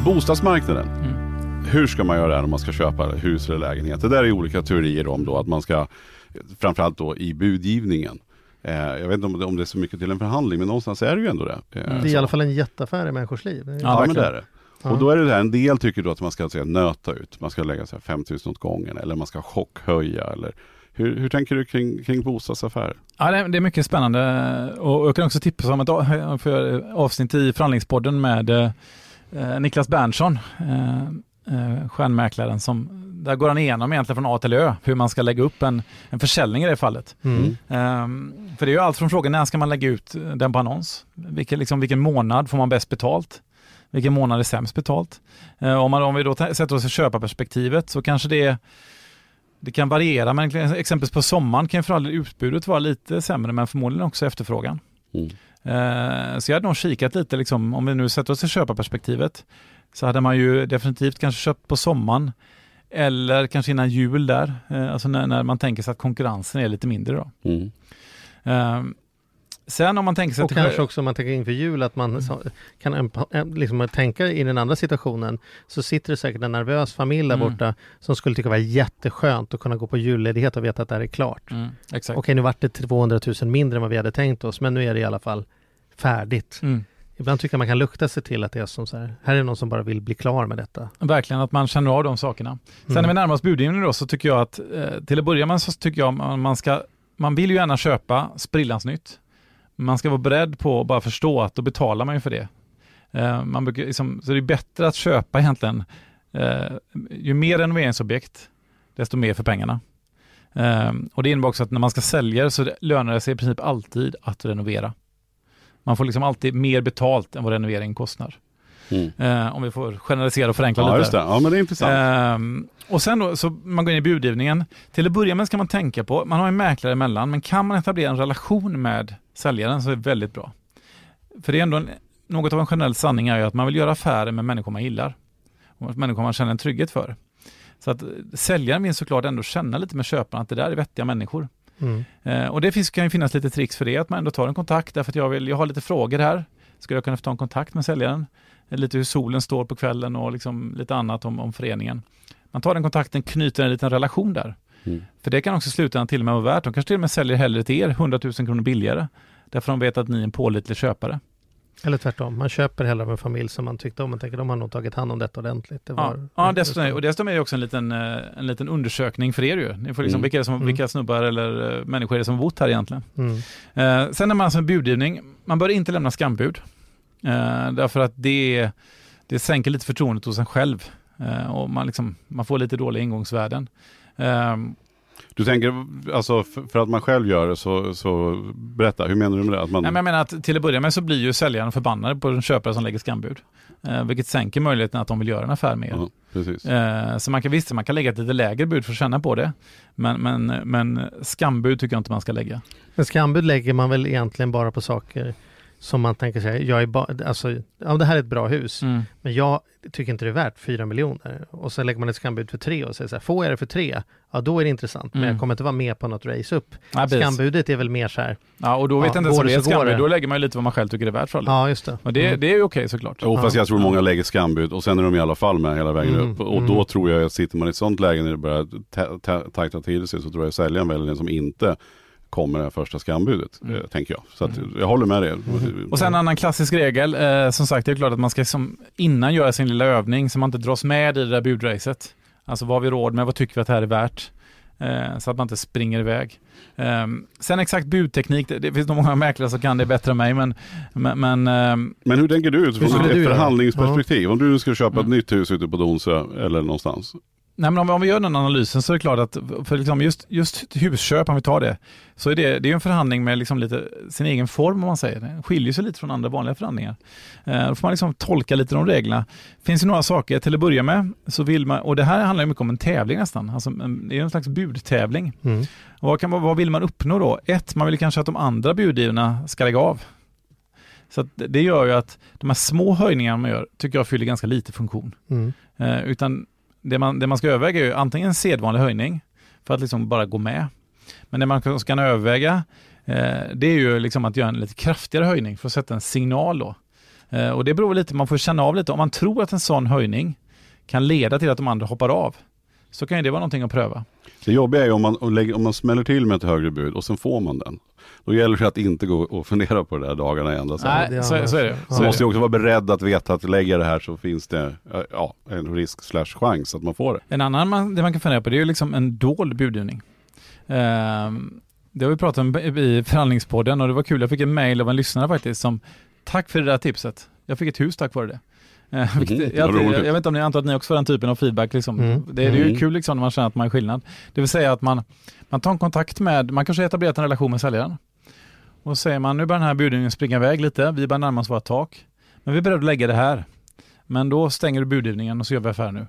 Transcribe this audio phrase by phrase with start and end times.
[0.04, 1.01] Bostadsmarknaden.
[1.72, 4.00] Hur ska man göra om man ska köpa hus eller lägenhet?
[4.00, 5.86] Det där är olika teorier om då att man ska,
[6.58, 8.18] framförallt då i budgivningen,
[8.64, 10.68] Eh, jag vet inte om det, om det är så mycket till en förhandling, men
[10.68, 11.52] någonstans är det ju ändå det.
[11.80, 12.00] Eh, Mm.
[12.02, 12.18] Det är i så.
[12.18, 13.64] alla fall en jätteaffär i människors liv.
[13.66, 14.44] Det Ja, Ja, men det är det.
[14.88, 17.40] Och då är det där, en del tycker då att man ska säga, nöta ut,
[17.40, 20.52] man ska lägga så här 5 000 åt gången eller man ska chockhöja eller
[20.92, 22.96] hur, hur tänker du kring, kring bostadsaffärer?
[23.18, 25.88] Ja, det är, det är mycket spännande och jag kan också tipsa om ett
[26.94, 31.08] avsnitt i förhandlingspodden med eh, Niklas Berntsson, eh,
[31.46, 32.88] eh, stjärnmäklaren, som,
[33.24, 35.82] där går han igenom egentligen från A till Ö hur man ska lägga upp en,
[36.10, 37.16] en försäljning i det fallet.
[37.22, 37.56] Mm.
[37.68, 40.58] Ehm, för det är ju allt från frågan när ska man lägga ut den på
[40.58, 41.06] annons?
[41.14, 43.42] Vilken, liksom, vilken månad får man bäst betalt?
[43.90, 45.20] Vilken månad är sämst betalt?
[45.58, 48.58] Eh, om, man, om vi då sätter oss i köparperspektivet så kanske det
[49.64, 53.22] det kan variera, men exempelvis på sommaren kan ju för all del utbudet vara lite
[53.22, 54.80] sämre, men förmodligen också efterfrågan.
[55.14, 55.30] Mm.
[55.62, 59.44] Eh, så jag hade nog kikat lite, liksom, om vi nu sätter oss i köparperspektivet,
[59.92, 62.32] så hade man ju definitivt kanske köpt på sommaren,
[62.90, 66.68] eller kanske innan jul där, eh, alltså när, när man tänker sig att konkurrensen är
[66.68, 67.30] lite mindre då.
[67.44, 67.70] Mm.
[68.44, 68.82] Eh,
[69.66, 70.56] sen om man tänker sig Och att...
[70.56, 72.42] det- kanske också om man tänker inför jul att man så,
[72.82, 73.10] kan
[73.54, 77.50] liksom tänka i den andra situationen så sitter det säkert en nervös familj där Mm.
[77.52, 80.88] borta som skulle tycka det var jätteskönt att kunna gå på julledighet och veta att
[80.88, 81.50] det här är klart.
[81.50, 82.18] Mm, exakt.
[82.18, 84.84] Okej, nu vart det 200 000 mindre än vad vi hade tänkt oss, men nu
[84.84, 85.44] är det i alla fall
[85.96, 86.60] färdigt.
[86.62, 86.84] Mm.
[87.22, 89.34] Ibland tycker jag man kan lukta sig till att det är som så här, här
[89.34, 90.88] är någon som bara vill bli klar med detta.
[90.98, 92.58] Verkligen att man känner av de sakerna.
[92.86, 93.02] Sen Mm.
[93.02, 95.62] när vi närmar oss budgivning då så tycker jag att eh, till att börja med
[95.62, 96.82] så tycker jag man, man ska,
[97.16, 99.18] man vill ju gärna köpa sprillans nytt.
[99.76, 102.48] Man ska vara beredd på att bara förstå att då betalar man ju för det.
[103.10, 105.84] Eh, man brukar, liksom, så det är bättre att köpa egentligen,
[106.32, 106.72] eh,
[107.10, 108.48] ju mer renoveringsobjekt,
[108.96, 109.80] desto mer för pengarna.
[110.52, 113.36] Eh, och det innebär också att när man ska sälja så lönar det sig i
[113.36, 114.92] princip alltid att renovera.
[115.84, 118.34] Man får liksom alltid mer betalt än vad renoveringen kostar.
[118.90, 119.10] Mm.
[119.18, 120.98] Eh, om vi får generalisera och förenkla Ja, lite.
[120.98, 121.18] just det.
[121.18, 121.90] Ja, men det är intressant.
[121.92, 124.64] Ehm, och sen då, så man går in i budgivningen.
[124.92, 127.66] Till att börja med ska man tänka på, man har en mäklare emellan, men kan
[127.66, 130.52] man etablera en relation med säljaren så är det väldigt bra.
[131.42, 131.90] För det är ändå en,
[132.26, 134.82] något av en generell sanning är ju att man vill göra affärer med människor man
[134.82, 135.16] gillar.
[135.78, 137.16] Och människor man känner en trygghet för.
[137.78, 140.76] Så att eh, säljaren vill såklart ändå känna lite med köparen att det där är
[140.76, 141.48] vettiga människor.
[141.80, 142.04] Mm.
[142.22, 144.48] Eh, och det finns, kan ju finnas lite tricks för det, att man ändå tar
[144.48, 146.44] en kontakt därför att jag, vill, jag har lite frågor här.
[146.78, 148.26] Skulle jag kunna få ta en kontakt med säljaren?
[148.68, 152.02] Eh, Lite hur solen står på kvällen och liksom lite annat om, om föreningen.
[152.50, 154.56] Man tar den kontakten, knyter en liten relation där.
[154.84, 155.02] Mm.
[155.22, 156.64] För det kan också i slutändan till och med vara värt.
[156.64, 159.06] De kanske till och med säljer hellre till er 100 000 kronor billigare.
[159.50, 161.20] Därför de vet att ni är en pålitlig köpare.
[161.84, 164.10] Eller tvärtom, man köper hellre av en familj som man tyckte om.
[164.10, 165.86] Man tänker de har nog tagit hand om detta ordentligt.
[165.86, 168.68] Det Ja, var, ja dessutom, och dessutom är det också en liten, eh, en liten
[168.68, 169.76] undersökning för er ju.
[169.76, 170.22] Ni får liksom, Mm.
[170.22, 170.66] vilka, som, Mm.
[170.66, 173.02] vilka snubbar eller eh, människor är det som bott här egentligen.
[173.18, 173.36] Mm.
[173.74, 176.58] Eh, sen när man alltså budgivning, man bör inte lämna skambud.
[177.24, 178.70] Eh, därför att det,
[179.26, 180.84] det sänker lite förtroendet hos en själv.
[181.18, 183.68] Eh, och man, liksom, man får lite dåliga ingångsvärden.
[184.16, 184.56] Eh,
[185.36, 189.36] Du tänker, alltså för, för att man själv gör det så, så berätta, hur menar
[189.36, 189.62] du med det?
[189.62, 191.72] Att man, nej, men jag menar att till att börja med så blir ju säljaren
[191.72, 193.38] förbannad på den köpare som lägger skambud.
[193.88, 195.94] Eh, vilket sänker möjligheten att de vill göra en affär med er.
[195.96, 196.64] ja, precis.
[196.64, 199.20] Eh, så man kan visst, man kan lägga ett lite lägre bud för att känna
[199.20, 199.52] på det.
[199.94, 202.60] Men, men, men skambud tycker jag inte man ska lägga.
[202.94, 205.34] Men skambud lägger man väl egentligen bara på saker
[205.82, 208.82] som man tänker sig, jag är ba, alltså, ja, det här är ett bra hus,
[208.82, 209.02] Mm.
[209.22, 209.60] men jag
[209.92, 211.46] tycker inte det är värt 4 miljoner.
[211.50, 213.56] Och så lägger man ett skambud för 3 och säger så här, får jag det
[213.56, 214.02] för 3,
[214.32, 215.32] ja då är det intressant, men Mm.
[215.34, 216.74] jag kommer inte vara med på något race upp.
[216.94, 217.08] Ja.
[217.08, 219.52] Skambudet är väl mer så här, ja, och då vet Ja, inte ens om det
[219.52, 219.94] är det ett så går skambud.
[219.94, 219.98] det.
[220.02, 221.52] Då lägger man ju lite vad man själv tycker är värt för all del.
[221.52, 221.98] ja just det.
[222.02, 222.40] Och det, Mm.
[222.40, 223.18] det är ju okej såklart.
[223.22, 223.60] Jo, fast Ja.
[223.60, 226.14] jag tror många lägger skambud och sen är de i alla fall med hela vägen
[226.14, 226.40] Mm, upp.
[226.40, 226.66] Och mm.
[226.74, 229.50] då tror jag att sitter man i ett sånt läge när det börjar ta- ta-
[229.50, 231.76] tajta till sig så tror jag säljaren väljer den som inte
[232.32, 233.74] kommer det första skambudet, Mm.
[233.76, 234.22] eh, tänker jag.
[234.34, 235.34] Så att, jag håller med dig.
[235.90, 238.44] Och sen en annan klassisk regel, eh, som sagt det är klart att man ska
[238.44, 242.14] som, innan göra sin lilla övning så man inte dras med i det där budracet.
[242.44, 244.30] Alltså vad har vi råd med, vad tycker vi att det här är värt?
[244.78, 246.40] Eh, så att man inte springer iväg.
[246.76, 247.06] Eh,
[247.40, 250.34] sen exakt budteknik, det, det finns nog många mäklare som kan det bättre än mig
[250.34, 250.54] men,
[250.92, 254.30] men, men ehm, Men hur tänker du utifrån ett förhandlingsperspektiv?
[254.30, 255.16] Om du ska köpa ett Mm.
[255.18, 257.12] nytt hus ute på Donsö eller någonstans.
[257.56, 260.02] Nej, men om, om vi gör den analysen så är det klart att för liksom
[260.02, 261.78] just, just husköp, om vi tar det,
[262.16, 264.96] så är det, det är en förhandling med liksom lite sin egen form om man
[264.96, 265.20] säger.
[265.20, 266.96] Det skiljer sig lite från andra vanliga förhandlingar.
[267.44, 269.24] Eh, då får man liksom tolka lite de reglerna.
[269.64, 272.44] finns det några saker, till att börja med, så vill man, och det här handlar
[272.44, 275.32] ju mycket om en tävling nästan, alltså, det är en slags budtävling.
[275.42, 275.60] Mm.
[276.00, 277.40] Och vad, kan, vad vill man uppnå då?
[277.44, 280.02] Ett, man vill kanske att de andra budgivarna ska lägga av.
[281.14, 284.26] Så det- det gör ju att de här små höjningarna man gör, tycker jag fyller
[284.26, 285.14] ganska lite funktion.
[285.30, 285.52] Mm.
[285.76, 286.46] Eh, utan
[286.82, 289.20] det man, det man ska överväga är ju antingen en sedvanlig höjning
[289.64, 290.66] för att liksom bara gå med.
[291.22, 292.64] Men det man också kan överväga
[293.04, 296.00] eh, det är ju liksom att göra en lite kraftigare höjning för att sätta en
[296.00, 296.74] signal då.
[297.30, 298.92] Eh, och det beror lite, man får känna av lite.
[298.92, 300.38] Om man tror att en sån höjning
[300.86, 302.36] kan leda till att de andra hoppar av
[302.90, 304.04] så kan ju det vara någonting att pröva.
[304.44, 305.16] Det jobbiga är ju om man,
[305.54, 307.78] om man smäller till med ett högre bud och sen får man den.
[308.24, 310.78] Då gäller det att inte gå och fundera på det där dagarna i ända.
[310.78, 310.90] sen.
[311.10, 311.76] Nej, så, så är det.
[311.88, 314.16] Så är måste jag också vara beredd att veta att lägger jag det här så
[314.16, 314.76] finns det
[315.10, 317.34] ja, en risk slash chans att man får det.
[317.34, 320.02] En annan man, det man kan fundera på det är ju liksom en dold budgivning.
[320.66, 321.60] Ehm,
[321.92, 324.20] det har vi pratat om i förhandlingspodden och det var kul.
[324.20, 325.80] Jag fick en mail av en lyssnare faktiskt som
[326.24, 327.28] Tack för det där tipset.
[327.46, 328.40] Jag fick ett hus tack vare det.
[328.92, 331.04] Eh, Mhm, jag, jag, jag vet inte om ni antar att ni också får den
[331.04, 331.74] typen av feedback.
[331.74, 332.00] Liksom.
[332.00, 332.22] Mm.
[332.26, 332.76] Det, det är ju Mm.
[332.76, 334.02] kul liksom, när man känner att man är skillnad.
[334.32, 335.04] Det vill säga att man,
[335.48, 337.96] man tar en kontakt med, man kanske har etablerat en relation med säljaren.
[338.82, 341.50] Och säger man nu börjar den här budgivningen springa iväg lite, vi börjar närma oss
[341.50, 342.06] vårt tak.
[342.44, 343.44] Men vi är beredda att lägga det här.
[344.06, 346.06] Men då stänger du budgivningen och så gör vi affär nu.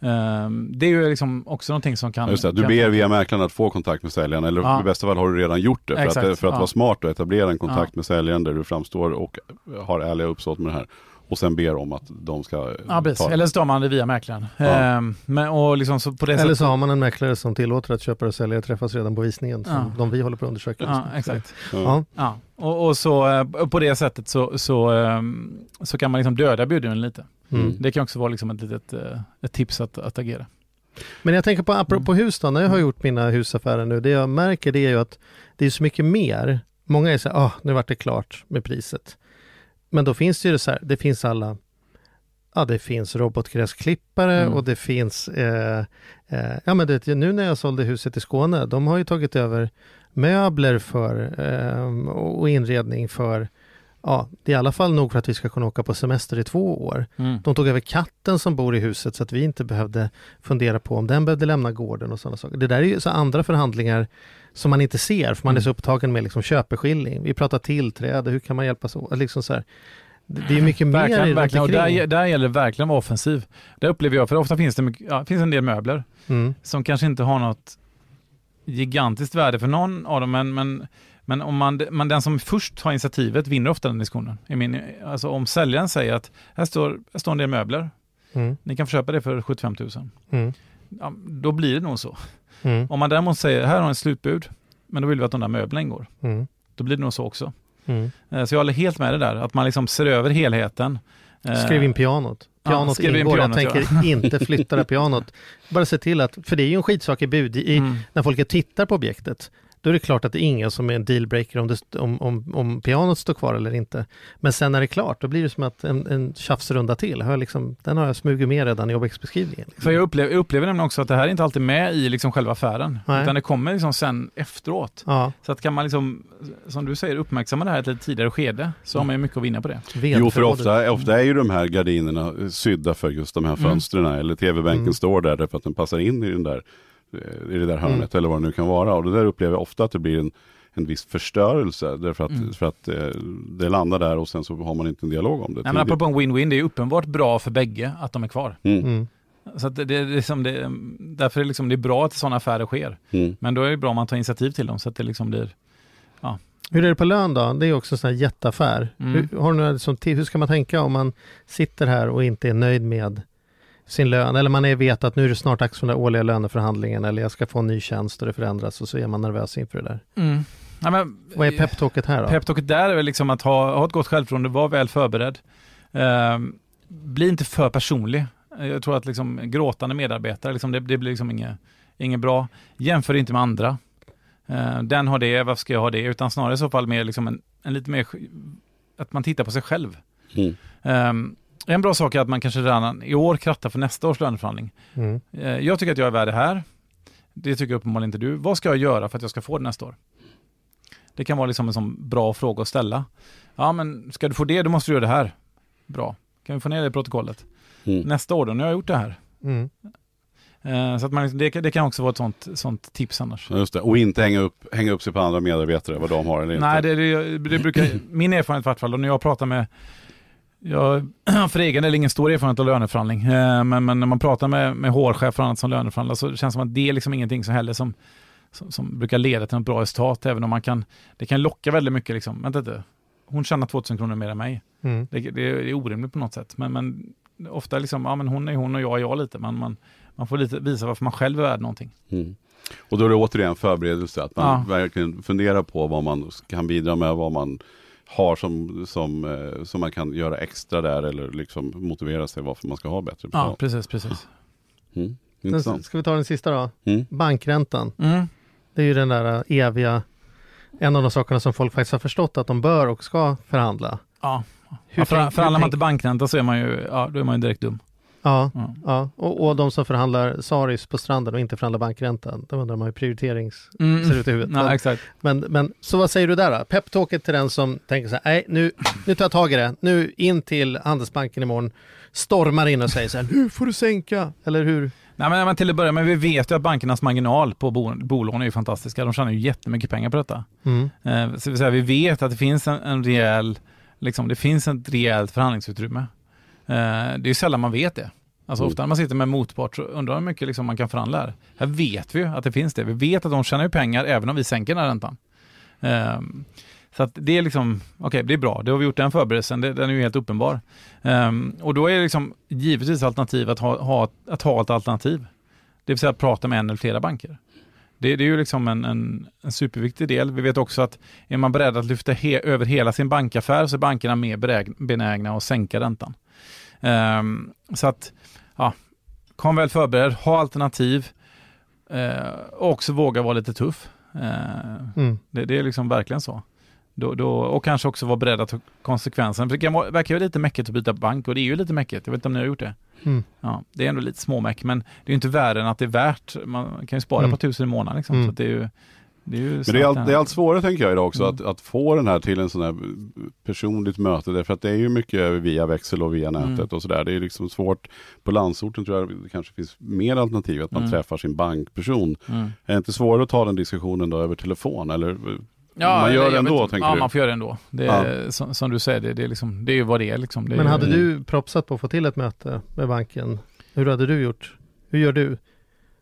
[0.00, 2.30] Ehm, det är ju liksom också någonting som kan...
[2.30, 4.80] Just det, du kan- ber via mäklaren att få kontakt med säljaren eller Ja.
[4.80, 5.96] i bästa fall har du redan gjort det.
[5.96, 6.58] För Exakt, att, för att ja.
[6.58, 7.96] vara smart och etablera en kontakt Ja.
[7.98, 9.38] med säljaren där du framstår och
[9.86, 10.86] har ärliga uppsåt med det här.
[11.28, 13.26] Och sen ber om att de ska Ja, precis.
[13.26, 14.46] Eller så tar man det via mäklaren.
[14.56, 14.64] Ja.
[14.66, 16.58] Ehm, men, och liksom så på det Eller sättet...
[16.58, 19.64] så har man en mäklare som tillåter att köpare och säljare träffas redan på visningen,
[19.64, 19.92] som Ja.
[19.98, 20.84] de vi håller på att undersöka.
[20.84, 21.54] Ja, exakt.
[21.72, 22.04] Ja.
[22.14, 22.38] Ja.
[22.56, 26.66] Och, och så eh, på det sättet så, så, ehm, så kan man liksom döda
[26.66, 27.24] budgivningen lite.
[27.50, 27.76] Mm.
[27.78, 30.46] Det kan också vara liksom ett litet eh, ett tips att, att agera.
[31.22, 34.10] Men jag tänker på apropå hus då, när jag har gjort mina husaffärer nu, det
[34.10, 35.18] jag märker det är ju att
[35.56, 36.60] det är så mycket mer.
[36.84, 39.16] Många är så här, ah, nu vart det klart med priset.
[39.96, 41.56] Men då finns det ju så här, det finns alla,
[42.54, 44.54] ja det finns robotgräsklippare Mm.
[44.54, 45.84] och det finns, eh,
[46.28, 49.36] eh, ja men det, nu när jag sålde huset i Skåne, de har ju tagit
[49.36, 49.70] över
[50.12, 53.48] möbler för eh, och inredning för,
[54.06, 56.38] ja det är i alla fall nog för att vi ska kunna åka på semester
[56.38, 57.06] i två år.
[57.16, 57.38] Mm.
[57.44, 60.10] De tog över katten som bor i huset så att vi inte behövde
[60.42, 62.56] fundera på om den behövde lämna gården och sådana saker.
[62.56, 64.06] Det där är ju så andra förhandlingar
[64.52, 67.22] som man inte ser för man är så upptagen med liksom köpeskilling.
[67.22, 69.18] Vi pratar tillträde, hur kan man hjälpas åt?
[69.18, 69.64] Liksom så här.
[70.26, 71.62] Det är mycket mer Verkligen, i verkligen.
[71.62, 73.46] Och där, där gäller det verkligen att vara offensiv.
[73.80, 76.54] Det upplever jag, för ofta finns det mycket, ja, finns en del möbler Mm.
[76.62, 77.78] som kanske inte har något
[78.64, 80.86] gigantiskt värde för någon av dem, men, men,
[81.28, 84.38] men om man, man, den som först har initiativet vinner ofta den diskussionen.
[84.46, 87.90] I min, alltså om säljaren säger att här står, här står en del möbler,
[88.32, 88.56] Mm.
[88.62, 89.90] ni kan få köpa det för 75 000.
[90.30, 90.52] Mm.
[90.88, 92.16] Ja, då blir det nog så.
[92.62, 92.86] Mm.
[92.90, 94.48] Om man däremot säger här har ett slutbud,
[94.86, 96.06] men då vill vi att de där möblerna ingår.
[96.20, 96.46] Mm.
[96.74, 97.52] Då blir det nog så också.
[97.86, 98.10] Mm.
[98.30, 100.98] Eh, Så jag håller helt med det där, att man liksom ser över helheten.
[101.44, 102.48] Eh, Skriv in pianot.
[102.62, 103.36] Ja, Pianot in ingår.
[103.36, 105.32] pianot, jag tänker inte flytta det pianot.
[105.70, 107.56] Bara se till att, för det är ju en skitsak i bud.
[107.56, 107.96] I, Mm.
[108.12, 109.50] När folk tittar på objektet,
[109.86, 112.22] då är det klart att det är ingen som är en dealbreaker om, det, om,
[112.22, 114.06] om, om pianot står kvar eller inte.
[114.36, 117.22] Men sen när det är klart, då blir det som att en, en tjafsrunda till.
[117.22, 119.64] Har liksom, den har jag smugit med redan i objektsbeskrivningen.
[119.66, 119.82] Liksom.
[119.82, 122.08] För jag upplever, jag upplever nämligen också att det här är inte alltid med i
[122.08, 123.22] liksom själva affären, Nej.
[123.22, 125.02] utan det kommer liksom sen efteråt.
[125.06, 126.22] Ja, Så att kan man liksom,
[126.68, 129.18] som du säger, uppmärksamma det här i ett lite tidigare skede, så har man ju
[129.18, 129.80] mycket att vinna på det.
[129.94, 133.64] Jo, för ofta, ofta är ju de här gardinerna sydda för just de här Mm.
[133.70, 134.06] fönstren.
[134.06, 134.92] Eller tv-bänken Mm.
[134.94, 136.62] står där därför att den passar in i den där
[137.50, 138.94] i det där hörnet eller vad det nu kan vara.
[138.94, 140.30] Och det där upplever jag ofta att det blir en,
[140.74, 141.96] en viss förstörelse.
[141.96, 142.52] Därför att, Mm.
[142.52, 143.06] för att eh,
[143.48, 145.62] det landar där och sen så har man inte en dialog om det.
[145.62, 148.56] Nej, men apropå en win-win, det är uppenbart bra för bägge att de är kvar.
[148.62, 148.84] Mm.
[148.84, 149.08] Mm.
[149.56, 152.06] Så att det, det, det, är som det, därför är det, liksom, det är bra
[152.06, 152.98] att sådana affärer sker.
[153.10, 153.36] Mm.
[153.40, 155.30] Men då är det bra om man tar initiativ till dem så att det liksom
[155.30, 155.54] blir...
[156.70, 157.52] Hur är det på lön då?
[157.52, 158.88] Det är också en sån här jätteaffär.
[158.98, 159.12] Mm.
[159.12, 161.12] Hur, har du några som, hur ska man tänka om man
[161.46, 163.22] sitter här och inte är nöjd med
[163.86, 164.36] sin lön?
[164.36, 167.22] Eller man är, vet att nu är det snart dags för den årliga löneförhandlingen eller
[167.22, 169.82] jag ska få en ny tjänst och det förändras och så är man nervös inför
[169.82, 170.00] det där.
[170.14, 170.44] Mm.
[170.80, 172.28] Nej, men, Vad är peptalket här då?
[172.28, 175.38] Peptalket där är väl liksom att ha, ha ett gott självförtroende, vara väl förberedd.
[175.92, 176.58] Ehm,
[176.88, 178.24] bli inte för personlig.
[178.58, 181.56] Jag tror att liksom gråtande medarbetare, liksom det, det blir liksom inget,
[181.98, 182.48] inget bra.
[182.76, 183.78] Jämför inte med andra.
[184.46, 186.02] Ehm, den har det, varför ska jag ha det?
[186.02, 188.06] Utan snarare i så fall mer liksom en, en lite mer,
[188.98, 189.96] att man tittar på sig själv.
[190.34, 190.56] Mm.
[190.82, 194.20] Ehm, en bra sak är att man kanske redan i år krattar för nästa års
[194.20, 194.70] löneförhandling.
[194.94, 195.20] Mm.
[195.32, 196.62] Eh, Jag tycker att jag är värd det här.
[197.34, 198.36] Det tycker uppenbarligen inte du.
[198.36, 199.96] Vad ska jag göra för att jag ska få det nästa år?
[201.14, 203.04] Det kan vara liksom en sån bra fråga att ställa.
[203.56, 205.34] Ja, men ska du få det, då måste du göra det här.
[205.86, 206.16] Bra.
[206.46, 207.44] Kan vi få ner det i protokollet?
[207.84, 208.00] Mm.
[208.00, 209.14] Nästa år då, nu har jag gjort det här.
[209.44, 209.70] Mm.
[210.62, 213.20] Eh, Så att man, liksom- det, kan- det kan också vara ett sånt, sånt tips
[213.20, 213.50] annars.
[213.50, 213.80] Just det.
[213.80, 216.66] Och inte hänga upp, hänga upp sig på andra medarbetare, vad de har eller inte.
[216.66, 219.66] Nej, det, det, det brukar, min erfarenhet i vart fall, och när jag pratar med
[220.70, 220.78] jag
[221.26, 224.48] har för egen del ingen stor erfarenhet av löneförhandling, eh, men, men när man pratar
[224.48, 227.14] med, med HR-chefer och annat som löneförhandlar så känns det som att det är liksom
[227.14, 227.94] ingenting som heller som,
[228.52, 230.84] som, som brukar leda till något bra resultat, även om man kan,
[231.16, 232.42] det kan locka väldigt mycket liksom.
[232.42, 232.82] Vänta lite,
[233.26, 234.62] hon tjänar 2000 kronor mer än mig.
[234.82, 235.06] Mm.
[235.10, 237.12] Det, det, det är orimligt på något sätt, men, men
[237.50, 239.76] ofta liksom, ja men hon är hon och jag är jag lite, man, man,
[240.14, 241.90] man får lite visa varför man själv är värd någonting.
[242.10, 242.36] Mm.
[242.90, 244.76] Och då är det återigen förberedelse, att man Ja.
[244.76, 247.58] verkligen funderar på vad man kan bidra med, vad man
[248.08, 252.68] har som, som, eh, som man kan göra extra där eller liksom motivera sig varför
[252.68, 253.58] man ska ha bättre Ja, betalt.
[253.58, 254.26] precis, precis.
[254.96, 255.16] Mm.
[255.42, 255.84] Intressant.
[255.84, 256.70] Ska vi ta den sista då?
[256.84, 257.06] Mm.
[257.10, 257.92] Bankräntan.
[257.98, 258.28] Mm.
[258.74, 260.02] Det är ju den där eviga,
[260.80, 263.98] en av de sakerna som folk faktiskt har förstått att de bör och ska förhandla.
[264.20, 264.42] Ja.
[264.88, 267.24] Hur ja, för, tänk- förhandlar man inte bankränta så är man ju, ja, då är
[267.24, 267.78] man ju direkt dum.
[268.26, 268.74] Ja, Ja.
[268.84, 269.10] ja.
[269.16, 272.86] Och, och de som förhandlar Saris på stranden och inte förhandlar bankräntan, då undrar man
[272.86, 274.04] hur prioriterings Mm.
[274.04, 274.54] ser ut i huvudet.
[274.56, 275.02] Ja, Men, exakt.
[275.20, 276.64] men, men så vad säger du där då?
[276.64, 278.72] Peptalket till den som tänker så här, nej nu,
[279.06, 281.70] nu tar jag tag i det, nu in till Handelsbanken imorgon,
[282.12, 284.90] stormar in och säger så här, nu får du sänka, eller hur?
[285.16, 287.94] Nej, men, men till att börja med, vi vet ju att bankernas marginal på bo,
[287.94, 289.04] bolån är ju fantastiska.
[289.04, 290.44] De tjänar ju jättemycket pengar på detta.
[290.64, 290.90] Mm.
[291.02, 293.58] Eh, så vi vet att det finns en, en rejäl,
[293.98, 296.06] liksom, det finns ett rejält förhandlingsutrymme.
[296.66, 298.10] Eh, det är sällan man vet det.
[298.46, 298.70] Alltså Mm.
[298.70, 301.18] ofta när man sitter med motpart så undrar man hur mycket liksom, man kan förhandla
[301.18, 301.34] här.
[301.56, 302.84] Här vet vi ju att det finns det.
[302.84, 305.16] Vi vet att de tjänar pengar även om vi sänker den här räntan.
[305.80, 306.44] Ehm,
[306.96, 309.60] så att det är liksom, okej det är bra, det har vi gjort den förberedelsen,
[309.60, 310.60] det, den är ju helt uppenbar.
[311.02, 315.26] Ehm, och då är det liksom givetvis alternativ att ha, ha, att ha ett alternativ.
[315.84, 317.38] Det vill säga att prata med en eller flera banker.
[317.98, 320.30] Det, det är ju liksom en, en, en superviktig del.
[320.30, 320.98] Vi vet också att
[321.28, 324.36] är man beredd att lyfta he, över hela sin bankaffär så är bankerna mer
[324.86, 326.14] benägna att sänka räntan.
[326.80, 328.12] Ehm, så att,
[328.56, 328.72] ja,
[329.36, 331.08] kom väl förberedd, ha alternativ
[331.90, 333.88] eh, och också våga vara lite tuff.
[334.14, 335.18] Eh, Mm.
[335.30, 336.42] det, det är liksom verkligen så.
[336.94, 339.48] Då, då, och kanske också vara beredd att ta konsekvenserna.
[339.48, 341.72] För det kan verkar ju lite mäckigt att byta bank och det är ju lite
[341.72, 342.06] mäckigt.
[342.06, 342.74] Jag vet inte om ni har gjort det.
[343.04, 343.24] Mm.
[343.40, 345.84] Ja, det är ändå lite småmäck men det är ju inte värre än att det
[345.84, 346.36] är värt.
[346.44, 347.30] Man kan ju spara Mm.
[347.30, 348.16] på tusen i månaden liksom.
[348.16, 348.26] Mm.
[348.26, 348.68] Så att det är ju,
[349.28, 351.22] det är ju Men det är, allt, det är allt svårare tänker jag idag också
[351.22, 351.34] Mm.
[351.34, 352.74] att, att få den här till en sån här
[353.44, 354.30] personligt möte.
[354.30, 356.68] Därför att det är ju mycket via växel och via nätet Mm.
[356.72, 357.04] och sådär.
[357.04, 357.88] Det är liksom svårt.
[358.24, 360.62] På landsorten tror jag det kanske finns mer alternativ.
[360.62, 360.90] Att man Mm.
[360.92, 362.16] träffar sin bankperson.
[362.28, 362.40] Mm.
[362.40, 364.90] Är det inte svårare att ta den diskussionen då över telefon?
[364.90, 365.16] Eller?
[365.78, 366.98] Ja, man gör det ändå vet tänker Ja, du?
[367.00, 367.56] man får göra det ändå.
[367.70, 370.10] Det är, som, som du säger, det, det, är liksom, det är ju vad det
[370.10, 370.18] är.
[370.18, 370.48] Liksom.
[370.48, 370.98] Det Men ju- hade Mm.
[370.98, 373.38] du propsat på att få till ett möte med banken?
[373.74, 374.54] Hur hade du gjort?
[374.90, 375.28] Hur gör du?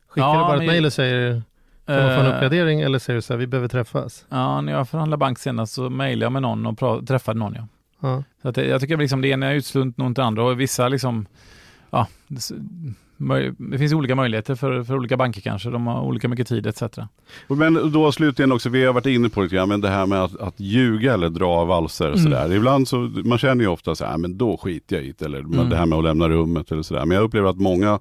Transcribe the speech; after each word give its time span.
Skickar 0.09 0.27
Ja, 0.29 0.35
du 0.35 0.41
bara 0.41 0.61
ett 0.63 0.67
mejl 0.67 0.85
och 0.87 0.93
säger 0.93 1.43
kan 1.87 1.97
man 1.97 2.15
få 2.15 2.21
en 2.21 2.27
Eh, 2.27 2.33
uppgradering 2.35 2.81
eller 2.81 2.99
säger 2.99 3.15
du 3.17 3.23
så 3.23 3.33
här, 3.33 3.39
vi 3.39 3.47
behöver 3.47 3.69
träffas? 3.69 4.27
Ja, 4.29 4.61
när 4.61 4.73
jag 4.73 4.89
förhandlade 4.89 5.19
bank 5.21 5.39
senast 5.39 5.73
så 5.75 5.91
mejlade 5.91 6.25
jag 6.25 6.33
med 6.33 6.43
någon 6.43 6.67
och 6.67 6.79
pra- 6.79 7.07
träffade 7.07 7.39
någon. 7.39 7.55
Ja. 7.55 7.67
Ja. 8.01 8.23
Så 8.43 8.49
att 8.49 8.55
det, 8.55 8.67
jag 8.67 8.81
tycker 8.81 8.97
liksom 8.97 9.21
det 9.21 9.29
ena 9.29 9.53
utesluter 9.53 9.93
nog 10.01 10.07
inte 10.11 10.21
det 10.21 10.27
andra 10.27 10.45
och 10.45 10.61
vissa 10.61 10.89
liksom, 10.89 11.27
ja, 11.91 12.07
det, 12.29 13.79
finns 13.79 13.93
olika 13.93 14.15
möjligheter 14.15 14.55
för, 14.55 14.83
för 14.83 14.95
olika 14.95 15.17
banker 15.17 15.41
kanske. 15.41 15.71
De 15.71 15.87
har 15.87 16.01
olika 16.03 16.29
mycket 16.29 16.49
tid 16.49 16.67
etc. 16.67 16.83
Men 17.49 17.93
då 17.93 18.13
slutligen 18.13 18.53
också, 18.53 18.69
vi 18.69 18.85
har 18.85 18.93
varit 18.93 19.07
inne 19.07 19.29
på 19.29 19.41
det 19.41 19.45
lite 19.45 19.57
grann, 19.57 19.69
men 19.69 19.81
det 19.81 19.89
här 19.89 20.07
med 20.07 20.23
att, 20.25 20.41
att 20.41 20.61
ljuga 20.61 21.15
eller 21.15 21.29
dra 21.29 21.65
valser 21.65 22.07
Mm. 22.07 22.19
sådär. 22.19 22.53
Ibland 22.53 22.89
så, 22.89 22.97
man 23.25 23.39
känner 23.39 23.65
ju 23.65 23.71
ofta 23.71 23.95
så 23.95 24.05
här, 24.05 24.19
men 24.19 24.39
då 24.39 24.57
skiter 24.57 24.97
jag 24.97 25.05
i 25.05 25.15
det. 25.19 25.25
Eller 25.25 25.39
Mm. 25.39 25.69
det 25.71 25.77
här 25.77 25.87
med 25.87 25.99
att 25.99 26.05
lämna 26.05 26.29
rummet 26.29 26.73
eller 26.73 26.83
sådär. 26.83 27.05
Men 27.05 27.15
jag 27.17 27.25
upplever 27.25 27.49
att 27.51 27.57
många, 27.59 27.99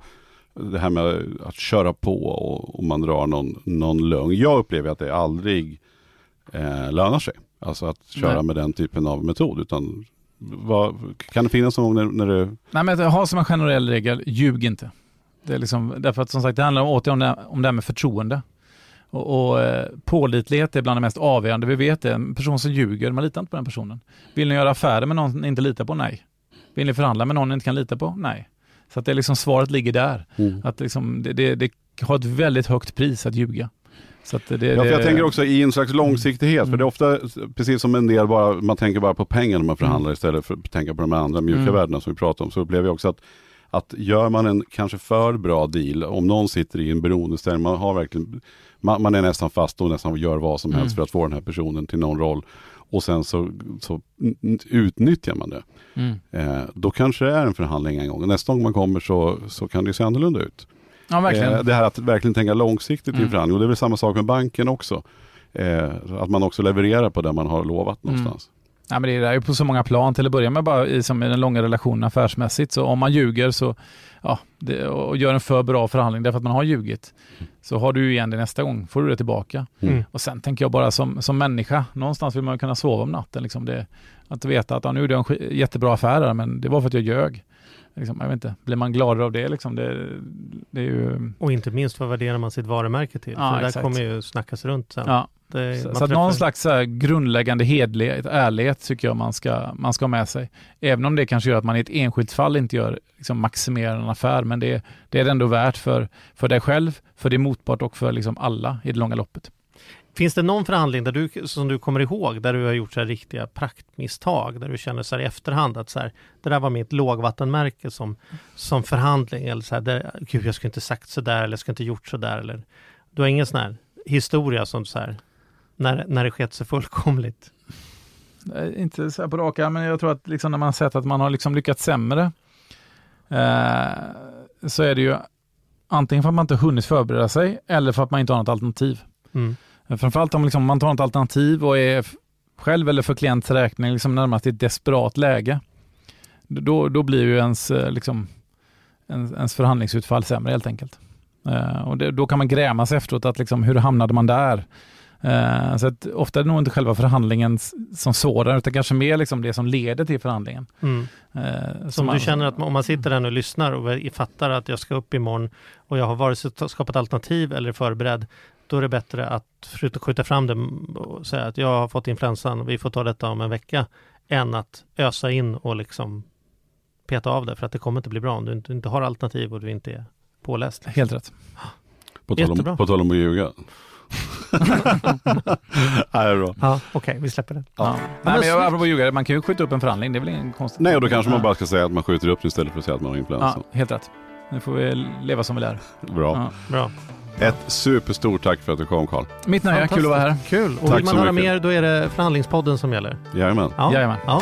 det 0.54 0.80
här 0.80 0.90
med 0.90 1.24
att 1.46 1.56
köra 1.56 1.94
på 1.94 2.26
och, 2.26 2.76
och 2.76 2.84
man 2.84 3.02
drar 3.02 3.28
någon, 3.28 3.62
någon 3.66 4.10
lögn. 4.10 4.36
Jag 4.36 4.60
upplever 4.60 4.90
att 4.90 5.00
det 5.00 5.16
aldrig 5.16 5.80
eh, 6.54 6.92
lönar 6.92 7.20
sig. 7.20 7.34
Alltså 7.60 7.86
att 7.86 8.06
köra 8.06 8.34
Nej. 8.34 8.44
med 8.44 8.56
den 8.56 8.74
typen 8.74 9.08
av 9.08 9.26
metod. 9.26 9.60
Utan 9.60 10.06
vad, 10.38 10.96
kan 11.18 11.44
det 11.44 11.50
finnas 11.50 11.78
någon 11.78 11.96
gång 11.96 12.06
när, 12.06 12.26
när 12.26 12.36
det... 12.36 12.56
Nej, 12.72 12.84
men 12.84 13.00
ha 13.00 13.26
som 13.26 13.40
en 13.40 13.46
generell 13.46 13.90
regel, 13.90 14.24
ljug 14.26 14.64
inte. 14.64 14.92
Det 15.44 15.54
är 15.54 15.58
liksom, 15.60 15.96
därför 15.98 16.22
att 16.22 16.30
som 16.30 16.42
sagt, 16.42 16.56
det 16.56 16.64
handlar 16.64 16.82
återigen 16.86 17.14
om 17.14 17.20
det, 17.20 17.36
om 17.48 17.62
det 17.62 17.68
här 17.68 17.74
med 17.74 17.84
förtroende. 17.84 18.42
Och, 19.10 19.50
och 19.50 19.62
eh, 19.62 19.90
pålitlighet 20.06 20.76
är 20.76 20.82
bland 20.82 20.98
det 20.98 21.02
mest 21.02 21.18
avgörande. 21.18 21.68
Vi 21.68 21.76
vet 21.76 22.02
det, 22.02 22.14
en 22.14 22.36
person 22.36 22.60
som 22.60 22.72
ljuger, 22.72 23.12
man 23.12 23.24
litar 23.24 23.42
inte 23.42 23.52
på 23.52 23.56
den 23.56 23.66
personen. 23.66 24.00
Vill 24.34 24.48
ni 24.48 24.56
göra 24.56 24.70
affärer 24.70 25.06
med 25.06 25.16
någon 25.16 25.42
ni 25.42 25.48
inte 25.48 25.62
litar 25.62 25.86
på? 25.86 25.96
Nej. 25.96 26.26
Vill 26.74 26.88
ni 26.88 26.94
förhandla 26.94 27.26
med 27.26 27.36
någon 27.36 27.50
ni 27.50 27.54
inte 27.54 27.64
kan 27.64 27.76
lita 27.76 27.98
på? 27.98 28.16
Nej. 28.18 28.50
Så 28.94 29.00
att 29.00 29.06
det 29.06 29.12
är 29.12 29.16
liksom, 29.16 29.36
svaret 29.36 29.72
ligger 29.72 29.92
där. 29.92 30.26
Att 30.64 30.80
liksom, 30.80 31.24
det, 31.24 31.34
det, 31.34 31.56
det 31.56 31.70
har 32.02 32.16
ett 32.16 32.26
väldigt 32.26 32.68
högt 32.68 32.96
pris 32.96 33.26
att 33.26 33.36
ljuga. 33.36 33.70
Så 34.24 34.36
att 34.36 34.48
det, 34.48 34.66
Ja, 34.66 34.84
för 34.84 34.92
jag 34.92 35.04
tänker 35.04 35.24
också 35.24 35.44
i 35.44 35.62
en 35.62 35.72
slags 35.72 35.94
långsiktighet. 35.94 36.70
För 36.70 36.78
det 36.78 36.82
är 36.84 36.86
ofta, 36.86 37.20
precis 37.56 37.82
som 37.82 37.96
en 37.96 38.08
del 38.08 38.28
bara, 38.28 38.62
man 38.62 38.78
tänker 38.78 39.00
bara 39.00 39.14
på 39.14 39.26
pengar 39.26 39.58
när 39.58 39.66
man 39.66 39.78
förhandlar 39.78 40.12
istället 40.14 40.46
för 40.46 40.54
att 40.54 40.72
tänka 40.72 40.96
på 40.96 41.02
de 41.02 41.14
andra 41.14 41.42
mjuka 41.42 41.62
Mm. 41.62 41.74
värdena 41.74 42.02
som 42.02 42.14
vi 42.14 42.18
pratar 42.18 42.46
om. 42.46 42.52
Så 42.52 42.60
upplever 42.62 42.88
jag 42.88 42.94
också 42.94 43.10
att, 43.10 43.18
att 43.70 43.94
gör 43.98 44.30
man 44.30 44.46
en 44.46 44.64
kanske 44.70 44.98
för 44.98 45.38
bra 45.38 45.68
deal, 45.68 46.04
om 46.04 46.28
någon 46.28 46.50
sitter 46.50 46.80
i 46.80 46.92
en 46.92 47.02
beroendeställning, 47.02 47.64
man 47.64 47.78
har 47.78 47.94
verkligen, 47.94 48.42
man, 48.80 49.02
man 49.02 49.16
är 49.16 49.22
nästan 49.22 49.50
fast 49.50 49.82
och 49.82 49.90
nästan 49.90 50.16
gör 50.16 50.38
vad 50.38 50.62
som 50.62 50.74
helst 50.74 50.86
Mm. 50.86 50.96
för 50.96 51.04
att 51.04 51.12
få 51.12 51.24
den 51.24 51.34
här 51.34 51.42
personen 51.42 51.88
till 51.88 52.00
någon 52.00 52.20
roll. 52.20 52.46
Och 52.90 53.04
sen 53.04 53.24
så, 53.24 53.50
så 53.82 54.02
utnyttjar 54.70 55.36
man 55.36 55.50
det. 55.50 55.64
Mm. 55.96 56.20
Eh, 56.32 56.64
då 56.74 56.92
kanske 56.92 57.26
det 57.26 57.36
är 57.36 57.46
en 57.46 57.54
förhandling 57.54 58.00
en 58.00 58.08
gång. 58.10 58.28
Nästa 58.28 58.54
gång 58.54 58.64
man 58.64 58.74
kommer 58.74 59.00
så, 59.00 59.38
så 59.48 59.68
kan 59.68 59.84
det 59.84 59.94
se 59.94 60.04
annorlunda 60.04 60.40
ut. 60.40 60.68
Ja, 61.08 61.20
verkligen. 61.20 61.54
Eh, 61.54 61.64
det 61.64 61.74
här 61.74 61.84
att 61.84 62.00
verkligen 62.00 62.34
tänka 62.34 62.54
långsiktigt 62.54 63.14
i 63.16 63.18
Mm. 63.18 63.30
förhandling. 63.30 63.54
Och 63.54 63.60
det 63.60 63.66
är 63.66 63.68
väl 63.68 63.76
samma 63.78 63.98
sak 63.98 64.16
med 64.16 64.26
banken 64.26 64.68
också. 64.68 65.04
Eh, 65.54 65.90
att 66.20 66.30
man 66.30 66.44
också 66.44 66.62
levererar 66.62 67.10
på 67.10 67.22
det 67.22 67.32
man 67.34 67.48
har 67.48 67.66
lovat 67.66 68.04
Mm. 68.04 68.16
någonstans. 68.16 68.50
Ja, 68.90 69.00
men 69.00 69.10
det 69.10 69.28
är 69.28 69.34
ju 69.34 69.42
på 69.42 69.54
så 69.54 69.66
många 69.66 69.84
plan 69.84 70.14
till 70.14 70.26
att 70.26 70.32
börja 70.32 70.50
med, 70.50 70.64
bara 70.64 70.88
i, 70.88 71.04
som 71.04 71.24
i 71.24 71.28
den 71.28 71.40
långa 71.40 71.62
relationen 71.62 72.04
affärsmässigt. 72.04 72.72
Så 72.72 72.86
om 72.86 73.00
man 73.00 73.12
ljuger 73.12 73.52
så, 73.52 73.76
ja, 74.24 74.40
det, 74.60 74.88
och 74.88 75.18
gör 75.18 75.34
en 75.34 75.40
för 75.40 75.64
bra 75.64 75.88
förhandling 75.88 76.24
därför 76.24 76.38
att 76.38 76.44
man 76.44 76.54
har 76.54 76.64
ljugit, 76.64 77.14
så 77.62 77.78
har 77.78 77.94
du 77.94 78.06
ju 78.06 78.12
igen 78.12 78.30
det 78.30 78.38
nästa 78.38 78.64
gång, 78.64 78.88
får 78.88 79.02
du 79.04 79.10
det 79.10 79.16
tillbaka. 79.16 79.68
Mm. 79.80 80.04
Och 80.12 80.22
sen 80.22 80.42
tänker 80.42 80.66
jag 80.66 80.72
bara 80.72 80.92
som, 80.92 81.22
som 81.22 81.38
människa, 81.38 81.86
någonstans 81.94 82.36
vill 82.36 82.44
man 82.44 82.60
kunna 82.60 82.76
sova 82.76 83.04
om 83.04 83.12
natten. 83.12 83.44
Liksom 83.44 83.66
det, 83.66 83.88
att 84.28 84.46
veta 84.46 84.76
att 84.76 84.86
ja, 84.86 84.92
nu 84.92 85.00
gjorde 85.00 85.14
jag 85.14 85.32
en 85.32 85.58
jättebra 85.58 85.94
affär 85.94 86.22
här, 86.22 86.34
men 86.34 86.62
det 86.62 86.70
var 86.70 86.82
för 86.82 86.88
att 86.88 86.94
jag 86.94 87.04
ljög. 87.04 87.44
Liksom, 87.96 88.18
jag 88.22 88.28
vet 88.28 88.34
inte, 88.34 88.56
blir 88.66 88.76
man 88.76 88.92
gladare 88.94 89.26
av 89.26 89.32
det? 89.32 89.48
Liksom, 89.48 89.76
det, 89.76 90.08
det 90.72 90.82
är 90.82 90.86
ju... 90.86 91.32
Och 91.40 91.52
inte 91.52 91.72
minst 91.72 92.00
vad 92.00 92.10
värderar 92.10 92.38
man 92.38 92.52
sitt 92.52 92.66
varumärke 92.68 93.20
till? 93.20 93.34
Ja, 93.38 93.50
För 93.50 93.56
det 93.56 93.62
där 93.62 93.68
exakt. 93.68 93.84
kommer 93.84 94.02
ju 94.02 94.22
snackas 94.22 94.66
runt 94.66 94.92
sen. 94.92 95.04
Ja, 95.08 95.28
Det, 95.48 95.78
Så, 95.78 95.90
så 95.90 95.96
träffar- 96.00 96.14
någon 96.14 96.34
slags 96.34 96.66
här 96.66 96.84
grundläggande 96.84 97.64
hedlighet, 97.66 98.26
ärlighet 98.26 98.84
tycker 98.84 99.08
jag 99.08 99.18
man 99.18 99.34
ska, 99.34 99.74
man 99.76 99.94
ska 99.94 100.04
ha 100.06 100.08
med 100.08 100.30
sig. 100.30 100.52
Även 100.82 101.06
om 101.06 101.16
det 101.16 101.26
kanske 101.26 101.50
gör 101.50 101.58
att 101.58 101.64
man 101.64 101.78
i 101.78 101.80
ett 101.80 101.90
enskilt 101.92 102.32
fall 102.32 102.58
inte 102.58 102.76
gör, 102.76 103.00
liksom 103.18 103.40
maximerar 103.40 103.98
en 103.98 104.10
affär, 104.10 104.44
men 104.44 104.60
det, 104.60 104.84
det 105.10 105.20
är 105.20 105.24
det 105.26 105.32
ändå 105.32 105.48
värt 105.48 105.78
för, 105.78 106.10
för 106.36 106.48
dig 106.48 106.60
själv, 106.60 107.00
för 107.16 107.30
din 107.30 107.42
motpart 107.42 107.82
och 107.82 107.98
för 107.98 108.12
liksom 108.12 108.38
alla 108.38 108.78
i 108.84 108.92
det 108.92 109.00
långa 109.00 109.16
loppet. 109.16 109.52
Finns 110.16 110.34
det 110.34 110.42
någon 110.42 110.66
förhandling 110.66 111.04
där 111.04 111.12
du, 111.12 111.30
som 111.48 111.68
du 111.68 111.80
kommer 111.80 112.00
ihåg 112.00 112.42
där 112.42 112.54
du 112.54 112.66
har 112.66 112.74
gjort 112.74 112.94
så 112.94 113.00
här 113.00 113.08
riktiga 113.08 113.48
praktmisstag? 113.48 114.60
Där 114.60 114.70
du 114.70 114.78
känner 114.78 115.04
så 115.04 115.16
här 115.16 115.22
i 115.22 115.26
efterhand 115.26 115.78
att 115.78 115.90
så 115.90 116.00
här, 116.00 116.14
det 116.42 116.50
där 116.50 116.60
var 116.60 116.70
mitt 116.70 116.94
lågvattenmärke 116.94 117.92
som, 117.92 118.16
som 118.56 118.84
förhandling. 118.84 119.48
Eller 119.48 119.62
så 119.62 119.76
här, 119.76 119.82
där, 119.82 120.12
gud 120.22 120.46
jag 120.46 120.56
skulle 120.56 120.70
inte 120.70 120.82
sagt 120.82 121.10
så 121.10 121.22
där 121.22 121.44
eller 121.44 121.54
jag 121.54 121.60
skulle 121.60 121.72
inte 121.72 121.84
gjort 121.84 122.08
så 122.08 122.18
där. 122.18 122.38
Eller, 122.38 122.64
du 123.12 123.22
har 123.22 123.30
ingen 123.30 123.46
sån 123.46 123.60
här 123.60 123.76
historia 124.06 124.66
som 124.66 124.86
så 124.86 125.00
här, 125.00 125.16
när, 125.76 126.06
när 126.08 126.24
det 126.24 126.32
skett 126.32 126.54
sig 126.54 126.68
fullkomligt? 126.68 127.52
Eh, 128.56 128.82
Inte 128.82 129.12
så 129.12 129.22
här 129.22 129.30
på 129.30 129.38
raka, 129.38 129.70
men 129.70 129.84
jag 129.84 130.00
tror 130.00 130.12
att 130.12 130.28
liksom 130.28 130.52
när 130.52 130.58
man 130.58 130.74
sett 130.74 130.96
att 130.96 131.06
man 131.06 131.22
har 131.22 131.30
liksom 131.30 131.56
lyckats 131.56 131.84
sämre, 131.84 132.32
eh, 133.30 133.92
så 134.68 134.84
är 134.84 134.96
det 134.96 135.02
ju 135.02 135.16
antingen 135.88 136.24
för 136.24 136.30
att 136.30 136.36
man 136.36 136.44
inte 136.44 136.56
hunnit 136.56 136.86
förbereda 136.86 137.30
sig 137.30 137.60
eller 137.68 137.92
för 137.92 138.04
att 138.04 138.12
man 138.12 138.20
inte 138.20 138.34
har 138.34 138.40
något 138.40 138.50
alternativ. 138.50 139.02
Mm. 139.34 139.56
Framförallt 139.98 140.34
om 140.36 140.44
liksom 140.44 140.66
man 140.66 140.80
tar 140.80 140.94
ett 140.94 141.00
alternativ 141.00 141.66
och 141.66 141.78
är 141.78 142.06
själv 142.58 142.90
eller 142.90 143.02
för 143.02 143.16
klients 143.16 143.52
räkning 143.52 143.92
liksom 143.94 144.16
närmast 144.16 144.48
i 144.48 144.50
ett 144.50 144.60
desperat 144.60 145.18
läge. 145.18 145.60
Då, 146.48 146.90
då 146.90 147.04
blir 147.04 147.24
ju 147.24 147.38
ens, 147.38 147.72
eh, 147.72 147.92
liksom, 147.92 148.28
ens, 149.10 149.32
ens 149.32 149.54
förhandlingsutfall 149.56 150.24
sämre 150.24 150.52
helt 150.52 150.68
enkelt. 150.68 151.00
Eh, 151.48 151.88
och 151.88 151.98
det, 151.98 152.12
då 152.12 152.28
kan 152.28 152.38
man 152.38 152.48
gräma 152.48 152.86
sig 152.86 152.98
efteråt, 152.98 153.26
att 153.26 153.40
liksom, 153.40 153.64
hur 153.64 153.76
hamnade 153.76 154.14
man 154.14 154.28
där? 154.28 154.66
Eh, 155.22 155.78
så 155.78 155.88
att 155.88 156.06
ofta 156.06 156.40
är 156.40 156.44
det 156.44 156.48
nog 156.50 156.58
inte 156.62 156.72
själva 156.72 156.96
förhandlingen 156.96 157.60
som 157.96 158.14
sådan, 158.14 158.58
utan 158.58 158.74
kanske 158.74 158.94
mer 158.94 159.18
liksom 159.18 159.42
det 159.42 159.54
som 159.54 159.68
leder 159.68 160.06
till 160.06 160.20
förhandlingen. 160.20 160.68
Mm. 160.82 161.08
Eh, 161.34 161.90
Som 161.90 162.06
man- 162.06 162.16
du 162.16 162.22
känner 162.22 162.46
att 162.46 162.62
om 162.62 162.74
man 162.74 162.84
sitter 162.84 163.10
där 163.10 163.26
och 163.26 163.32
lyssnar 163.32 163.72
och 163.72 164.14
fattar 164.14 164.50
att 164.50 164.70
jag 164.70 164.80
ska 164.80 164.96
upp 164.96 165.14
imorgon 165.14 165.50
och 165.88 165.98
jag 165.98 166.06
har 166.06 166.16
vare 166.16 166.36
sig 166.36 166.52
skapat 166.68 166.96
alternativ 166.96 167.54
eller 167.54 167.72
förberedd, 167.72 168.26
då 168.74 168.78
är 168.78 168.82
det 168.82 168.90
bättre 168.90 169.28
att 169.28 169.46
skjuta- 169.80 170.00
skjuta 170.00 170.24
fram 170.24 170.48
det 170.48 170.54
och 171.00 171.28
säga 171.28 171.44
att 171.46 171.58
jag 171.58 171.68
har 171.68 171.88
fått 171.88 172.08
influensan, 172.08 172.66
vi 172.66 172.78
får 172.78 172.90
ta 172.90 173.04
detta 173.04 173.28
om 173.30 173.42
en 173.42 173.50
vecka, 173.50 173.86
än 174.28 174.54
att 174.56 174.84
ösa 174.98 175.32
in 175.32 175.56
och 175.56 175.76
liksom 175.76 176.24
peta 177.08 177.30
av 177.30 177.46
det, 177.46 177.56
för 177.56 177.66
att 177.66 177.72
det 177.72 177.80
kommer 177.80 178.00
inte 178.00 178.10
bli 178.10 178.20
bra 178.20 178.38
om 178.38 178.46
du 178.46 178.52
inte, 178.54 178.74
inte 178.74 178.90
har 178.90 179.02
alternativ 179.02 179.54
och 179.54 179.62
du 179.62 179.72
inte 179.72 179.92
är 179.92 180.06
påläst. 180.44 180.86
Helt 180.86 181.12
rätt. 181.12 181.34
På 182.26 182.36
tal, 182.36 182.52
om, 182.52 182.78
på 182.78 182.88
tal 182.88 183.02
om 183.02 183.12
att 183.12 183.18
ljuga. 183.18 183.44
Nej, 186.12 186.26
det 186.26 186.32
är 186.32 186.36
bra. 186.38 186.56
Ja, 186.62 186.80
okej, 186.94 187.18
vi 187.20 187.30
släpper 187.30 187.56
det. 187.56 187.64
Ja. 187.76 187.96
Nej, 188.24 188.40
men 188.40 188.48
jag, 188.48 188.64
apropå 188.64 188.86
ljuga, 188.86 189.12
man 189.12 189.26
kan 189.26 189.36
ju 189.36 189.42
skjuta 189.42 189.64
upp 189.64 189.72
en 189.72 189.80
förhandling, 189.82 190.14
det 190.14 190.18
är 190.20 190.22
väl 190.22 190.30
ingen 190.30 190.54
konstigt. 190.54 190.80
Nej, 190.82 190.96
och 190.96 191.02
då 191.02 191.10
kanske 191.10 191.32
man 191.32 191.42
bara 191.42 191.56
ska 191.56 191.66
säga 191.66 191.86
att 191.86 191.92
man 191.92 192.04
skjuter 192.04 192.28
upp 192.28 192.40
det 192.42 192.48
istället 192.48 192.72
för 192.74 192.80
att 192.80 192.86
säga 192.86 192.96
att 192.96 193.02
man 193.02 193.12
har 193.12 193.18
influensa. 193.18 193.54
Ja, 193.58 193.64
helt 193.72 193.92
rätt. 193.92 194.12
Nu 194.52 194.60
får 194.60 194.74
vi 194.74 195.06
leva 195.22 195.44
som 195.44 195.56
vi 195.56 195.60
lär. 195.62 195.80
Bra. 196.02 196.36
Ja. 196.36 196.52
Bra. 196.72 196.92
Ett 197.40 197.56
superstort 197.68 198.44
tack 198.44 198.60
för 198.60 198.72
att 198.72 198.78
du 198.78 198.86
kom 198.86 199.08
Karl. 199.08 199.26
Mitt 199.46 199.64
nöje, 199.64 199.88
kul 199.88 200.00
att 200.00 200.10
vara 200.10 200.20
här. 200.20 200.36
Kul. 200.48 200.78
Och 200.82 200.90
Tack 200.90 200.98
vill 200.98 201.06
man 201.06 201.18
höra 201.18 201.32
mycket. 201.32 201.52
mer, 201.52 201.60
då 201.60 201.70
är 201.70 201.82
det 201.82 202.10
Förhandlingspodden 202.16 202.78
som 202.78 202.94
gäller. 202.94 203.18
Jajamän. 203.36 203.72
Ja. 203.78 203.94
Jajamän. 203.94 204.18
Ja. 204.26 204.42